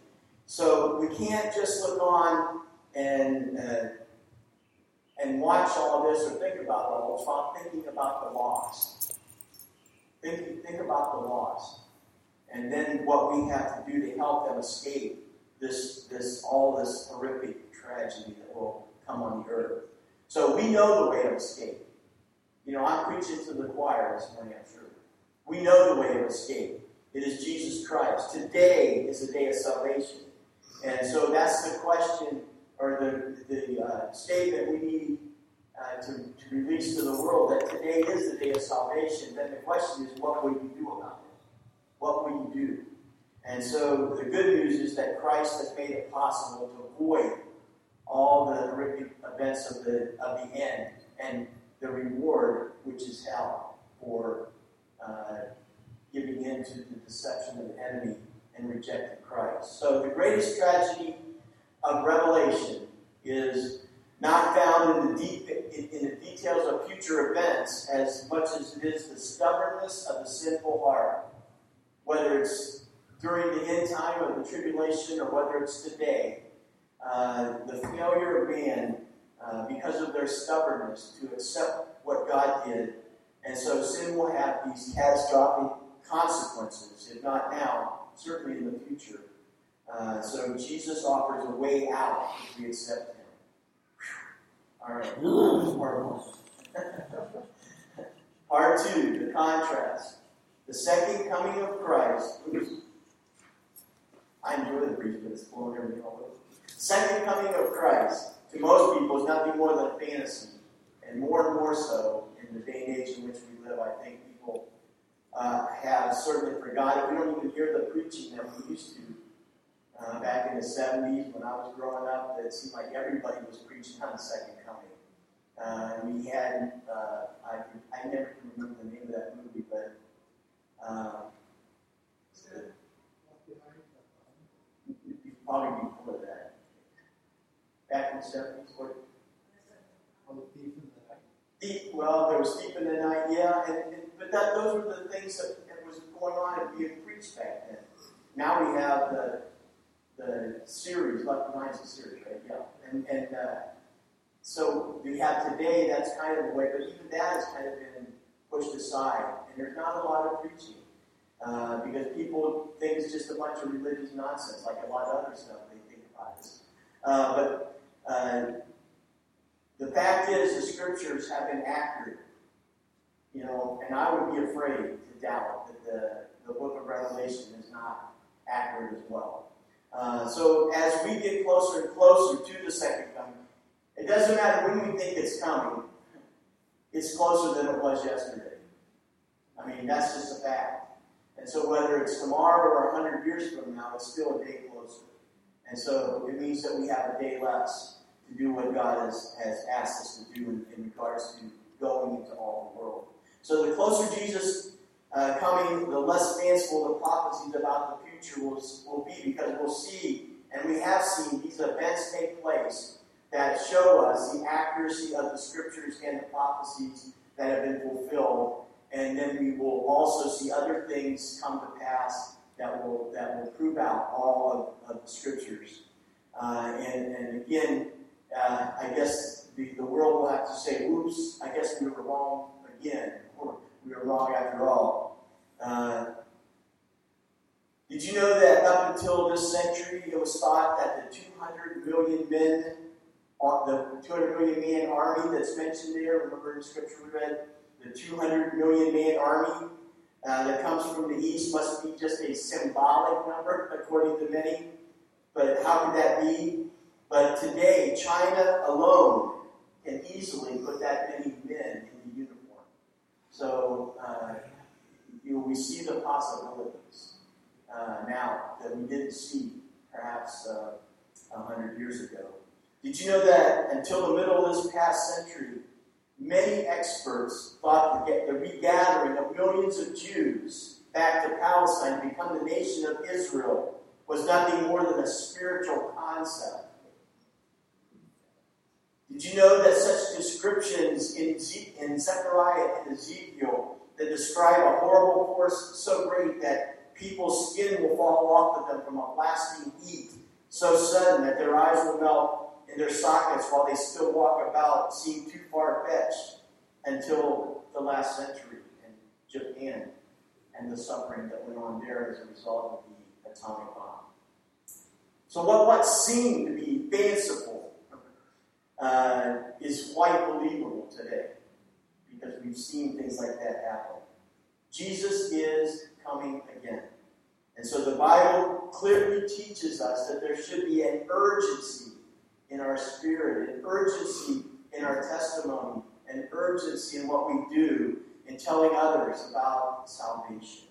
So 0.46 1.00
we 1.00 1.16
can't 1.16 1.54
just 1.56 1.82
look 1.82 2.02
on 2.02 2.62
and 2.94 3.58
uh, 3.58 3.88
and 5.24 5.40
watch 5.40 5.70
all 5.78 6.12
this 6.12 6.24
or 6.24 6.40
think 6.40 6.62
about 6.62 6.86
all 6.86 7.16
this 7.16 7.26
while 7.26 7.56
thinking 7.56 7.88
about 7.88 8.24
the 8.24 8.38
lost. 8.38 9.18
Think, 10.22 10.64
think 10.66 10.80
about 10.82 11.14
the 11.14 11.28
lost. 11.28 11.80
And 12.54 12.72
then 12.72 13.06
what 13.06 13.36
we 13.36 13.50
have 13.50 13.86
to 13.86 13.92
do 13.92 14.02
to 14.02 14.18
help 14.18 14.48
them 14.48 14.58
escape 14.58 15.24
this, 15.60 16.06
this 16.06 16.44
all 16.44 16.76
this 16.76 17.08
horrific 17.12 17.71
tragedy 17.82 18.36
that 18.40 18.56
will 18.56 18.88
come 19.08 19.24
on 19.24 19.44
the 19.44 19.50
earth. 19.50 19.84
So 20.28 20.56
we 20.56 20.70
know 20.70 21.06
the 21.06 21.12
way 21.12 21.28
of 21.28 21.34
escape. 21.34 21.80
You 22.66 22.74
know, 22.74 22.86
I'm 22.86 23.06
preaching 23.06 23.44
to 23.46 23.54
the 23.54 23.70
choir 23.70 24.18
this 24.18 24.32
morning, 24.36 24.54
I'm 24.58 24.72
sure. 24.72 24.84
We 25.46 25.62
know 25.62 25.96
the 25.96 26.02
way 26.02 26.22
of 26.22 26.30
escape. 26.30 26.80
It 27.14 27.24
is 27.24 27.44
Jesus 27.44 27.88
Christ. 27.88 28.34
Today 28.34 29.06
is 29.10 29.26
the 29.26 29.34
day 29.34 29.48
of 29.48 29.56
salvation. 29.56 30.22
And 30.86 31.06
so 31.06 31.32
that's 31.32 31.70
the 31.70 31.80
question 31.80 32.42
or 32.80 32.98
the, 33.50 33.56
the 33.56 33.82
uh, 33.84 34.12
statement 34.12 34.72
we 34.72 34.88
need 34.88 35.18
uh, 35.80 36.02
to, 36.02 36.14
to 36.14 36.56
release 36.56 36.96
to 36.96 37.04
the 37.04 37.12
world 37.12 37.52
that 37.52 37.70
today 37.70 38.00
is 38.00 38.32
the 38.32 38.38
day 38.38 38.52
of 38.52 38.62
salvation. 38.62 39.36
Then 39.36 39.52
the 39.52 39.58
question 39.58 40.08
is, 40.08 40.20
what 40.20 40.44
will 40.44 40.54
you 40.54 40.72
do 40.78 40.92
about 40.92 41.24
it? 41.24 41.32
What 42.00 42.24
will 42.24 42.40
you 42.40 42.52
do? 42.54 42.78
And 43.44 43.64
so 43.64 44.16
the 44.18 44.24
good 44.24 44.46
news 44.46 44.80
is 44.80 44.96
that 44.96 45.20
Christ 45.20 45.58
has 45.58 45.74
made 45.78 45.92
it 45.92 46.12
possible 46.12 46.68
to 46.68 47.04
avoid 47.04 47.34
all 48.08 48.46
the 48.46 48.56
horrific 48.56 49.16
events 49.34 49.72
of 49.72 49.86
the 49.86 50.14
of 50.20 50.40
the 50.40 50.62
end 50.62 50.92
and 51.24 51.48
the 51.80 51.88
reward, 51.88 52.74
which 52.84 53.02
is 53.04 53.26
hell, 53.26 53.80
for 54.00 54.50
uh, 55.06 55.54
giving 56.14 56.46
in 56.46 56.64
to 56.64 56.74
the 56.80 56.96
deception 57.06 57.60
of 57.60 57.68
the 57.70 57.84
enemy 57.84 58.16
and 58.58 58.70
rejecting 58.70 59.24
Christ. 59.24 59.80
So 59.80 60.02
the 60.02 60.10
greatest 60.10 60.58
tragedy 60.58 61.16
of 61.84 62.04
Revelation 62.04 62.88
is 63.24 63.86
not 64.20 64.56
found 64.56 65.10
in 65.10 65.16
the, 65.16 65.78
in, 65.78 65.90
in 65.90 66.10
the 66.10 66.16
details 66.16 66.72
of 66.72 66.86
future 66.88 67.32
events 67.32 67.90
as 67.92 68.28
much 68.32 68.50
as 68.60 68.78
it 68.78 68.84
is 68.84 69.08
the 69.08 69.20
stubbornness 69.20 70.06
of 70.06 70.24
the 70.24 70.30
sinful 70.30 70.84
heart. 70.86 71.26
Whether 72.04 72.42
it's 72.42 72.86
during 73.20 73.58
the 73.58 73.68
end 73.68 73.90
time 73.90 74.22
of 74.24 74.36
the 74.38 74.50
tribulation 74.50 75.20
or 75.20 75.26
whether 75.32 75.64
it's 75.64 75.82
today, 75.82 76.44
uh, 77.06 77.54
the 77.66 77.78
failure 77.78 78.44
of 78.44 78.50
man 78.50 78.98
uh, 79.44 79.68
because 79.68 80.02
of 80.02 80.14
their 80.14 80.28
stubbornness 80.28 81.18
to 81.20 81.28
accept 81.34 82.00
what 82.04 82.28
God 82.28 82.66
did. 82.66 82.94
And 83.44 83.58
so 83.58 83.84
sin 83.84 84.16
will 84.16 84.32
have 84.32 84.60
these 84.66 84.94
catastrophic 84.96 85.72
consequences, 86.08 87.12
if 87.16 87.24
not 87.24 87.52
now, 87.52 88.02
certainly 88.16 88.58
in 88.58 88.66
the 88.66 88.80
future. 88.80 89.22
Uh, 89.92 90.22
so 90.22 90.56
Jesus 90.56 91.04
offers 91.06 91.44
a 91.46 91.52
way 91.52 91.90
out 91.90 92.30
if 92.44 92.60
we 92.60 92.68
accept 92.68 93.16
Him. 93.16 93.26
All 94.88 94.96
right. 94.96 95.22
Part 98.50 98.80
two, 98.86 99.26
the 99.26 99.34
contrast. 99.34 100.18
The 100.68 100.74
second 100.74 101.30
coming 101.30 101.62
of 101.62 101.82
Christ. 101.82 102.40
I 104.44 104.56
enjoy 104.56 104.88
the 104.88 104.94
preach, 104.94 105.18
but 105.24 105.34
it's 105.34 105.44
blowing 105.44 105.78
everything 105.78 106.02
all 106.04 106.20
over. 106.24 106.41
Second 106.82 107.26
coming 107.26 107.54
of 107.54 107.74
Christ 107.74 108.32
to 108.52 108.60
most 108.60 108.98
people 108.98 109.22
is 109.22 109.28
nothing 109.28 109.56
more 109.56 109.76
than 109.76 109.86
a 109.86 110.00
fantasy, 110.00 110.50
and 111.08 111.20
more 111.20 111.50
and 111.52 111.60
more 111.60 111.76
so 111.76 112.30
in 112.42 112.56
the 112.56 112.60
day 112.60 112.86
and 112.88 112.98
age 112.98 113.20
in 113.20 113.28
which 113.28 113.38
we 113.52 113.70
live. 113.70 113.78
I 113.78 114.04
think 114.04 114.18
people 114.28 114.68
uh, 115.32 115.68
have 115.84 116.16
certainly 116.16 116.60
forgotten. 116.60 117.14
We 117.14 117.22
don't 117.22 117.38
even 117.38 117.52
hear 117.52 117.78
the 117.78 117.86
preaching 117.92 118.36
that 118.36 118.46
we 118.48 118.72
used 118.72 118.96
to 118.96 119.02
uh, 120.04 120.22
back 120.22 120.50
in 120.50 120.56
the 120.58 120.66
70s 120.66 121.32
when 121.32 121.44
I 121.44 121.54
was 121.54 121.72
growing 121.76 122.10
up. 122.10 122.36
It 122.44 122.52
seemed 122.52 122.74
like 122.74 122.88
everybody 122.96 123.46
was 123.48 123.58
preaching 123.58 124.02
on 124.02 124.14
the 124.14 124.18
second 124.18 124.56
coming. 124.66 124.90
Uh, 125.64 126.00
we 126.04 126.32
had, 126.32 126.82
uh, 126.92 127.28
I, 127.46 127.58
I 127.96 128.08
never 128.08 128.34
can 128.42 128.52
remember 128.58 128.82
the 128.84 128.90
name 128.90 129.04
of 129.04 129.10
that 129.10 129.36
movie, 129.38 129.66
but 129.70 130.00
uh, 130.84 131.12
probably 135.46 135.90
before 135.90 136.18
that. 136.26 136.31
Back 137.92 138.14
in 138.14 138.18
the 138.20 138.24
70s, 138.24 138.72
what? 138.78 138.96
Thief 140.56 140.74
in 140.78 140.90
the 140.96 141.02
night. 141.10 141.20
Deep, 141.60 141.94
well, 141.94 142.30
there 142.30 142.40
was 142.40 142.56
deep 142.56 142.76
in 142.78 142.86
the 142.86 142.94
night, 142.94 143.26
yeah, 143.30 143.64
and, 143.68 143.94
and, 143.94 144.04
but 144.18 144.32
that 144.32 144.56
those 144.56 144.76
were 144.76 145.04
the 145.04 145.10
things 145.10 145.38
that, 145.38 145.68
that 145.68 145.86
was 145.86 146.00
going 146.18 146.34
on 146.34 146.68
and 146.68 146.78
being 146.78 147.02
preached 147.06 147.36
back 147.36 147.68
then. 147.68 147.80
Now 148.36 148.72
we 148.72 148.80
have 148.80 149.12
the 149.12 149.42
the 150.18 150.62
series, 150.66 151.26
Left 151.26 151.52
Behind's 151.52 151.82
a 151.82 151.88
series, 151.88 152.24
right? 152.26 152.42
Yeah, 152.48 152.90
and 152.90 153.06
and 153.08 153.28
uh, 153.36 153.56
so 154.42 155.02
we 155.04 155.20
have 155.20 155.52
today. 155.52 155.90
That's 155.90 156.12
kind 156.20 156.40
of 156.40 156.46
the 156.46 156.52
way, 156.52 156.70
but 156.72 156.82
even 156.88 157.10
that 157.12 157.34
has 157.34 157.46
kind 157.54 157.68
of 157.68 157.74
been 157.80 158.08
pushed 158.50 158.74
aside, 158.74 159.26
and 159.50 159.58
there's 159.58 159.76
not 159.76 159.98
a 159.98 160.08
lot 160.08 160.28
of 160.28 160.42
preaching 160.42 160.76
uh, 161.46 161.78
because 161.86 162.08
people 162.16 162.74
think 162.80 162.98
it's 162.98 163.12
just 163.12 163.32
a 163.32 163.36
bunch 163.36 163.62
of 163.64 163.72
religious 163.74 164.14
nonsense, 164.14 164.64
like 164.66 164.78
a 164.88 164.90
lot 164.90 165.08
of 165.08 165.26
other 165.26 165.36
stuff 165.36 165.58
they 165.70 165.94
think 165.94 166.06
about 166.14 166.38
this. 166.38 166.60
Uh, 167.04 167.36
but 167.36 167.81
uh, 168.08 168.46
the 169.80 169.88
fact 169.88 170.30
is, 170.30 170.56
the 170.56 170.62
scriptures 170.62 171.30
have 171.30 171.52
been 171.52 171.64
accurate. 171.66 172.20
You 173.34 173.46
know, 173.46 173.82
and 173.86 173.96
I 173.96 174.14
would 174.14 174.36
be 174.36 174.44
afraid 174.44 174.78
to 174.78 175.22
doubt 175.22 175.68
that 175.68 175.86
the, 175.86 176.26
the 176.48 176.60
book 176.60 176.78
of 176.80 176.86
Revelation 176.86 177.56
is 177.60 177.72
not 177.72 178.14
accurate 178.48 178.94
as 178.94 179.10
well. 179.10 179.48
Uh, 179.94 180.28
so 180.28 180.72
as 180.76 180.94
we 181.06 181.20
get 181.20 181.46
closer 181.46 181.82
and 181.82 181.98
closer 181.98 182.44
to 182.44 182.66
the 182.66 182.72
second 182.72 183.14
coming, 183.16 183.34
it 183.98 184.08
doesn't 184.08 184.36
matter 184.36 184.68
when 184.68 184.92
we 184.92 184.98
think 184.98 185.18
it's 185.18 185.42
coming, 185.42 185.84
it's 186.94 187.16
closer 187.16 187.62
than 187.62 187.74
it 187.74 187.82
was 187.82 188.06
yesterday. 188.06 188.56
I 189.62 189.68
mean, 189.68 189.86
that's 189.86 190.14
just 190.14 190.40
a 190.40 190.42
fact. 190.44 191.00
And 191.38 191.48
so 191.48 191.70
whether 191.70 192.02
it's 192.02 192.22
tomorrow 192.22 192.70
or 192.70 192.94
100 192.94 193.26
years 193.26 193.54
from 193.54 193.76
now, 193.76 193.94
it's 193.96 194.12
still 194.12 194.40
a 194.40 194.46
day. 194.46 194.62
And 195.72 195.80
so 195.80 196.28
it 196.30 196.40
means 196.40 196.62
that 196.64 196.78
we 196.78 196.88
have 196.90 197.16
a 197.16 197.22
day 197.22 197.40
less 197.42 198.00
to 198.28 198.38
do 198.38 198.52
what 198.52 198.74
God 198.74 199.06
has, 199.06 199.38
has 199.42 199.66
asked 199.72 200.02
us 200.02 200.18
to 200.18 200.34
do 200.38 200.50
in, 200.50 200.66
in 200.76 200.84
regards 200.84 201.36
to 201.36 201.46
going 201.80 202.18
into 202.18 202.34
all 202.34 202.74
the 202.74 202.80
world. 202.80 203.08
So 203.42 203.66
the 203.66 203.74
closer 203.74 204.14
Jesus 204.20 204.74
uh, 205.14 205.38
coming, 205.40 205.90
the 205.90 205.98
less 205.98 206.42
fanciful 206.42 206.90
the 206.90 206.94
prophecies 206.96 207.56
about 207.56 208.04
the 208.04 208.12
future 208.12 208.42
will, 208.42 208.62
will 208.86 209.06
be 209.06 209.32
because 209.32 209.56
we'll 209.58 209.74
see, 209.74 210.32
and 210.52 210.70
we 210.70 210.82
have 210.82 211.04
seen 211.04 211.42
these 211.42 211.62
events 211.62 212.14
take 212.20 212.42
place 212.42 212.98
that 213.32 213.58
show 213.72 214.06
us 214.06 214.34
the 214.34 214.46
accuracy 214.46 215.16
of 215.16 215.32
the 215.32 215.38
scriptures 215.38 216.02
and 216.06 216.20
the 216.20 216.26
prophecies 216.26 217.14
that 217.38 217.48
have 217.48 217.64
been 217.64 217.80
fulfilled. 217.80 218.66
And 218.92 219.18
then 219.18 219.40
we 219.40 219.54
will 219.54 219.86
also 219.88 220.30
see 220.30 220.52
other 220.52 220.86
things 220.90 221.40
come 221.42 221.62
to 221.62 221.68
pass 221.80 222.36
that 222.62 222.84
will 222.84 223.12
that 223.14 223.38
will 223.38 223.52
prove 223.52 223.78
out 223.78 224.12
all 224.16 224.78
of, 224.88 224.96
of 224.96 225.04
the 225.04 225.12
scriptures. 225.12 225.84
Uh, 226.40 226.78
and, 226.80 227.16
and 227.16 227.42
again, 227.42 227.92
uh, 228.38 228.70
I 228.80 228.94
guess 228.96 229.48
the, 229.58 229.74
the 229.76 229.86
world 229.86 230.22
will 230.22 230.30
have 230.30 230.48
to 230.48 230.56
say, 230.56 230.86
oops, 230.86 231.40
I 231.44 231.50
guess 231.50 231.76
we 231.82 231.88
were 231.88 232.04
wrong 232.04 232.52
again. 232.80 233.14
Or 233.38 233.58
we 233.86 233.94
were 233.94 234.04
wrong 234.06 234.34
after 234.38 234.70
all. 234.70 235.28
Uh, 235.64 236.06
did 237.90 238.04
you 238.04 238.14
know 238.14 238.40
that 238.40 238.64
up 238.64 238.96
until 238.96 239.30
this 239.30 239.52
century, 239.52 240.04
it 240.08 240.18
was 240.18 240.40
thought 240.40 240.78
that 240.78 241.12
the 241.12 241.16
200 241.16 241.86
million 241.86 242.30
men, 242.30 242.76
uh, 243.44 243.66
the 243.66 244.02
200 244.08 244.40
million 244.40 244.62
man 244.62 244.90
army 244.90 245.38
that's 245.38 245.58
mentioned 245.58 245.96
there, 245.96 246.20
remember 246.20 246.54
in 246.54 246.60
the 246.60 246.64
scripture 246.64 246.96
we 247.04 247.20
read, 247.20 247.40
the 247.84 247.92
200 247.92 248.54
million 248.54 248.94
man 248.94 249.20
army 249.20 249.68
uh, 250.28 250.44
that 250.48 250.62
comes 250.62 250.94
from 250.94 251.12
the 251.12 251.18
east 251.18 251.54
must 251.54 251.84
be 251.84 251.94
just 252.00 252.22
a 252.22 252.34
symbolic 252.36 253.28
number, 253.28 253.82
according 253.82 254.26
to 254.26 254.32
many. 254.32 254.68
But 255.34 255.60
how 255.64 255.86
could 255.86 255.96
that 255.96 256.22
be? 256.22 256.66
But 257.10 257.40
today, 257.42 257.98
China 258.02 258.62
alone 258.68 259.46
can 259.84 260.02
easily 260.14 260.58
put 260.60 260.80
that 260.82 261.10
many 261.10 261.36
men 261.48 261.88
in 261.92 262.12
the 262.12 262.18
uniform. 262.18 262.66
So 263.32 263.96
uh, 264.06 264.36
you 265.24 265.34
know, 265.34 265.40
we 265.40 265.56
see 265.56 265.84
the 265.84 265.96
possibilities 266.02 267.16
uh, 267.74 267.98
now 268.08 268.54
that 268.62 268.78
we 268.78 268.88
didn't 268.88 269.14
see 269.14 269.52
perhaps 269.94 270.48
uh, 270.48 270.74
a 271.36 271.42
hundred 271.42 271.80
years 271.80 272.02
ago. 272.02 272.28
Did 272.84 273.00
you 273.00 273.08
know 273.08 273.26
that 273.26 273.72
until 273.72 274.08
the 274.08 274.16
middle 274.16 274.46
of 274.46 274.56
this 274.56 274.74
past 274.74 275.16
century, 275.16 275.60
many 276.22 276.68
experts 276.68 277.58
thought 277.62 278.06
that 278.06 278.28
the 278.28 278.34
regathering 278.34 279.18
of 279.18 279.36
millions 279.36 279.80
of 279.80 279.98
Jews 279.98 280.82
back 280.94 281.24
to 281.24 281.38
Palestine 281.38 282.02
to 282.02 282.10
become 282.10 282.38
the 282.38 282.46
nation 282.46 282.86
of 282.86 282.98
Israel 283.12 283.82
was 284.08 284.26
nothing 284.26 284.68
more 284.68 284.84
than 284.84 285.04
a 285.04 285.08
spiritual 285.08 285.94
concept. 285.98 286.68
Did 289.12 289.26
you 289.26 289.36
know 289.36 289.64
that 289.64 289.76
such 289.76 290.18
descriptions 290.18 291.16
in, 291.16 291.40
Ze- 291.40 291.74
in 291.80 292.00
Zechariah 292.00 292.82
and 292.82 292.94
Ezekiel 292.94 293.78
that 293.98 294.10
describe 294.10 294.62
a 294.62 294.80
horrible 294.80 295.34
force 295.36 295.82
so 295.84 296.08
great 296.10 296.42
that 296.42 296.94
people's 296.96 297.54
skin 297.54 297.82
will 297.82 297.98
fall 297.98 298.32
off 298.34 298.58
of 298.58 298.68
them 298.68 298.86
from 298.86 298.98
a 298.98 299.14
blasting 299.16 299.72
heat 299.84 300.12
so 300.50 300.78
sudden 300.78 301.26
that 301.26 301.38
their 301.38 301.58
eyes 301.58 301.84
will 301.86 302.00
melt 302.00 302.51
in 302.72 302.80
their 302.80 302.90
sockets 302.90 303.48
while 303.50 303.66
they 303.68 303.76
still 303.76 304.14
walk 304.14 304.48
about 304.50 304.94
seem 304.94 305.30
too 305.30 305.42
far 305.52 305.86
fetched 305.88 306.42
until 306.86 307.64
the 307.74 307.80
last 307.80 308.18
century 308.18 308.60
in 308.86 308.94
Japan 309.30 309.90
and 310.58 310.72
the 310.72 310.78
suffering 310.78 311.30
that 311.30 311.48
went 311.48 311.60
on 311.60 311.82
there 311.82 312.12
as 312.12 312.20
a 312.20 312.32
result 312.32 312.84
of 312.84 312.90
the 312.90 313.32
atomic 313.32 313.74
bomb. 313.76 314.00
So, 315.28 315.44
what, 315.44 315.68
what 315.68 315.86
seemed 315.86 316.48
to 316.48 316.54
be 316.54 316.90
fanciful 316.92 317.74
uh, 318.80 319.36
is 319.60 319.92
quite 319.94 320.28
believable 320.28 320.90
today 320.96 321.28
because 322.10 322.36
we've 322.44 322.58
seen 322.58 322.98
things 322.98 323.18
like 323.18 323.40
that 323.40 323.64
happen. 323.70 324.02
Jesus 324.72 325.32
is 325.32 325.90
coming 326.06 326.42
again. 326.58 326.84
And 327.58 327.66
so 327.66 327.84
the 327.84 327.96
Bible 327.96 328.70
clearly 328.72 329.28
teaches 329.28 329.82
us 329.82 330.08
that 330.08 330.22
there 330.22 330.42
should 330.42 330.66
be 330.66 330.82
an 330.82 331.02
urgency 331.10 331.92
in 332.52 332.60
our 332.60 332.78
spirit, 332.78 333.50
an 333.50 333.62
urgency 333.66 334.44
in 334.78 334.84
our 334.84 335.02
testimony, 335.02 335.82
an 336.08 336.28
urgency 336.32 336.98
in 336.98 337.08
what 337.08 337.28
we 337.28 337.56
do 337.56 337.98
in 338.28 338.38
telling 338.38 338.72
others 338.76 339.28
about 339.32 339.90
salvation, 339.90 340.68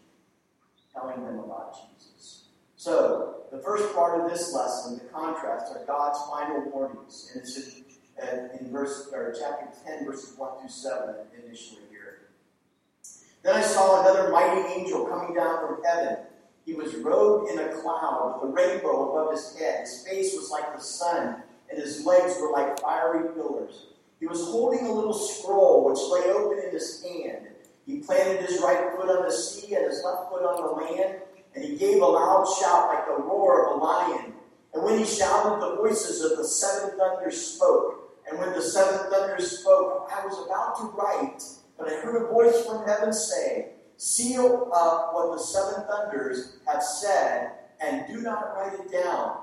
telling 0.93 1.25
them 1.25 1.39
about 1.41 1.75
Jesus. 1.75 2.45
So, 2.77 3.41
the 3.51 3.59
first 3.59 3.95
part 3.95 4.21
of 4.21 4.31
this 4.31 4.55
lesson, 4.55 4.99
the 4.99 5.05
contrast, 5.13 5.73
are 5.73 5.85
God's 5.87 6.19
final 6.31 6.71
warnings. 6.71 7.31
And 7.35 7.43
it's 7.43 7.57
in, 7.57 7.85
uh, 8.23 8.59
in 8.59 8.71
verse, 8.71 9.11
or 9.13 9.35
chapter 9.39 9.67
10, 9.85 10.07
verses 10.07 10.37
1 10.39 10.61
through 10.61 10.69
7 10.69 11.15
initially 11.45 11.83
here. 11.91 12.29
Then 13.43 13.57
I 13.57 13.63
saw 13.63 14.01
another 14.01 14.31
mighty 14.31 14.61
angel 14.73 15.07
coming 15.07 15.35
down 15.35 15.67
from 15.67 15.83
heaven. 15.85 16.19
He 16.65 16.75
was 16.75 16.95
robed 16.97 17.51
in 17.51 17.59
a 17.59 17.69
cloud 17.69 18.41
with 18.41 18.51
a 18.51 18.53
rainbow 18.53 19.11
above 19.11 19.33
his 19.33 19.57
head. 19.59 19.81
His 19.81 20.07
face 20.07 20.35
was 20.37 20.51
like 20.51 20.75
the 20.75 20.83
sun, 20.83 21.43
and 21.71 21.81
his 21.81 22.05
legs 22.05 22.35
were 22.41 22.51
like 22.51 22.81
fiery 22.81 23.33
pillars. 23.35 23.87
He 24.19 24.27
was 24.27 24.45
holding 24.45 24.87
a 24.87 24.93
little 24.93 25.15
scroll 25.15 25.85
which 25.85 25.99
lay 26.11 26.31
open 26.33 26.59
in 26.65 26.73
his 26.73 27.03
hand. 27.03 27.49
He 27.87 27.99
planted 28.01 28.47
his 28.47 28.61
right 28.61 28.91
foot 28.95 29.09
on 29.09 29.25
the 29.25 29.33
sea 29.33 29.75
and 29.75 29.87
his 29.87 30.03
left 30.05 30.31
foot 30.31 30.45
on 30.45 30.63
the 30.63 30.85
land, 30.85 31.21
and 31.55 31.65
he 31.65 31.77
gave 31.77 32.03
a 32.03 32.07
loud 32.07 32.47
shout 32.61 32.89
like 32.89 33.07
the 33.07 33.23
roar 33.23 33.67
of 33.67 33.81
a 33.81 33.85
lion. 33.85 34.35
And 34.75 34.85
when 34.85 34.99
he 34.99 35.05
shouted, 35.05 35.61
the 35.61 35.77
voices 35.77 36.23
of 36.23 36.37
the 36.37 36.45
seven 36.45 36.97
thunders 36.99 37.41
spoke. 37.41 38.21
And 38.29 38.39
when 38.39 38.53
the 38.53 38.63
seven 38.63 39.11
thunders 39.11 39.61
spoke, 39.61 40.09
I 40.15 40.25
was 40.25 40.47
about 40.47 40.77
to 40.79 40.85
write, 40.97 41.43
but 41.77 41.89
I 41.89 41.97
heard 41.97 42.23
a 42.23 42.27
voice 42.27 42.65
from 42.65 42.87
heaven 42.87 43.13
say, 43.13 43.71
Seal 43.97 44.71
up 44.73 45.11
what 45.13 45.37
the 45.37 45.43
seven 45.43 45.85
thunders 45.87 46.59
have 46.67 46.83
said, 46.83 47.53
and 47.81 48.07
do 48.07 48.23
not 48.23 48.55
write 48.55 48.75
it 48.75 48.93
down. 48.93 49.39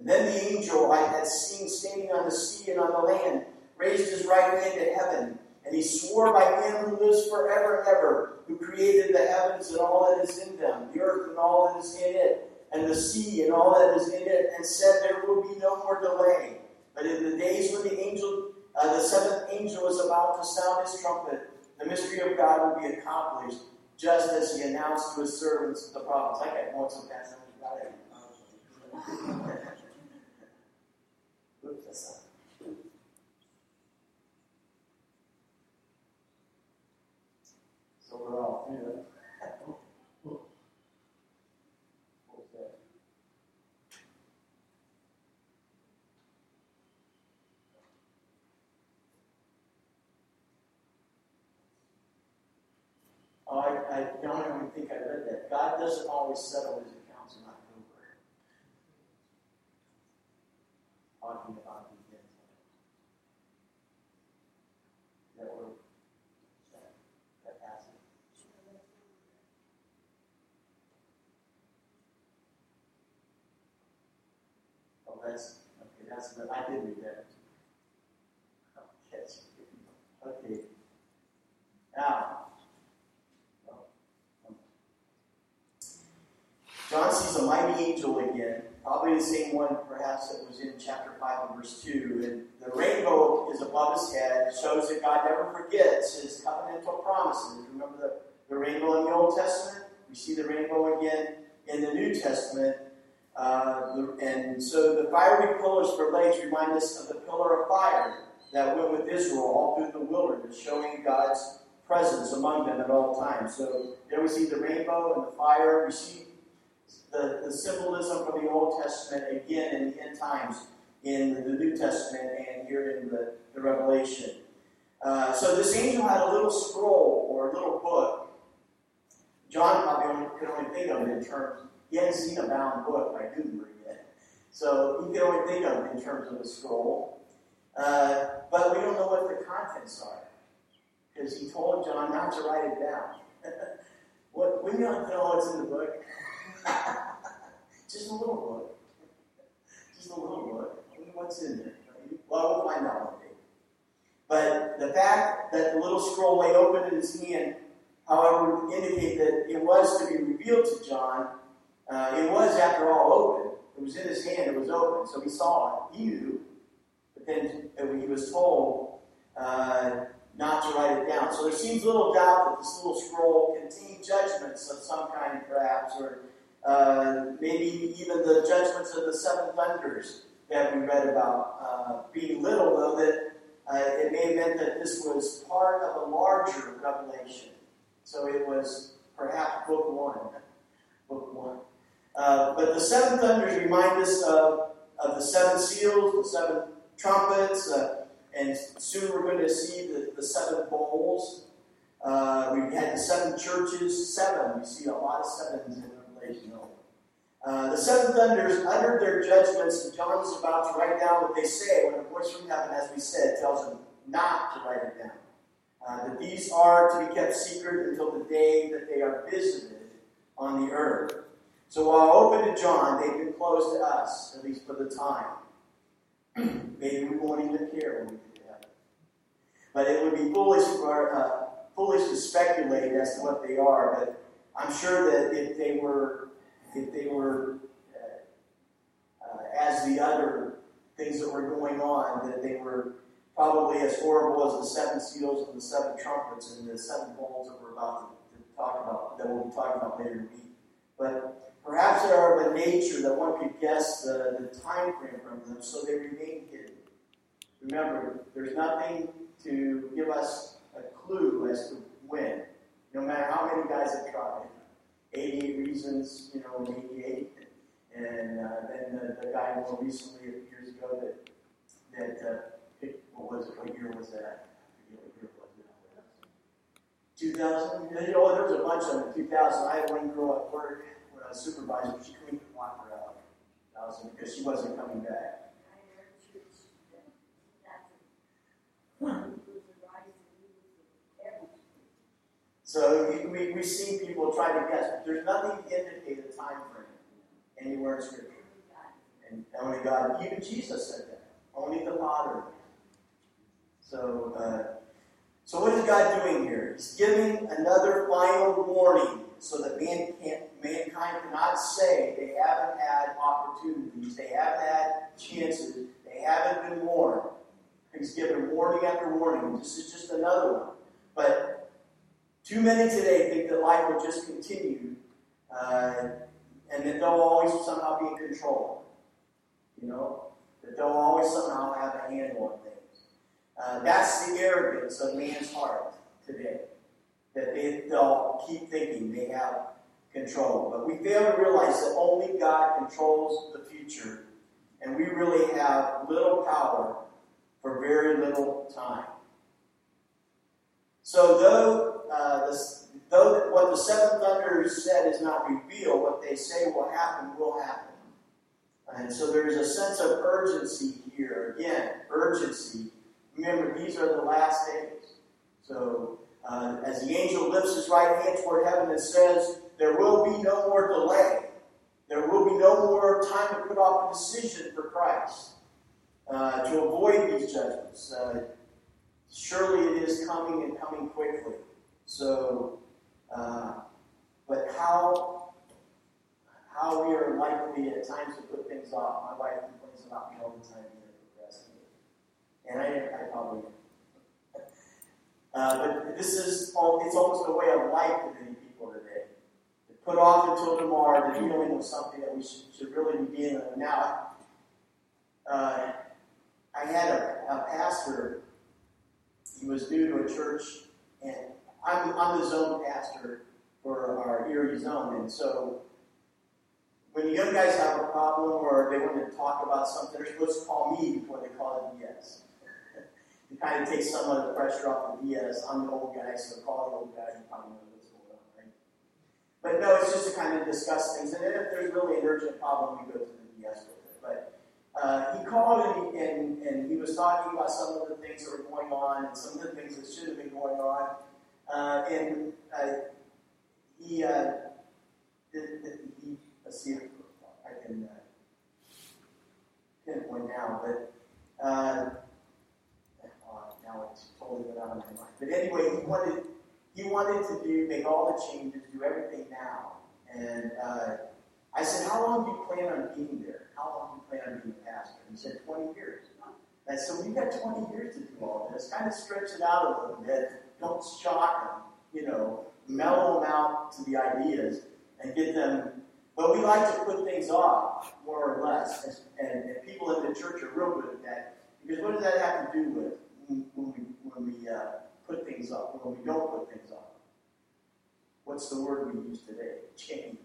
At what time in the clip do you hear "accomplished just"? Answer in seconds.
22.94-24.32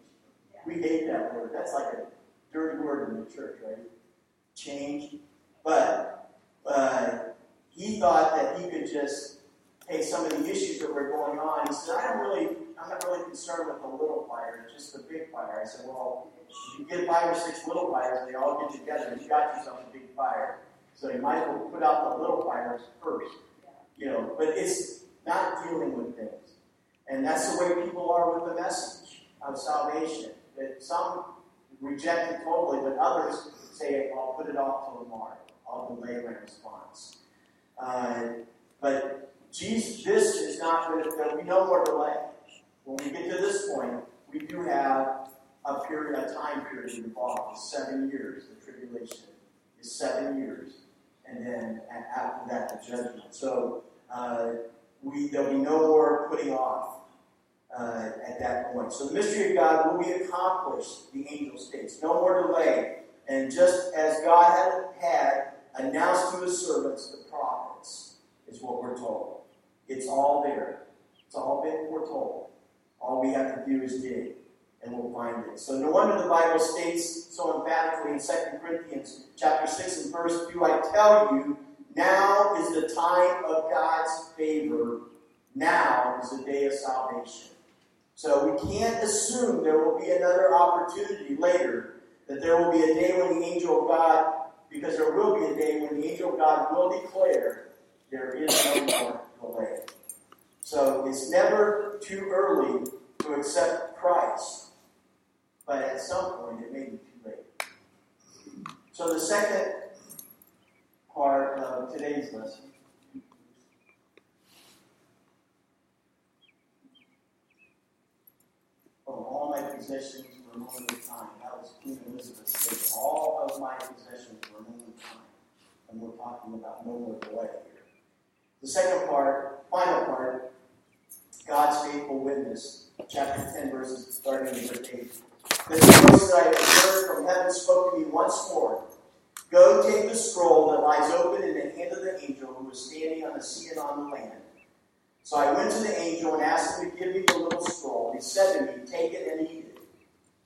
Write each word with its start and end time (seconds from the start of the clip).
We 0.66 0.76
hate 0.76 1.08
that 1.08 1.34
word. 1.34 1.52
That's 1.54 1.74
like 1.74 1.94
a 1.94 2.06
dirty 2.52 2.80
word 2.80 3.10
in 3.10 3.24
the 3.24 3.32
church, 3.32 3.60
right? 3.66 3.78
Change. 4.56 5.18
But 5.64 6.32
uh, 6.66 7.20
he 7.70 8.00
thought 8.00 8.36
that 8.36 8.60
he 8.60 8.70
could 8.70 8.92
just 8.92 9.40
take 9.88 10.04
some 10.04 10.26
of 10.26 10.32
the 10.32 10.50
issues 10.50 10.80
that 10.80 10.94
were 10.94 11.10
going 11.10 11.40
on. 11.40 11.68
He 11.68 11.74
said, 11.74 11.96
I 11.96 12.14
don't 12.14 12.20
really, 12.20 12.48
I'm 12.82 12.90
not 12.90 13.04
really 13.06 13.24
concerned 13.24 13.68
with 13.68 13.82
the 13.82 13.88
little 13.88 14.26
fire, 14.28 14.68
just 14.74 14.94
the 14.94 15.04
big 15.04 15.32
fire. 15.32 15.62
I 15.64 15.68
said, 15.68 15.86
well, 15.88 16.28
if 16.50 16.80
you 16.80 16.86
get 16.86 17.08
five 17.08 17.36
or 17.36 17.40
six 17.40 17.68
little 17.68 17.92
fires 17.92 18.20
and 18.22 18.30
they 18.30 18.36
all 18.36 18.60
get 18.60 18.80
together, 18.80 19.10
and 19.12 19.22
you 19.22 19.30
got 19.30 19.56
yourself 19.56 19.80
a 19.88 19.92
big 19.92 20.14
fire. 20.16 20.60
So 20.96 21.12
you 21.12 21.22
might 21.22 21.42
as 21.42 21.48
well 21.48 21.70
put 21.72 21.84
out 21.84 22.16
the 22.16 22.22
little 22.22 22.44
fires 22.44 22.82
first. 23.04 23.36
You 23.98 24.08
know, 24.08 24.36
but 24.38 24.50
it's 24.50 25.04
not 25.26 25.64
dealing 25.64 25.98
with 25.98 26.16
things. 26.16 26.32
And 27.08 27.26
that's 27.26 27.56
the 27.56 27.64
way 27.64 27.86
people 27.86 28.12
are 28.12 28.40
with 28.40 28.56
the 28.56 28.62
message 28.62 29.24
of 29.42 29.58
salvation 29.58 30.32
that 30.58 30.82
some 30.82 31.26
reject 31.82 32.32
it 32.32 32.44
totally, 32.44 32.80
but 32.82 32.98
others 32.98 33.50
say, 33.72 34.12
I'll 34.16 34.34
put 34.34 34.48
it 34.48 34.58
off 34.58 34.86
till 34.86 35.04
tomorrow. 35.04 35.38
I'll 35.68 35.96
delay 35.96 36.24
my 36.24 36.32
response. 36.42 37.18
Uh, 37.78 38.24
but 38.82 39.34
Jesus, 39.52 40.04
this 40.04 40.36
is 40.36 40.60
not 40.60 40.88
going 40.88 41.04
to, 41.04 41.10
there'll 41.16 41.38
be 41.38 41.44
no 41.44 41.68
more 41.68 41.84
delay. 41.84 42.16
When 42.84 42.98
we 43.04 43.12
get 43.12 43.30
to 43.30 43.38
this 43.42 43.70
point, 43.74 43.96
we 44.32 44.40
do 44.40 44.64
have 44.64 45.30
a 45.66 45.80
period, 45.88 46.20
a 46.20 46.34
time 46.34 46.66
period 46.66 46.94
involved. 46.96 47.54
It's 47.54 47.72
seven 47.72 48.10
years. 48.10 48.44
The 48.48 48.72
tribulation 48.72 49.26
is 49.80 49.98
seven 49.98 50.38
years, 50.38 50.74
and 51.28 51.46
then 51.46 51.82
after 52.16 52.50
that, 52.50 52.70
the 52.70 52.88
judgment. 52.88 53.34
So 53.34 53.84
uh, 54.14 54.52
we 55.02 55.28
there'll 55.28 55.52
be 55.52 55.58
no 55.58 55.88
more 55.88 56.28
putting 56.30 56.54
off 56.54 57.00
uh, 57.78 58.10
at 58.26 58.40
that 58.40 58.74
point. 58.74 58.94
So 58.94 59.08
the 59.08 59.14
mystery 59.14 59.52
of 59.52 59.58
God 59.58 59.92
will 59.92 60.04
be 60.04 60.12
accomplished. 60.12 61.12
The 61.14 61.26
angel 61.30 61.58
states, 61.58 62.00
no 62.02 62.16
more 62.16 62.48
delay. 62.48 62.98
And 63.28 63.52
just 63.52 63.94
as 63.96 64.22
God 64.24 64.52
had, 64.52 64.86
had 65.02 65.44
announced 65.76 66.34
to 66.34 66.42
His 66.42 66.66
servants, 66.66 67.12
the 67.12 67.30
prophets, 67.30 68.16
is 68.48 68.62
what 68.62 68.82
we're 68.82 68.98
told. 68.98 69.42
It's 69.88 70.08
all 70.08 70.44
there. 70.44 70.84
It's 71.26 71.36
all 71.36 71.64
been 71.64 71.88
foretold. 71.90 72.50
All 73.00 73.22
we 73.22 73.34
have 73.34 73.56
to 73.56 73.72
do 73.72 73.84
is 73.84 74.02
dig 74.02 74.36
and 74.86 74.98
we'll 74.98 75.14
find 75.14 75.44
it. 75.52 75.60
So 75.60 75.78
no 75.80 75.90
wonder 75.90 76.22
the 76.22 76.30
Bible 76.30 76.60
states 76.60 77.36
so 77.36 77.62
emphatically 77.62 78.12
in 78.14 78.20
2 78.20 78.34
Corinthians 78.62 79.26
chapter 79.36 79.68
6 79.68 80.06
and 80.06 80.14
verse 80.14 80.48
2, 80.52 80.64
I 80.64 80.82
tell 80.94 81.34
you, 81.34 81.58
now 81.96 82.56
is 82.58 82.70
the 82.70 82.94
time 82.94 83.46
of 83.46 83.70
God's 83.72 84.30
favor. 84.38 85.02
Now 85.56 86.20
is 86.22 86.32
the 86.32 86.44
day 86.44 86.66
of 86.66 86.74
salvation. 86.74 87.52
So 88.16 88.52
we 88.52 88.72
can't 88.74 89.04
assume 89.04 89.64
there 89.64 89.80
will 89.80 90.00
be 90.00 90.10
another 90.12 90.54
opportunity 90.54 91.36
later, 91.36 91.96
that 92.28 92.42
there 92.42 92.58
will 92.58 92.72
be 92.72 92.82
a 92.82 92.94
day 92.94 93.20
when 93.20 93.40
the 93.40 93.46
angel 93.46 93.82
of 93.82 93.88
God, 93.88 94.34
because 94.70 94.98
there 94.98 95.12
will 95.12 95.36
be 95.36 95.46
a 95.46 95.56
day 95.56 95.80
when 95.82 96.00
the 96.00 96.08
angel 96.08 96.34
of 96.34 96.38
God 96.38 96.74
will 96.74 97.02
declare 97.02 97.68
there 98.12 98.34
is 98.34 98.66
no 98.66 98.86
more 98.86 99.22
delay. 99.42 99.80
So 100.62 101.06
it's 101.08 101.30
never 101.30 102.00
too 102.02 102.30
early 102.32 102.86
to 103.20 103.34
accept 103.34 103.98
Christ, 103.98 104.65
but 105.66 105.82
at 105.82 106.00
some 106.00 106.34
point 106.34 106.62
it 106.62 106.72
may 106.72 106.86
be 106.86 106.98
too 106.98 107.20
late. 107.26 107.68
So 108.92 109.14
the 109.14 109.20
second 109.20 109.74
part 111.14 111.60
of 111.60 111.92
today's 111.92 112.34
lesson 112.34 112.66
Oh, 119.08 119.14
all 119.14 119.50
my 119.56 119.62
possessions 119.62 120.26
were 120.48 120.56
a 120.56 120.58
moment 120.58 120.92
of 120.92 121.08
time. 121.08 121.28
That 121.42 121.58
was 121.60 121.74
Queen 121.82 122.00
Elizabeth 122.08 122.48
saying, 122.48 123.00
all 123.00 123.48
of 123.48 123.62
my 123.62 123.76
possessions 123.76 124.42
were 124.52 124.60
a 124.60 124.64
moment 124.64 124.96
of 124.96 125.04
time. 125.04 125.22
And 125.90 126.02
we're 126.02 126.18
talking 126.18 126.56
about 126.56 126.86
no 126.86 126.94
more 126.94 127.20
delay 127.20 127.50
here. 127.72 127.84
The 128.62 128.68
second 128.68 129.08
part, 129.08 129.64
final 129.70 130.06
part, 130.06 130.54
God's 131.48 131.92
faithful 131.92 132.20
witness, 132.20 132.88
chapter 133.08 133.44
10, 133.54 133.70
verses 133.70 134.16
starting 134.16 134.56
in 134.56 134.68
verse 134.68 134.90
8. 134.92 135.12
The 135.68 135.78
voice 135.78 136.30
that 136.30 136.44
I 136.44 136.46
have 136.50 136.84
heard 136.84 137.08
from 137.08 137.26
heaven 137.26 137.52
spoke 137.52 137.94
to 137.94 138.00
me 138.00 138.06
once 138.06 138.52
more. 138.54 138.84
Go 139.50 139.82
take 139.90 140.08
the 140.08 140.16
scroll 140.16 140.70
that 140.72 140.82
lies 140.82 141.12
open 141.12 141.42
in 141.42 141.56
the 141.56 141.76
hand 141.76 141.92
of 141.92 142.04
the 142.04 142.24
angel 142.24 142.54
who 142.54 142.66
was 142.66 142.86
standing 142.86 143.26
on 143.26 143.36
the 143.36 143.44
sea 143.44 143.70
and 143.70 143.80
on 143.80 144.04
the 144.04 144.16
land. 144.16 144.42
So 145.24 145.38
I 145.38 145.52
went 145.54 145.72
to 145.72 145.80
the 145.80 146.00
angel 146.00 146.36
and 146.36 146.44
asked 146.44 146.84
him 146.84 146.92
to 146.92 146.98
give 146.98 147.16
me 147.16 147.24
the 147.28 147.38
little 147.40 147.66
scroll. 147.66 148.12
He 148.14 148.22
said 148.22 148.60
to 148.60 148.78
me, 148.78 148.86
Take 148.86 149.14
it 149.14 149.28
and 149.28 149.50
eat 149.50 149.66
it. 149.74 149.80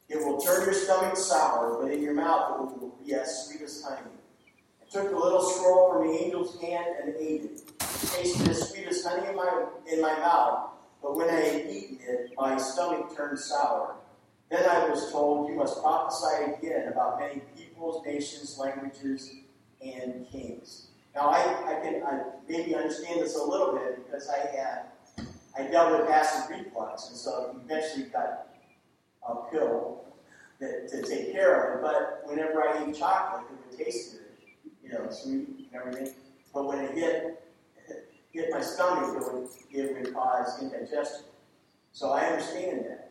It 0.07 0.26
will 0.26 0.39
turn 0.39 0.63
your 0.63 0.74
stomach 0.74 1.17
sour, 1.17 1.78
but 1.82 1.91
in 1.91 2.01
your 2.01 2.13
mouth 2.13 2.72
it 2.72 2.82
will 2.82 2.97
be 3.05 3.13
as 3.13 3.45
sweet 3.45 3.61
as 3.61 3.84
honey. 3.84 4.11
I 4.82 4.89
took 4.89 5.09
the 5.09 5.17
little 5.17 5.41
scroll 5.41 5.91
from 5.91 6.07
the 6.07 6.17
angel's 6.17 6.57
hand 6.61 6.95
and 7.03 7.13
ate 7.20 7.43
it. 7.43 7.61
It 7.82 8.09
tasted 8.13 8.47
as 8.47 8.70
sweet 8.70 8.88
as 8.88 9.03
honey 9.03 9.28
in 9.28 9.36
my, 9.36 9.65
in 9.91 10.01
my 10.01 10.17
mouth, 10.17 10.70
but 11.01 11.17
when 11.17 11.30
I 11.30 11.41
had 11.41 11.70
eaten 11.70 11.99
it, 12.07 12.32
my 12.38 12.55
stomach 12.57 13.13
turned 13.13 13.38
sour. 13.38 13.99
Then 14.50 14.68
I 14.68 14.89
was 14.89 15.12
told, 15.12 15.50
You 15.50 15.56
must 15.56 15.82
prophesy 15.82 16.54
again 16.54 16.88
about 16.88 17.20
many 17.20 17.41
peoples, 17.56 18.06
nations, 18.06 18.58
languages, 18.58 19.32
and 19.82 20.28
kings. 20.32 20.88
Now, 21.16 21.30
I, 21.30 21.39
I 21.39 21.82
can 21.82 22.04
I 22.04 22.22
maybe 22.47 22.76
understand 22.76 23.22
this 23.22 23.36
a 23.36 23.43
little 23.43 23.74
bit 23.74 24.06
because 24.06 24.30
I 24.30 24.39
had 24.56 24.86
I 25.58 25.64
dealt 25.70 26.00
with 26.00 26.10
acid 26.10 26.50
reflux, 26.50 27.10
and 27.10 27.18
so 27.18 27.56
eventually 27.64 28.06
got 28.06 28.47
a 29.28 29.36
pill 29.52 30.06
that, 30.60 30.88
to 30.89 31.02
take 31.02 31.32
care 31.32 31.74
of 31.74 31.78
it. 31.78 31.82
But 31.82 32.22
whenever 32.26 32.64
I 32.64 32.88
eat 32.88 32.95
chocolate, 32.95 33.45
it 33.52 33.78
would 33.78 33.86
taste 33.86 34.14
good, 34.14 34.72
you 34.84 34.89
know, 34.93 35.10
sweet 35.10 35.47
and 35.47 35.68
everything. 35.74 36.14
But 36.54 36.66
when 36.66 36.80
it 36.80 36.91
hit 36.91 37.43
hit 38.32 38.52
my 38.52 38.62
stomach, 38.62 39.16
it 39.16 39.34
would 39.34 39.50
it 39.72 40.06
would 40.06 40.14
cause 40.14 40.62
indigestion. 40.62 41.26
So 41.91 42.12
I 42.12 42.26
understand 42.26 42.86
that 42.86 43.09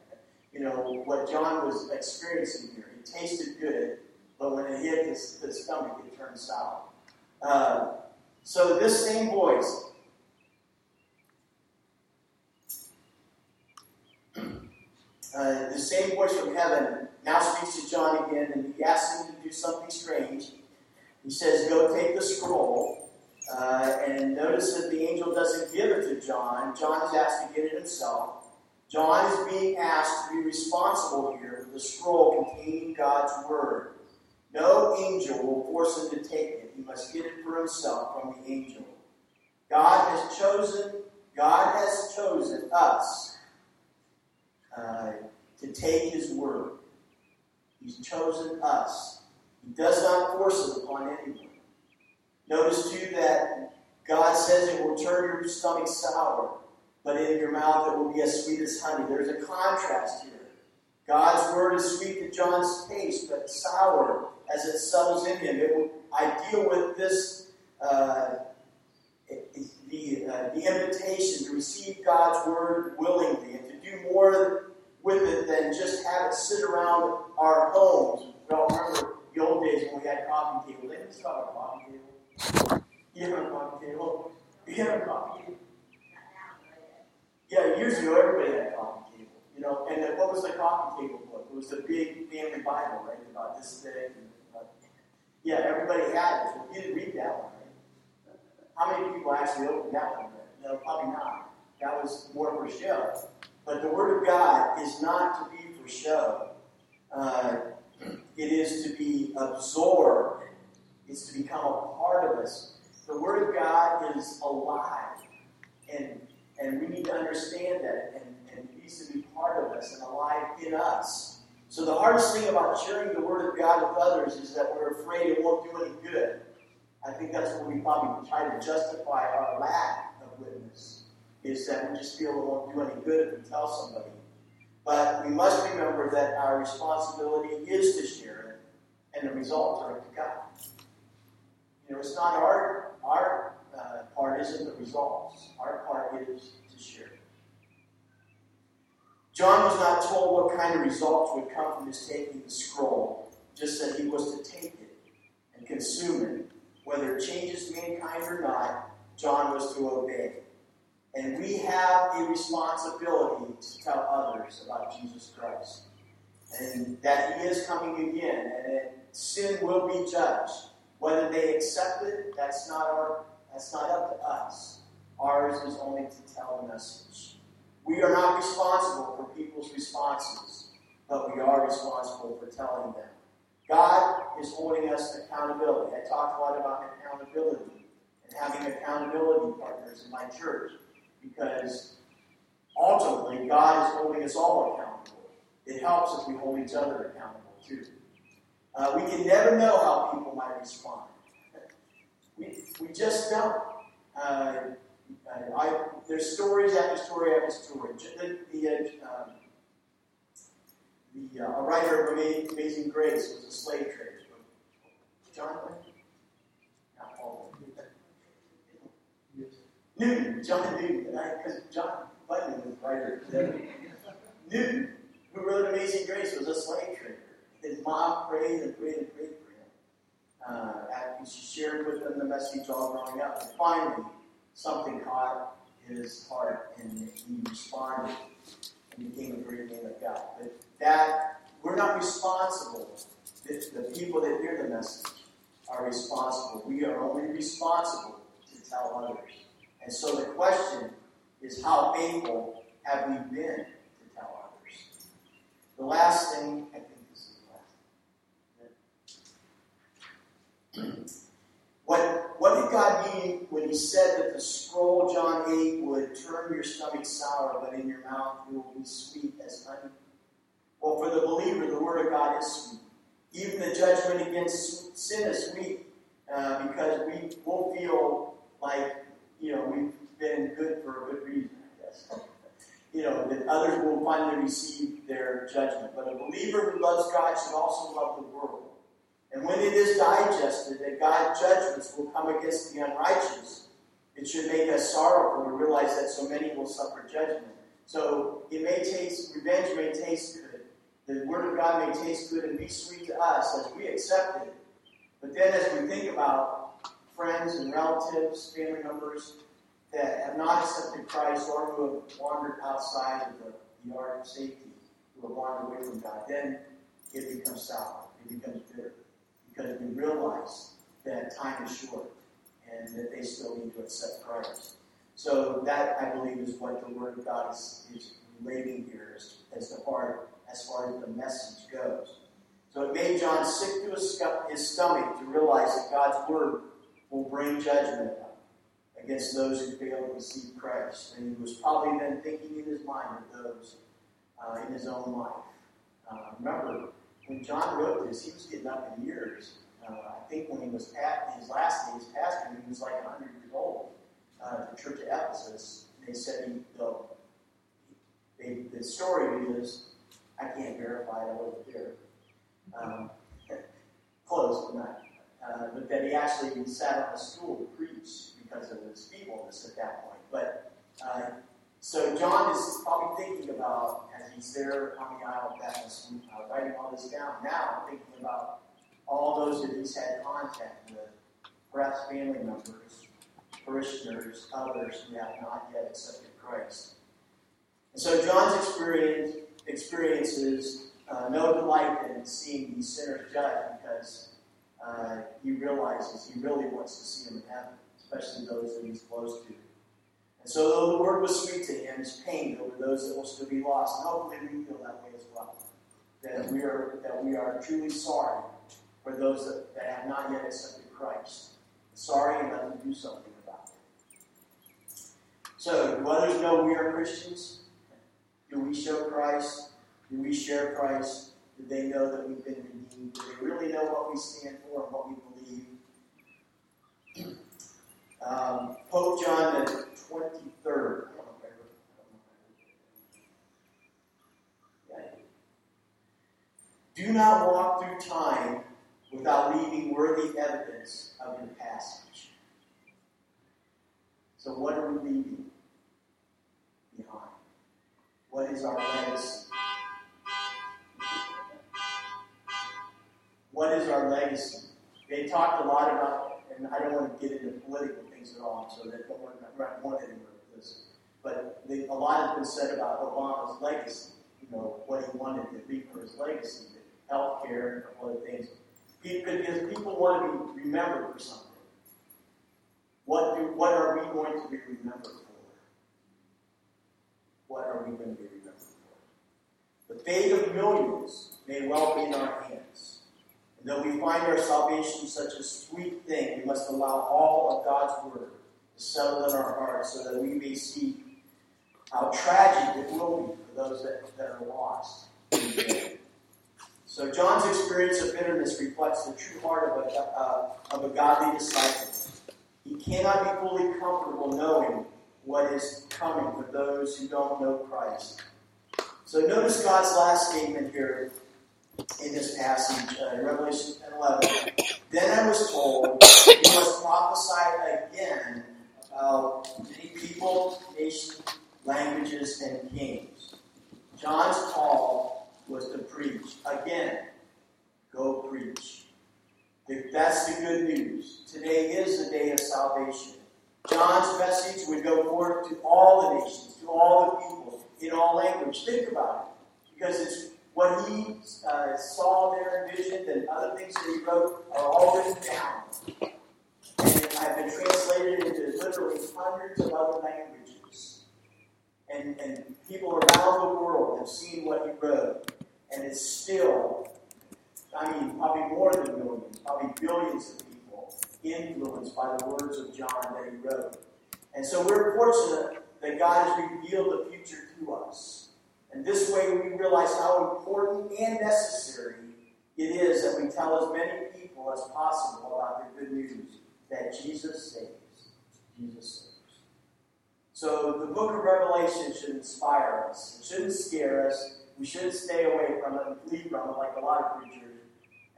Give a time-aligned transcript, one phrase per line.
[0.52, 2.90] you know, what John was experiencing here.
[2.98, 3.98] It tasted good,
[4.38, 6.82] but when it hit his, his stomach, it turned sour.
[7.42, 7.92] Uh,
[8.42, 9.84] so this same voice,
[14.36, 19.34] uh, the same voice from heaven now speaks to John again, and he asks him
[19.36, 20.52] to do something strange.
[21.24, 23.10] He says, Go take the scroll.
[23.50, 26.76] Uh, and notice that the angel doesn't give it to John.
[26.78, 28.37] John is asked to get it himself.
[28.90, 33.94] John is being asked to be responsible here for the scroll containing God's Word.
[34.52, 36.72] No angel will force him to take it.
[36.74, 38.84] He must get it for himself from the angel.
[39.68, 41.02] God has chosen,
[41.36, 43.36] God has chosen us
[44.76, 45.12] uh,
[45.60, 46.78] to take his word.
[47.82, 49.22] He's chosen us.
[49.66, 51.48] He does not force it upon anyone.
[52.48, 53.74] Notice too that
[54.06, 56.58] God says it will turn your stomach sour,
[57.08, 59.06] but in your mouth it will be as sweet as honey.
[59.08, 60.50] There's a contrast here.
[61.06, 65.56] God's word is sweet to John's taste, but sour as it settles in him.
[65.56, 68.34] It will, I deal with this, uh,
[69.88, 75.46] the, uh, the invitation to receive God's word willingly and to do more with it
[75.48, 78.34] than just have it sit around our homes.
[78.50, 80.90] We all remember the old days when we had coffee tables.
[80.90, 82.84] They didn't start a coffee table.
[83.14, 84.32] You have a coffee table?
[84.66, 85.58] You have a coffee table?
[87.48, 89.30] Yeah, years ago everybody had a coffee table.
[89.54, 91.48] You know, and what was the coffee table book?
[91.50, 93.18] It was the big family Bible, right?
[93.30, 94.28] About this thick and
[95.48, 96.74] yeah, everybody had it.
[96.74, 98.38] You didn't read that one, right?
[98.74, 100.26] How many people actually opened that one?
[100.62, 101.54] No, probably not.
[101.80, 103.14] That was more for show.
[103.64, 106.50] But the Word of God is not to be for show.
[107.10, 107.56] Uh,
[108.36, 110.44] it is to be absorbed.
[111.08, 112.74] It's to become a part of us.
[113.06, 115.16] The Word of God is alive.
[115.90, 116.20] And,
[116.60, 118.14] and we need to understand that.
[118.14, 121.40] And, and it needs to be part of us and alive in us.
[121.68, 125.00] So the hardest thing about sharing the Word of God with others is that we're
[125.00, 126.40] afraid it won't do any good.
[127.06, 131.04] I think that's where we probably try to justify our lack of witness,
[131.44, 134.10] is that we just feel it won't do any good if we tell somebody.
[134.84, 138.58] But we must remember that our responsibility is to share
[139.14, 140.32] it, and the results are to God.
[141.86, 145.50] You know, it's not our our uh, part isn't the results.
[145.58, 147.10] Our part is to share.
[149.32, 153.32] John was not told what kind of results would come from his taking the scroll,
[153.56, 154.98] just that he was to take it
[155.56, 156.50] and consume it.
[156.84, 160.32] Whether it changes mankind or not, John was to obey.
[161.14, 165.82] And we have a responsibility to tell others about Jesus Christ.
[166.60, 170.52] And that he is coming again, and that sin will be judged.
[170.98, 174.80] Whether they accept it, that's not our that's not up to us.
[175.18, 177.36] Ours is only to tell the message.
[177.84, 180.68] We are not responsible for people's responses,
[181.08, 183.08] but we are responsible for telling them.
[183.68, 185.94] God is holding us accountability.
[185.94, 187.86] I talked a lot about accountability
[188.24, 190.72] and having accountability partners in my church
[191.22, 191.96] because
[192.76, 195.30] ultimately God is holding us all accountable.
[195.66, 197.84] It helps if we hold each other accountable too.
[198.74, 201.08] Uh, we can never know how people might respond.
[202.38, 203.62] We, we just don't.
[204.16, 204.54] Uh,
[205.56, 207.94] I, there's stories after story after story.
[208.18, 209.30] The, the, uh, um,
[211.32, 212.18] the uh, writer of
[212.52, 214.18] Amazing Grace was a slave trader.
[215.34, 215.56] John
[216.98, 217.54] Not Paul.
[219.96, 221.90] Newton, John Newton, because John
[222.28, 223.22] Bunyan was writer.
[224.50, 224.88] Newton,
[225.32, 227.18] who wrote Amazing Grace, was a slave trader.
[227.62, 229.30] His mom prayed and prayed and prayed.
[230.48, 233.42] Uh, after she shared with him the message all growing up.
[233.42, 234.04] And finally,
[234.54, 238.16] something caught his heart and he responded
[238.96, 240.20] and became a great man of God.
[240.40, 242.98] But that, we're not responsible.
[243.46, 245.12] The, the people that hear the message
[245.68, 246.64] are responsible.
[246.66, 248.20] We are only responsible
[248.50, 249.32] to tell others.
[249.82, 250.90] And so the question
[251.42, 255.06] is how able have we been to tell others?
[255.78, 258.74] The last thing, I think this is the last.
[261.84, 266.52] What, what did God mean when He said that the scroll, John 8, would turn
[266.52, 269.92] your stomach sour, but in your mouth it will be sweet as honey?
[270.80, 272.80] Well, for the believer, the Word of God is sweet.
[273.32, 275.86] Even the judgment against sin is sweet
[276.34, 279.04] uh, because we will feel like,
[279.40, 282.08] you know, we've been good for a good reason, I guess.
[282.92, 285.92] you know, that others will finally receive their judgment.
[285.94, 288.67] But a believer who loves God should also love the world.
[289.32, 293.68] And when it is digested that God's judgments will come against the unrighteous,
[294.16, 297.52] it should make us sorrowful to realize that so many will suffer judgment.
[297.86, 300.62] So it may taste, revenge may taste good.
[301.06, 304.46] The Word of God may taste good and be sweet to us as we accept
[304.46, 304.54] it.
[305.20, 309.34] But then as we think about friends and relatives, family members
[309.92, 313.52] that have not accepted Christ or who have wandered outside of the,
[313.84, 314.70] the ark of safety,
[315.20, 316.58] who have wandered away from God, then
[317.12, 318.04] it becomes sour.
[318.24, 318.92] It becomes bitter
[319.58, 320.70] because we realize
[321.04, 322.10] that time is short
[322.70, 324.74] and that they still need to accept Christ.
[325.14, 329.38] So that, I believe, is what the Word of God is, is relating here as,
[329.56, 329.76] as, the
[330.50, 332.18] as far as the message goes.
[332.72, 336.60] So it made John sick to his, his stomach to realize that God's Word
[337.10, 338.12] will bring judgment
[339.02, 341.16] against those who fail to receive Christ.
[341.16, 343.76] And he was probably then thinking in his mind of those
[344.40, 345.32] uh, in his own life.
[346.10, 346.88] Uh, remember,
[347.28, 349.52] when John wrote this, he was getting up in years.
[349.86, 353.30] Uh, I think when he was at his last days pastor, he was like 100
[353.40, 353.90] years old.
[354.42, 356.94] Uh, the church of Ephesus, they said he, the,
[358.38, 359.86] they, the story is,
[360.40, 361.96] I can't verify it, I wasn't.
[362.80, 363.10] Um,
[364.26, 365.02] close, but not.
[365.42, 369.68] Uh, but that he actually sat on a stool to preach because of his feebleness
[369.68, 370.20] at that point.
[370.30, 370.72] But
[371.02, 371.30] uh,
[371.80, 376.52] so John is probably thinking about, as he's there on the Isle of Patmos, uh,
[376.52, 378.60] writing all this down, now thinking about
[379.06, 381.08] all those that he's had contact with,
[381.72, 383.06] perhaps family members,
[383.64, 386.94] parishioners, others who have not yet accepted Christ.
[387.92, 394.30] And so John's experience experiences uh, no delight in seeing these sinners judged because
[394.86, 399.02] uh, he realizes he really wants to see them in heaven, especially those that he's
[399.02, 399.54] close to.
[400.40, 403.26] And so, though the word was sweet to him, he's pained over those that will
[403.26, 403.98] still be lost.
[403.98, 405.56] And hopefully, we feel that way as well.
[406.22, 408.42] That we are, that we are truly sorry
[409.04, 411.52] for those that, that have not yet accepted Christ.
[411.94, 415.00] Sorry and let them do something about it.
[415.56, 417.60] So, do others know we are Christians?
[418.50, 419.70] Do we show Christ?
[420.10, 421.32] Do we share Christ?
[421.58, 423.14] Do they know that we've been redeemed?
[423.14, 425.66] Do they really know what we stand for and what we believe?
[428.28, 431.08] Um, Pope John the 23rd.
[436.94, 438.62] Do not walk through time
[439.12, 442.30] without leaving worthy evidence of your passage.
[444.36, 445.44] So, what are we leaving
[446.96, 447.30] behind?
[448.30, 449.46] What is our legacy?
[453.52, 454.66] What is our legacy?
[455.08, 458.42] They talked a lot about, and I don't want to get into political things at
[458.42, 459.46] all, so that don't want to
[459.82, 460.82] want anywhere with this.
[461.22, 464.10] But they, a lot has been said about Obama's legacy.
[464.42, 466.64] You know what he wanted to leave for his legacy,
[467.08, 468.48] health care and a couple other things.
[469.02, 471.44] Because people want to be remembered for something.
[473.04, 475.12] What do, what are we going to be remembered for?
[477.46, 479.94] What are we going to be remembered for?
[479.94, 482.97] The fate of millions may well be in our hands.
[483.64, 487.92] Though we find our salvation such a sweet thing, we must allow all of God's
[488.04, 488.30] word
[488.76, 490.96] to settle in our hearts so that we may see
[491.92, 495.06] how tragic it will be for those that, that are lost.
[496.86, 501.38] So John's experience of bitterness reflects the true heart of a, uh, of a godly
[501.38, 501.94] disciple.
[502.64, 504.84] He cannot be fully comfortable knowing
[505.24, 508.22] what is coming for those who don't know Christ.
[509.04, 511.12] So notice God's last statement here
[511.78, 514.28] in this passage, uh, in Revelation 11.
[514.90, 518.44] Then I was told, you must prophesy again
[518.92, 521.22] about many people, nations,
[521.64, 523.34] languages, and kings.
[524.00, 526.36] John's call was to preach.
[526.46, 526.98] Again,
[527.92, 528.84] go preach.
[529.92, 531.22] That's the good news.
[531.30, 533.14] Today is the day of salvation.
[533.68, 538.16] John's message would go forth to all the nations, to all the people, in all
[538.16, 538.64] language.
[538.64, 539.74] Think about it.
[539.74, 540.27] Because it's
[540.58, 541.14] what he
[541.48, 545.62] uh, saw there, envisioned, and other things that he wrote are all written down.
[546.80, 551.04] And have been translated into literally hundreds of other languages.
[551.94, 555.30] And, and people around the world have seen what he wrote.
[555.70, 556.88] And it's still,
[557.78, 560.92] I mean, probably more than millions, probably billions of people
[561.22, 563.76] influenced by the words of John that he wrote.
[564.34, 568.27] And so we're fortunate that God has revealed the future to us.
[568.72, 571.94] And this way we realize how important and necessary
[572.56, 576.38] it is that we tell as many people as possible about the good news
[576.70, 578.12] that Jesus saves.
[578.58, 579.14] Jesus saves.
[580.32, 583.20] So the book of Revelation should inspire us.
[583.20, 584.42] It shouldn't scare us.
[584.58, 587.48] We shouldn't stay away from it and flee from it like a lot of preachers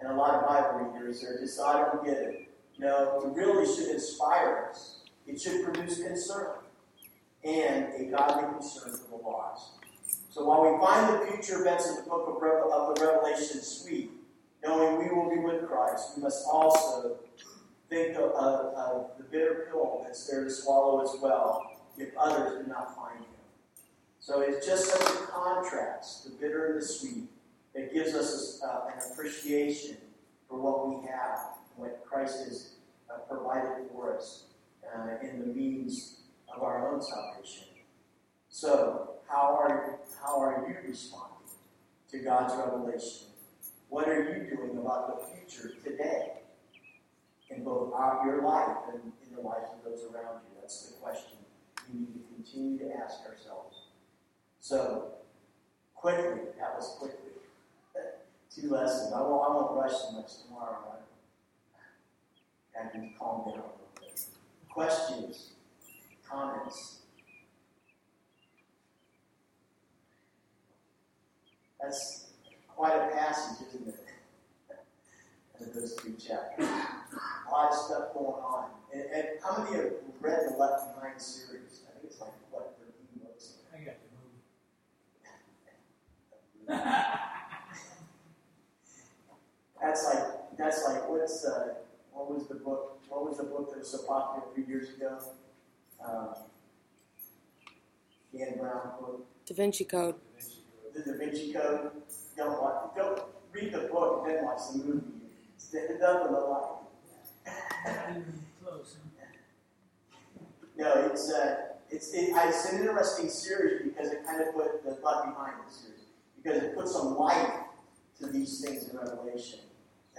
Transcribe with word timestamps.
and 0.01 0.11
a 0.11 0.15
lot 0.15 0.35
of 0.35 0.47
Bible 0.47 0.91
readers 0.91 1.23
are 1.25 1.39
just, 1.39 1.61
I 1.61 1.79
don't 1.79 2.05
get 2.05 2.17
it. 2.17 2.49
No, 2.79 3.21
it 3.23 3.37
really 3.37 3.67
should 3.67 3.91
inspire 3.91 4.69
us. 4.71 5.01
It 5.27 5.41
should 5.41 5.63
produce 5.65 6.03
concern 6.03 6.57
and 7.45 7.89
a 7.95 8.05
godly 8.11 8.45
concern 8.55 8.93
for 8.93 9.19
the 9.19 9.23
lost. 9.23 9.73
So 10.31 10.45
while 10.45 10.63
we 10.63 10.79
find 10.79 11.13
the 11.13 11.27
future 11.27 11.61
events 11.61 11.91
of 11.91 11.97
the 11.97 12.03
book 12.11 12.29
of, 12.29 12.41
Revel- 12.41 12.73
of 12.73 12.95
the 12.95 13.05
Revelation 13.05 13.63
sweet, 13.63 14.13
knowing 14.63 14.99
we 14.99 15.13
will 15.13 15.29
be 15.29 15.41
with 15.41 15.67
Christ, 15.69 16.13
we 16.17 16.23
must 16.23 16.47
also 16.47 17.17
think 17.89 18.17
of, 18.17 18.31
of, 18.31 18.75
of 18.75 19.11
the 19.19 19.25
bitter 19.25 19.67
pill 19.69 20.03
that's 20.05 20.25
there 20.29 20.45
to 20.45 20.51
swallow 20.51 21.03
as 21.03 21.21
well 21.21 21.73
if 21.99 22.17
others 22.17 22.63
do 22.65 22.71
not 22.71 22.95
find 22.95 23.19
him. 23.19 23.27
So 24.21 24.41
it's 24.41 24.65
just 24.65 24.87
such 24.87 25.01
a 25.01 25.27
contrast, 25.27 26.25
the 26.25 26.31
bitter 26.31 26.67
and 26.67 26.81
the 26.81 26.87
sweet, 26.87 27.25
that 27.75 27.93
gives 27.93 28.15
us 28.15 28.63
uh, 28.65 28.87
an 28.87 29.03
appreciation 29.11 29.97
for 30.49 30.61
what 30.61 30.89
we 30.89 31.09
have, 31.09 31.39
what 31.77 32.05
Christ 32.09 32.45
has 32.45 32.75
uh, 33.13 33.19
provided 33.29 33.89
for 33.93 34.17
us 34.17 34.45
uh, 34.87 35.27
in 35.27 35.41
the 35.41 35.47
means 35.47 36.19
of 36.55 36.63
our 36.63 36.93
own 36.93 37.03
salvation. 37.03 37.65
So, 38.49 39.11
how 39.29 39.57
are, 39.61 40.00
how 40.23 40.41
are 40.41 40.67
you 40.69 40.77
responding 40.89 41.49
to 42.11 42.19
God's 42.19 42.55
revelation? 42.55 43.29
What 43.89 44.09
are 44.09 44.23
you 44.23 44.57
doing 44.57 44.79
about 44.79 45.21
the 45.21 45.27
future 45.27 45.75
today 45.83 46.33
in 47.49 47.65
both 47.65 47.93
our, 47.95 48.25
your 48.25 48.43
life 48.43 48.77
and 48.93 49.13
in 49.27 49.35
the 49.35 49.41
lives 49.41 49.71
of 49.77 49.85
those 49.85 50.05
around 50.05 50.41
you? 50.45 50.61
That's 50.61 50.87
the 50.87 50.95
question 50.99 51.39
we 51.93 52.01
need 52.01 52.15
to 52.15 52.35
continue 52.35 52.79
to 52.79 52.97
ask 52.97 53.21
ourselves. 53.27 53.77
So, 54.61 55.13
quickly, 55.95 56.41
that 56.59 56.77
was 56.77 56.97
quickly. 56.99 57.33
Two 58.55 58.71
lessons. 58.71 59.13
I 59.13 59.21
won't, 59.23 59.49
I 59.49 59.55
won't 59.55 59.77
rush 59.77 59.93
so 59.93 60.13
much 60.13 60.31
tomorrow. 60.45 60.77
I, 62.77 62.81
I 62.81 62.89
can 62.91 63.15
calm 63.19 63.41
down 63.47 63.55
a 63.55 63.57
little 63.57 63.89
bit. 64.01 64.25
Questions, 64.69 65.51
comments. 66.29 67.00
That's 71.83 72.27
quite 72.69 72.97
a 72.97 73.15
passage, 73.15 73.67
isn't 73.69 73.89
it? 73.89 74.07
In 75.61 75.73
those 75.75 75.95
three 75.95 76.15
chapters. 76.15 76.67
A 76.67 77.51
lot 77.51 77.71
of 77.71 77.77
stuff 77.77 78.15
going 78.15 78.43
on. 78.43 78.71
And, 78.93 79.05
and 79.15 79.27
how 79.43 79.63
many 79.63 79.77
have 79.77 79.93
read 80.21 80.41
the 80.49 80.57
Left 80.57 80.95
Behind 80.95 81.21
series? 81.21 81.83
I 81.89 81.93
think 81.99 82.05
it's 82.05 82.21
like, 82.21 82.31
what, 82.51 82.79
13 82.79 82.95
books? 83.23 83.55
I 83.75 83.79
got 83.85 83.97
the 86.69 86.75
movie. 86.75 86.83
That's 89.83 90.05
like 90.05 90.25
that's 90.59 90.85
like 90.87 91.09
what's 91.09 91.45
uh, 91.45 91.75
what 92.13 92.31
was 92.31 92.47
the 92.49 92.57
book? 92.57 93.01
What 93.09 93.27
was 93.27 93.39
the 93.39 93.45
book 93.45 93.71
that 93.71 93.79
was 93.79 93.91
so 93.91 94.03
popular 94.03 94.51
a 94.51 94.55
few 94.55 94.65
years 94.65 94.91
ago? 94.91 95.19
Um, 96.05 96.35
Dan 98.37 98.59
Brown 98.59 98.91
book, 99.01 99.27
Da 99.47 99.55
Vinci 99.55 99.85
Code. 99.85 100.17
The 100.95 101.03
Da 101.03 101.19
Vinci 101.19 101.53
Code. 101.53 101.91
Don't 102.37 102.63
watch. 102.63 102.91
Don't 102.97 103.23
read 103.53 103.73
the 103.73 103.81
book 103.81 104.25
and 104.27 104.37
then 104.37 104.45
watch 104.45 104.61
the 104.73 104.79
movie. 104.79 105.03
Nothing 105.73 106.35
alike. 106.35 106.63
Not 107.87 108.11
even 108.11 108.45
close. 108.63 108.97
No, 110.77 110.93
it's 111.13 111.31
uh, 111.31 111.57
it's 111.91 112.13
it, 112.15 112.31
it's 112.35 112.73
an 112.73 112.81
interesting 112.81 113.29
series 113.29 113.83
because 113.83 114.11
it 114.13 114.25
kind 114.25 114.41
of 114.43 114.55
put 114.55 114.85
the 114.85 114.95
thought 114.95 115.27
behind 115.27 115.55
the 115.67 115.73
series 115.73 116.01
because 116.43 116.63
it 116.63 116.75
puts 116.75 116.93
some 116.93 117.17
light 117.17 117.65
to 118.19 118.27
these 118.29 118.61
things 118.61 118.89
in 118.89 118.97
Revelation. 118.97 119.61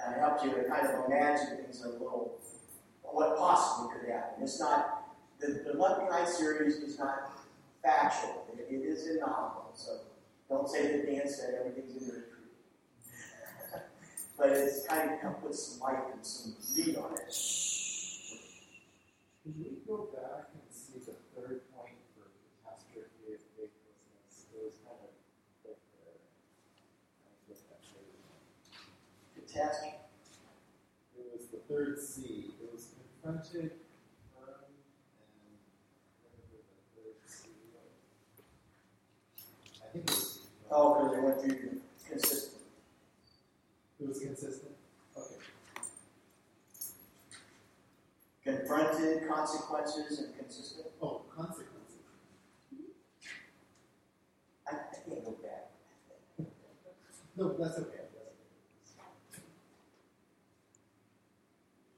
And 0.03 0.15
it 0.15 0.19
helps 0.19 0.43
you 0.43 0.51
to 0.51 0.63
kind 0.63 0.87
of 0.87 1.05
imagine 1.05 1.57
things 1.57 1.83
a 1.83 1.89
little 1.89 2.39
what 3.03 3.37
possibly 3.37 3.93
could 3.93 4.09
happen. 4.09 4.43
It's 4.43 4.59
not 4.59 5.03
the, 5.39 5.63
the 5.65 5.77
Left 5.77 6.07
Behind 6.07 6.27
series 6.27 6.75
is 6.75 6.97
not 6.97 7.31
factual. 7.83 8.45
It, 8.53 8.67
it 8.73 8.85
is 8.85 9.07
a 9.07 9.19
novel, 9.19 9.71
so 9.73 9.99
don't 10.51 10.69
say 10.69 10.91
that 10.91 11.05
Dan 11.05 11.27
said 11.27 11.55
everything's 11.59 11.95
in 12.01 12.07
there 12.07 12.25
but 14.41 14.49
it's 14.49 14.87
kind 14.87 15.11
of 15.23 15.41
puts 15.43 15.61
some 15.63 15.79
light 15.81 16.03
and 16.11 16.25
some 16.25 16.55
meat 16.75 16.97
on 16.97 17.13
it. 17.13 17.29
Can 19.43 19.53
we 19.59 19.77
go 19.87 20.09
back 20.11 20.49
and 20.53 20.63
see 20.71 20.97
the 20.97 21.13
third 21.35 21.61
point 21.69 21.93
for 22.17 22.25
catastrophe 22.65 23.37
faithlessness? 23.53 24.49
It 24.49 24.65
was 24.65 24.73
kind 24.81 24.97
of 24.97 25.13
quick 25.61 25.77
there. 25.93 26.17
I 27.21 27.37
think 27.45 27.61
that 27.69 27.81
maybe- 27.93 29.45
Catastrophe. 29.45 29.97
It 31.19 31.25
was 31.31 31.45
the 31.53 31.61
third 31.69 31.99
C. 32.01 32.55
It 32.63 32.73
was 32.73 32.95
confronted, 32.97 33.77
firm, 34.33 34.65
and 34.65 35.53
whatever 36.25 36.49
the 36.49 36.81
third 36.97 37.21
C 37.29 37.49
was. 37.77 37.93
I 39.85 39.93
think 39.93 40.09
it 40.09 40.15
was. 40.15 40.41
Oh, 40.71 40.93
because 40.95 41.15
they 41.15 41.21
went 41.21 41.41
through 41.41 41.81
consistent. 42.09 42.61
It 43.99 44.07
was 44.07 44.19
consistent. 44.19 44.71
Okay. 45.17 45.35
Confronted 48.43 49.27
consequences 49.27 50.19
and 50.19 50.37
consistent. 50.37 50.87
Oh, 51.01 51.21
consequences. 51.35 51.77
I, 54.67 54.71
I 54.71 54.75
can't 55.07 55.25
go 55.25 55.31
back. 55.43 55.71
No, 57.37 57.53
that's 57.57 57.77
okay. 57.79 57.97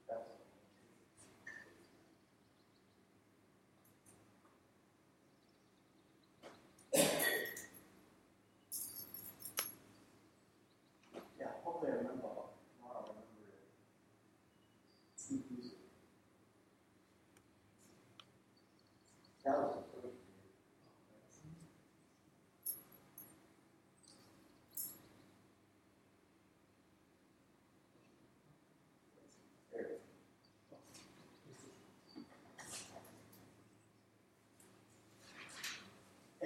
That's 0.08 0.20
okay. 0.20 0.40
That's- 6.92 7.14
Yeah, 11.38 11.46
hopefully 11.64 11.92
I 11.92 11.96
remember 11.96 12.24
all- 12.26 12.54
tomorrow. 12.76 13.04
I 13.04 13.08
remember 13.08 13.52
it. 13.52 13.68
Keep 15.28 15.50
using 15.50 15.72
it. 15.72 15.90
That 19.44 19.58
was 19.58 19.74
the 19.76 20.00
first 20.00 20.14
year. 20.14 20.40
There. 29.72 29.86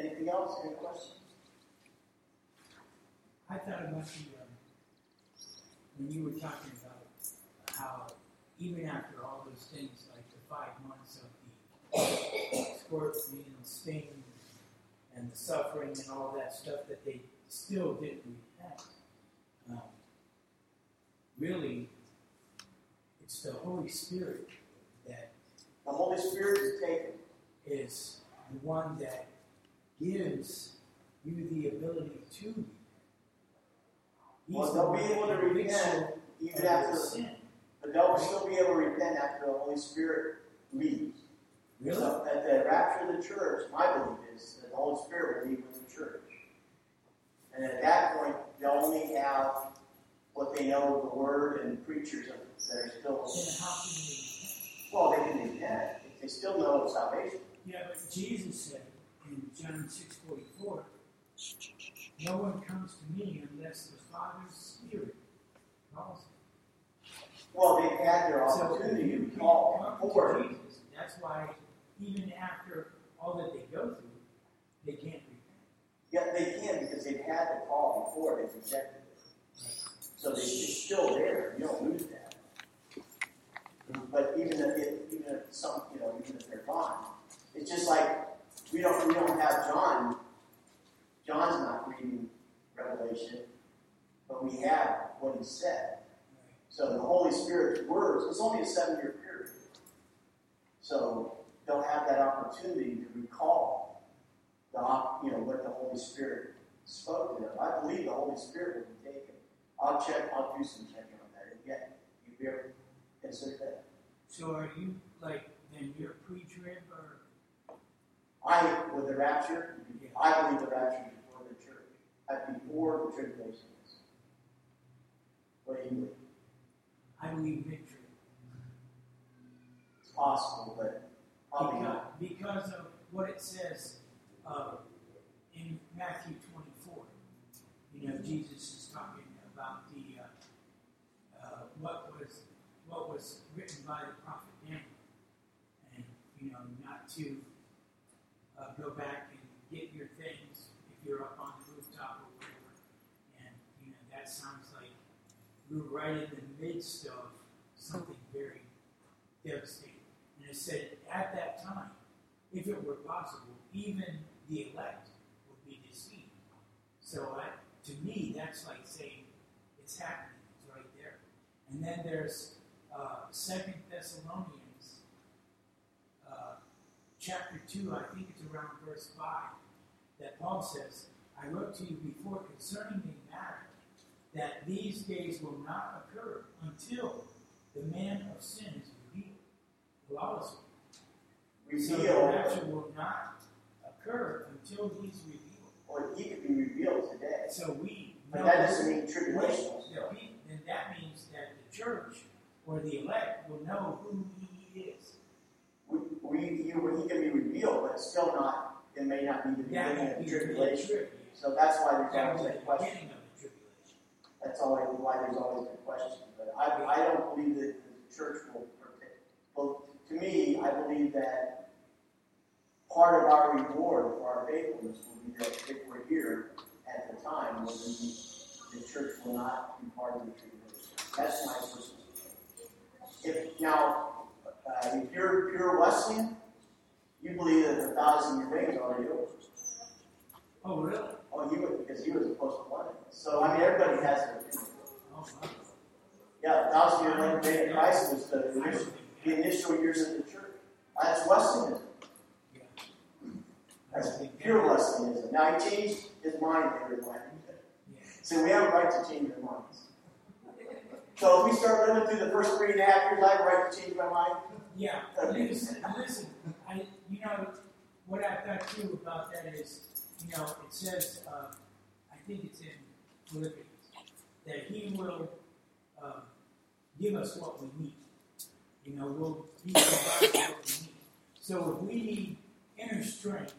it 0.05 0.13
is. 0.13 0.18
Anything 0.29 0.43
else? 0.43 0.61
Any 0.65 0.75
questions? 0.75 1.15
I 3.51 3.55
thought 3.55 3.81
about 3.81 4.05
the, 4.05 4.41
um, 4.41 4.49
when 5.97 6.11
you 6.11 6.25
were 6.25 6.39
talking 6.39 6.73
about 6.83 7.75
how 7.75 8.07
even 8.59 8.87
after 8.87 9.25
all 9.25 9.47
those 9.49 9.65
things, 9.73 10.09
like 10.15 10.29
the 10.29 10.37
five 10.51 10.69
months 10.87 11.21
of 11.23 11.31
the 11.93 12.67
scorpion 12.79 13.55
sting 13.63 14.09
and 15.17 15.33
the 15.33 15.37
suffering 15.37 15.91
and 15.91 16.11
all 16.11 16.35
that 16.37 16.53
stuff, 16.53 16.81
that 16.89 17.05
they 17.07 17.23
still 17.49 17.95
didn't 17.95 18.23
repent. 18.59 18.83
Um, 19.71 19.81
really, 21.39 21.89
it's 23.23 23.43
the 23.43 23.53
Holy 23.53 23.89
Spirit 23.89 24.49
that 25.07 25.33
The 25.87 25.93
Holy 25.93 26.19
Spirit 26.19 26.59
is 26.59 26.81
taken. 26.83 27.13
is 27.67 28.19
the 28.51 28.59
one 28.67 28.99
that 28.99 29.27
gives 30.03 30.77
you 31.25 31.49
the 31.51 31.69
ability 31.69 32.11
to 32.41 32.47
repent. 32.49 32.67
He's 34.47 34.57
Well, 34.57 34.73
they'll 34.73 34.93
be 34.93 35.13
able 35.13 35.27
to 35.29 35.35
repent 35.35 36.15
even 36.41 36.67
after, 36.67 36.97
sin. 36.97 37.31
but 37.83 37.93
they'll 37.93 38.19
still 38.19 38.47
be 38.47 38.57
able 38.57 38.75
to 38.75 38.87
repent 38.91 39.17
after 39.19 39.47
the 39.47 39.53
Holy 39.53 39.77
Spirit 39.77 40.37
leaves. 40.73 41.21
Really? 41.81 41.99
So 41.99 42.27
at 42.33 42.45
the 42.45 42.65
rapture 42.65 43.09
of 43.11 43.17
the 43.17 43.23
church, 43.29 43.71
my 43.73 43.93
belief 43.99 44.19
is 44.35 44.55
that 44.63 44.71
the 44.71 44.77
Holy 44.77 45.01
Spirit 45.07 45.43
will 45.45 45.51
leave 45.51 45.63
with 45.67 45.87
the 45.89 45.95
church. 45.95 46.23
And 47.55 47.65
at 47.65 47.83
that 47.83 48.15
point, 48.17 48.37
they'll 48.61 48.71
only 48.71 49.15
have 49.15 49.53
what 50.35 50.57
they 50.57 50.69
know 50.69 50.97
of 50.97 51.11
the 51.11 51.17
Word 51.19 51.61
and 51.65 51.85
preachers 51.85 52.27
that 52.27 52.37
are 52.37 52.91
still, 53.01 53.33
Then 53.35 53.55
how 53.61 53.83
can 53.83 53.91
you 53.95 54.15
repent? 54.15 54.93
well, 54.93 55.11
they 55.11 55.17
can 55.31 55.53
repent. 55.53 55.91
If 56.15 56.21
they 56.23 56.29
still 56.29 56.59
know 56.59 56.83
of 56.83 56.91
salvation. 56.91 57.41
Yeah, 57.67 57.83
but 57.89 57.99
Jesus 58.11 58.61
said 58.61 58.83
in 59.31 59.51
John 59.61 59.89
six 59.89 60.17
forty 60.27 60.45
four, 60.61 60.85
no 62.27 62.37
one 62.37 62.61
comes 62.63 62.95
to 62.95 63.17
me 63.17 63.45
unless 63.53 63.87
the 63.87 63.99
Father's 64.13 64.55
Spirit 64.55 65.15
calls 65.95 66.19
him. 66.21 66.25
Well, 67.55 67.81
they've 67.81 67.99
had 67.99 68.31
their 68.31 68.47
So 68.49 68.63
opportunity 68.63 69.11
you 69.11 69.31
to 69.31 69.39
call 69.39 69.99
before. 70.01 70.43
Jesus, 70.43 70.81
that's 70.97 71.15
why 71.21 71.49
even 72.01 72.33
after 72.33 72.93
all 73.21 73.35
that 73.39 73.53
they 73.53 73.65
go 73.75 73.95
through, 73.95 74.11
they 74.87 74.93
can't 74.93 75.23
repent. 75.23 75.33
Yet 76.11 76.35
they 76.37 76.61
can 76.61 76.87
because 76.87 77.05
they've 77.05 77.21
had 77.21 77.49
the 77.49 77.67
call 77.67 78.07
before, 78.07 78.37
they've 78.37 78.55
rejected 78.55 79.03
it. 79.03 79.19
So 80.17 80.31
they, 80.31 80.43
it's 80.43 80.85
still 80.85 81.15
there. 81.15 81.55
You 81.59 81.67
don't 81.67 81.83
lose 81.83 82.05
that. 82.05 82.35
But 84.13 84.35
even 84.37 84.53
if 84.53 84.77
it, 84.77 85.09
even 85.13 85.35
if 85.35 85.43
some, 85.51 85.83
you 85.95 86.01
know, 86.01 86.15
even 86.23 86.37
if 86.37 86.49
they're 86.49 86.63
gone, 86.67 87.05
it's 87.55 87.71
just 87.71 87.89
like 87.89 88.28
we 88.73 88.81
don't 88.81 89.09
we 89.09 89.15
don't 89.15 89.41
have 89.41 89.69
John. 89.69 90.17
John's 91.27 91.61
not 91.61 91.89
reading 91.89 92.29
Revelation, 92.77 93.41
but 94.29 94.45
we 94.45 94.61
have 94.63 95.11
what 95.21 95.37
he 95.39 95.45
said. 95.45 95.99
So 96.71 96.93
the 96.93 96.99
Holy 96.99 97.33
Spirit's 97.33 97.87
words. 97.89 98.25
It's 98.29 98.41
only 98.41 98.63
a 98.63 98.67
seven-year 98.67 99.17
period, 99.25 99.51
so 100.81 101.39
they'll 101.67 101.83
have 101.83 102.07
that 102.09 102.21
opportunity 102.21 102.97
to 102.97 103.07
recall 103.15 104.03
the 104.73 104.81
you 105.25 105.33
know 105.33 105.43
what 105.43 105.65
the 105.65 105.71
Holy 105.71 105.99
Spirit 105.99 106.55
spoke 106.85 107.39
to 107.39 107.45
them. 107.45 107.53
I 107.61 107.81
believe 107.81 108.05
the 108.05 108.13
Holy 108.13 108.37
Spirit 108.37 108.77
will 108.77 109.13
be 109.13 109.19
taken. 109.19 109.35
I'll 109.81 110.05
check. 110.05 110.31
I'll 110.35 110.57
do 110.57 110.65
some 110.65 110.87
checking 110.87 111.21
on 111.21 111.29
that. 111.35 111.57
Yeah, 111.67 111.75
you 112.39 112.49
ever 112.49 112.73
consider 113.23 113.57
that? 113.59 113.85
So 114.29 114.53
are 114.53 114.71
you 114.79 114.95
like 115.21 115.49
then 115.73 115.95
you're 115.99 116.17
pre-trib 116.27 116.79
or 116.91 117.18
I 118.47 118.83
with 118.95 119.07
the 119.09 119.17
rapture. 119.17 119.77
I 120.21 120.43
believe 120.43 120.61
the 120.61 120.67
rapture 120.67 121.11
before 121.17 121.47
the 121.49 121.55
church. 121.65 121.87
Uh, 122.29 122.53
before 122.53 123.07
the 123.07 123.23
tribulation. 123.23 123.69
What 125.65 125.83
do 125.83 125.95
you 125.95 126.01
believe? 126.01 126.11
I 127.23 127.29
believe 127.29 127.67
mid-trib? 127.67 128.01
It's 130.01 130.11
possible, 130.13 130.77
but 130.81 131.11
I'll 131.53 131.73
be 131.73 131.79
Because, 131.79 132.07
because 132.19 132.73
of 132.73 132.87
what 133.11 133.29
it 133.29 133.43
says 133.43 133.99
uh, 134.47 134.77
in 135.55 135.79
Matthew 135.97 136.37
24. 136.53 137.05
You 138.01 138.09
know, 138.09 138.15
Jesus 138.25 138.63
is 138.63 138.91
talking 138.95 139.25
about 139.53 139.93
the 139.93 140.23
uh, 140.23 141.45
uh, 141.45 141.63
what 141.81 142.13
was 142.19 142.43
what 142.89 143.11
was 143.11 143.41
written 143.55 143.85
by 143.87 144.01
the 144.07 144.23
prophet 144.25 144.55
Daniel, 144.65 144.81
and 145.95 146.05
you 146.41 146.51
know, 146.51 146.59
not 146.83 147.09
to 147.17 147.37
go 148.81 148.91
back 148.91 149.35
and 149.35 149.41
get 149.71 149.91
your 149.93 150.07
things 150.17 150.71
if 150.91 151.07
you're 151.07 151.23
up 151.23 151.37
on 151.41 151.53
the 151.59 151.75
rooftop 151.75 152.23
or 152.23 152.31
whatever. 152.39 152.73
And 153.43 153.55
you 153.83 153.91
know, 153.91 154.03
that 154.15 154.29
sounds 154.29 154.71
like 154.75 154.95
we're 155.71 155.91
right 155.91 156.17
in 156.17 156.31
the 156.31 156.67
midst 156.67 157.07
of 157.07 157.35
something 157.77 158.17
very 158.33 158.63
devastating. 159.45 159.95
And 160.41 160.51
it 160.51 160.57
said, 160.57 160.97
at 161.13 161.35
that 161.35 161.63
time, 161.63 161.91
if 162.53 162.67
it 162.67 162.87
were 162.87 162.95
possible, 162.95 163.55
even 163.75 164.19
the 164.49 164.69
elect 164.73 165.09
would 165.49 165.69
be 165.69 165.81
deceived. 165.89 166.31
So 167.01 167.37
I, 167.39 167.47
to 167.87 167.93
me, 168.05 168.35
that's 168.37 168.67
like 168.67 168.85
saying 168.85 169.25
it's 169.79 169.99
happening. 169.99 170.39
It's 170.55 170.75
right 170.75 170.87
there. 170.97 171.17
And 171.71 171.83
then 171.83 172.01
there's 172.05 172.55
uh, 172.95 173.27
Second 173.31 173.75
Thessalonians, 173.91 174.68
chapter 177.29 177.61
two. 177.69 177.95
I 177.95 178.15
think 178.15 178.29
it's 178.31 178.43
around 178.51 178.69
verse 178.87 179.11
five 179.19 179.53
that 180.19 180.39
Paul 180.39 180.63
says, 180.63 181.09
"I 181.41 181.49
wrote 181.49 181.75
to 181.77 181.85
you 181.85 181.97
before 181.97 182.39
concerning 182.39 183.03
the 183.03 183.31
matter 183.31 183.69
that 184.35 184.67
these 184.67 185.03
days 185.03 185.43
will 185.43 185.59
not 185.59 186.07
occur 186.09 186.45
until 186.63 187.27
the 187.75 187.83
man 187.83 188.31
of 188.35 188.43
sin 188.43 188.83
is 188.83 188.91
revealed, 189.07 189.37
the 190.09 190.15
lawless 190.15 190.55
one." 190.55 191.81
So 191.81 191.97
the 191.97 192.09
rapture 192.09 192.67
will 192.67 192.93
not 192.97 193.43
occur 193.85 194.47
until 194.51 194.89
he's 195.01 195.21
revealed. 195.25 195.45
or 195.87 196.15
he 196.15 196.29
could 196.29 196.47
be 196.47 196.55
revealed 196.55 197.11
today. 197.11 197.47
So 197.49 197.73
we 197.73 198.17
But 198.31 198.45
that 198.45 198.67
doesn't 198.67 198.91
mean 198.95 199.11
tribulation. 199.11 199.83
the 199.95 200.29
then 200.47 200.63
that 200.67 201.01
means 201.01 201.29
that 201.33 201.57
the 201.65 201.75
church 201.75 202.25
or 202.67 202.81
the 202.81 202.99
elect 203.05 203.49
will 203.49 203.61
know 203.65 204.01
who. 204.03 204.27
We, 206.39 206.45
we, 206.45 207.03
he, 207.03 207.09
can 207.09 207.21
be 207.21 207.31
revealed, 207.31 207.83
but 207.83 207.93
it's 207.95 208.11
still 208.11 208.33
not. 208.35 208.83
It 208.95 209.05
may 209.07 209.23
not 209.23 209.45
be 209.45 209.63
the 209.63 209.69
beginning 209.69 210.07
will 210.07 210.19
of 210.19 210.25
the 210.25 210.31
tribulation. 210.31 211.07
So 211.35 211.55
that's 211.59 211.79
why 211.79 211.99
there's 211.99 212.13
That 212.13 212.37
always 212.37 212.53
the 212.55 212.59
question. 212.61 212.87
beginning 212.87 213.11
of 213.11 213.19
the 213.35 213.41
tribulation. 213.41 213.99
That's 214.45 214.61
always 214.61 214.87
why 214.99 215.19
there's 215.19 215.37
always 215.37 215.69
the 215.71 215.77
question. 215.79 216.29
But 216.37 216.55
I, 216.57 216.85
I 216.85 216.97
don't 217.07 217.35
believe 217.35 217.57
that 217.57 217.75
the 217.83 218.15
church 218.17 218.39
will 218.55 218.67
protect. 218.81 219.19
Well, 219.57 219.87
to 220.09 220.15
me, 220.15 220.61
I 220.63 220.71
believe 220.83 221.13
that 221.15 221.71
part 222.93 223.25
of 223.25 223.31
our 223.33 223.57
reward 223.57 224.15
for 224.19 224.29
our 224.29 224.47
faithfulness 224.47 224.99
will 225.07 225.31
be 225.31 225.39
that 225.39 225.49
if 225.69 225.77
we're 225.89 226.07
here 226.09 226.51
at 226.89 227.11
the 227.11 227.23
time, 227.23 227.65
well, 227.65 227.77
then 227.77 228.13
the 228.75 228.87
church 228.87 229.13
will 229.25 229.35
not 229.35 229.83
be 229.83 229.91
part 229.97 230.15
of 230.15 230.27
the 230.27 230.33
tribulation. 230.33 230.95
That's 231.17 231.47
my 231.47 231.55
personal. 231.55 231.99
If 233.25 233.61
now, 233.61 234.28
uh, 234.69 234.89
if 234.93 235.13
you're 235.13 235.51
pure 235.51 235.81
Wesleyan, 235.81 236.37
you 237.23 237.33
believe 237.33 237.65
that 237.65 237.81
the 237.81 237.89
thousand 237.95 238.39
year 238.39 238.49
reign 238.49 238.71
is 238.71 238.79
already 238.79 239.09
over. 239.09 239.27
Oh, 240.65 240.81
really? 240.81 240.99
Oh, 241.33 241.49
he 241.49 241.57
was 241.57 241.73
because 241.87 242.05
he 242.05 242.11
was 242.11 242.27
a 242.27 242.31
post-millennial. 242.31 242.95
So 243.11 243.43
I 243.43 243.53
mean, 243.53 243.63
everybody 243.63 244.03
has 244.03 244.19
their 244.25 244.37
opinion. 244.39 244.67
Oh, 245.17 245.27
wow. 245.43 245.49
Yeah, 246.43 246.71
thousand 246.71 247.07
year 247.07 247.33
reign 247.33 247.43
day 247.43 247.67
of 247.67 247.73
Christ 247.73 248.13
was 248.13 248.27
the 248.27 248.61
initial, 248.61 248.87
the 249.25 249.35
initial 249.35 249.77
years 249.81 250.03
of 250.03 250.17
the 250.17 250.31
church. 250.31 250.53
That's 251.03 251.27
Wesleyanism. 251.29 251.87
Yeah. 252.55 252.61
That's 253.93 254.19
pure 254.39 254.67
Wesleyanism. 254.67 255.33
Now 255.33 255.59
he 255.59 255.71
changed 255.71 255.99
his 256.23 256.35
mind 256.41 256.71
every. 256.85 256.99
So 258.29 258.45
we 258.45 258.51
have 258.51 258.65
a 258.65 258.77
right 258.77 258.91
to 258.91 259.11
change 259.11 259.31
our 259.33 259.41
minds. 259.41 259.85
So 261.17 261.47
if 261.47 261.51
we 261.51 261.59
start 261.59 261.89
living 261.89 262.07
through 262.07 262.27
the 262.27 262.31
first 262.31 262.59
three 262.59 262.73
and 262.73 262.81
a 262.81 262.85
half 262.85 263.11
years, 263.11 263.25
I 263.25 263.31
have 263.31 263.41
a 263.41 263.45
right 263.45 263.73
to 263.73 263.81
change 263.81 263.97
my 263.97 264.07
mind. 264.07 264.35
Yeah, 264.79 265.01
listen, 265.33 265.85
listen, 265.99 266.27
I, 266.69 266.83
you 267.11 267.19
know, 267.21 267.49
what 268.07 268.25
I've 268.25 268.47
got 268.47 268.69
too 268.69 269.01
about 269.03 269.33
that 269.33 269.53
is, 269.53 269.89
you 270.25 270.37
know, 270.37 270.45
it 270.45 270.73
says, 270.73 271.23
uh, 271.27 271.53
I 272.13 272.17
think 272.29 272.45
it's 272.45 272.61
in 272.61 272.69
Philippians, 273.27 273.67
that 274.47 274.67
He 274.69 274.95
will 274.97 275.31
uh, 276.01 276.21
give 277.01 277.17
us 277.17 277.37
what 277.39 277.61
we 277.61 277.71
need. 277.77 277.95
You 278.85 278.95
know, 278.95 279.09
we'll 279.09 279.47
He 279.67 279.73
provides 279.73 280.33
what 280.33 280.65
we 280.65 280.87
need. 280.87 280.95
So 281.41 281.73
if 281.73 281.83
we 281.83 281.95
need 281.95 282.37
inner 282.79 283.03
strength 283.03 283.55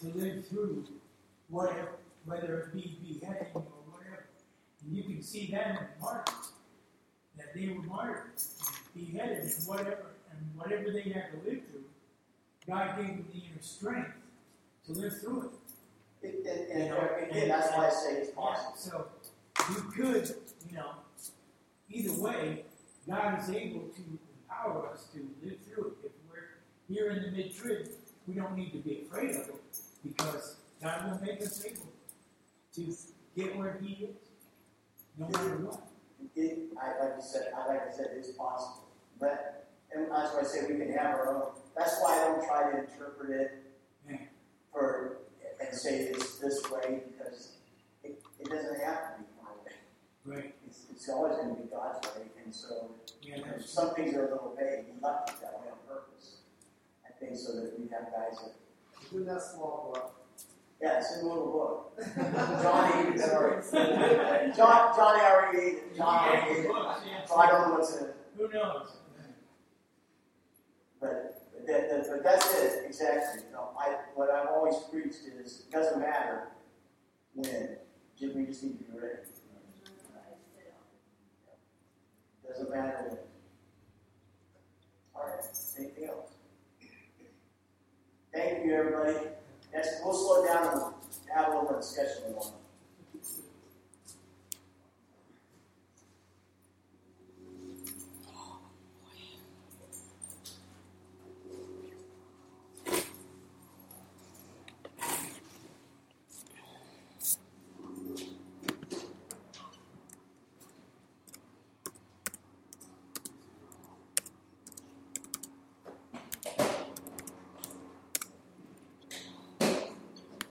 to 0.00 0.06
live 0.18 0.46
through 0.48 0.86
whatever, 1.50 1.96
whether 2.24 2.60
it 2.60 2.74
be 2.74 2.96
beheading 3.02 3.48
or 3.52 3.62
whatever, 3.90 4.24
and 4.82 4.96
you 4.96 5.02
can 5.02 5.22
see 5.22 5.50
that 5.52 5.66
in 5.66 5.74
the 5.74 5.82
martyrs, 6.00 6.52
that 7.36 7.54
they 7.54 7.68
were 7.68 7.82
martyred, 7.82 8.30
beheaded, 8.94 9.52
whatever, 9.66 10.06
and 10.38 10.46
whatever 10.56 10.90
they 10.92 11.02
had 11.10 11.30
to 11.32 11.36
live 11.50 11.60
through, 11.70 11.84
God 12.66 12.96
gave 12.96 13.06
them 13.08 13.26
the 13.32 13.38
inner 13.38 13.62
strength 13.62 14.12
to 14.86 14.92
live 14.92 15.20
through 15.20 15.42
it. 16.22 16.26
It, 16.28 16.70
and, 16.72 16.82
and 16.82 17.30
again, 17.30 17.48
that's 17.48 17.76
why 17.76 17.86
I 17.86 17.90
say 17.90 18.12
it's 18.16 18.30
Yeah, 18.30 18.34
possible. 18.34 18.76
so 18.76 19.06
you 19.70 19.82
could, 19.94 20.34
you 20.68 20.76
know, 20.76 20.90
either 21.90 22.20
way, 22.20 22.64
God 23.08 23.40
is 23.40 23.50
able 23.50 23.88
to 23.88 24.02
empower 24.42 24.88
us 24.92 25.06
to 25.14 25.18
live 25.44 25.58
through 25.72 25.94
it. 26.02 26.06
If 26.06 26.12
we're 26.28 26.58
here 26.88 27.10
in 27.10 27.22
the 27.22 27.30
mid 27.30 27.54
trib, 27.54 27.88
we 28.26 28.34
don't 28.34 28.56
need 28.56 28.72
to 28.72 28.78
be 28.78 29.02
afraid 29.06 29.30
of 29.30 29.48
it 29.48 29.76
because 30.02 30.56
God 30.82 31.10
will 31.10 31.20
make 31.20 31.40
us 31.42 31.64
able 31.64 31.86
to 32.74 32.94
get 33.36 33.56
where 33.56 33.78
He 33.80 34.06
is, 34.06 34.16
no 35.18 35.28
matter 35.28 35.56
what. 35.58 35.82
It, 36.34 36.58
I, 36.82 37.02
like 37.04 37.16
I 37.18 37.20
said, 37.20 37.52
I, 37.56 37.68
like 37.68 37.88
I 37.88 37.96
said, 37.96 38.08
it's 38.16 38.30
possible. 38.32 38.84
But, 39.20 39.65
and 39.94 40.10
that's 40.10 40.34
why 40.34 40.40
I 40.40 40.44
say 40.44 40.66
we 40.68 40.78
can 40.78 40.92
have 40.92 41.14
our 41.14 41.34
own. 41.34 41.42
That's 41.76 41.98
why 42.00 42.14
I 42.20 42.24
don't 42.24 42.46
try 42.46 42.70
to 42.72 42.78
interpret 42.80 43.30
it 43.30 43.62
for 44.72 45.18
and 45.60 45.74
say 45.76 46.00
it's 46.00 46.38
this 46.38 46.62
way 46.70 47.00
because 47.10 47.52
it, 48.04 48.20
it 48.38 48.48
doesn't 48.50 48.78
have 48.80 49.16
to 49.16 49.22
be 49.22 49.26
my 49.42 49.50
way. 49.64 49.72
Right. 50.42 50.54
It's, 50.66 50.82
it's 50.90 51.08
always 51.08 51.36
going 51.36 51.56
to 51.56 51.62
be 51.62 51.68
God's 51.68 52.06
way. 52.14 52.24
And 52.44 52.54
so 52.54 52.90
Yeah, 53.22 53.36
that's 53.44 53.70
some 53.70 53.94
things 53.94 54.14
are 54.14 54.26
a 54.28 54.30
little 54.32 54.54
vague. 54.58 54.84
We 54.86 55.00
left 55.02 55.30
it 55.30 55.36
that 55.40 55.58
way 55.60 55.68
on 55.72 55.78
purpose. 55.88 56.36
I 57.06 57.12
think 57.18 57.36
so 57.36 57.52
that 57.56 57.78
we 57.78 57.88
have 57.88 58.12
guys 58.12 58.38
that, 58.42 58.54
It's 59.02 59.12
in 59.12 59.24
that 59.26 59.40
small 59.42 59.92
book. 59.94 60.14
yeah, 60.82 60.98
it's 60.98 61.14
in 61.16 61.20
the 61.26 61.32
little 61.32 61.52
book. 61.52 61.98
Johnny, 62.62 63.18
sorry. 63.18 63.62
John, 64.54 64.94
Johnny 64.94 65.22
already 65.22 65.58
ate 65.58 65.74
it. 65.78 65.96
John 65.96 66.28
already 66.28 66.50
ate 66.50 66.64
it. 66.66 66.70
So 67.28 67.36
I 67.36 67.46
don't 67.50 67.68
know 67.68 67.74
what's 67.78 67.96
in 67.96 68.04
it. 68.08 68.16
Who 68.36 68.48
knows? 68.50 68.88
But, 71.66 71.72
that, 71.72 71.90
that, 71.90 72.06
but 72.08 72.22
that's 72.22 72.54
it, 72.62 72.84
exactly. 72.86 73.42
You 73.46 73.52
know, 73.52 73.70
I, 73.78 73.96
what 74.14 74.30
I've 74.30 74.48
always 74.48 74.76
preached 74.90 75.22
is 75.40 75.64
it 75.66 75.72
doesn't 75.72 76.00
matter 76.00 76.48
when, 77.34 77.76
ju- 78.18 78.32
we 78.36 78.46
just 78.46 78.62
need 78.62 78.78
to 78.78 78.84
be 78.84 78.98
ready. 78.98 79.18
Doesn't 82.46 82.70
matter 82.70 83.06
when. 83.08 83.18
All 85.14 85.26
right, 85.28 85.44
anything 85.78 86.04
else? 86.08 86.30
Thank 88.32 88.64
you, 88.64 88.74
everybody. 88.74 89.26
Next, 89.72 90.00
we'll 90.04 90.14
slow 90.14 90.46
down 90.46 90.72
and 90.72 90.94
have 91.34 91.52
a 91.52 91.58
little 91.58 91.76
discussion 91.80 92.34
on 92.38 92.52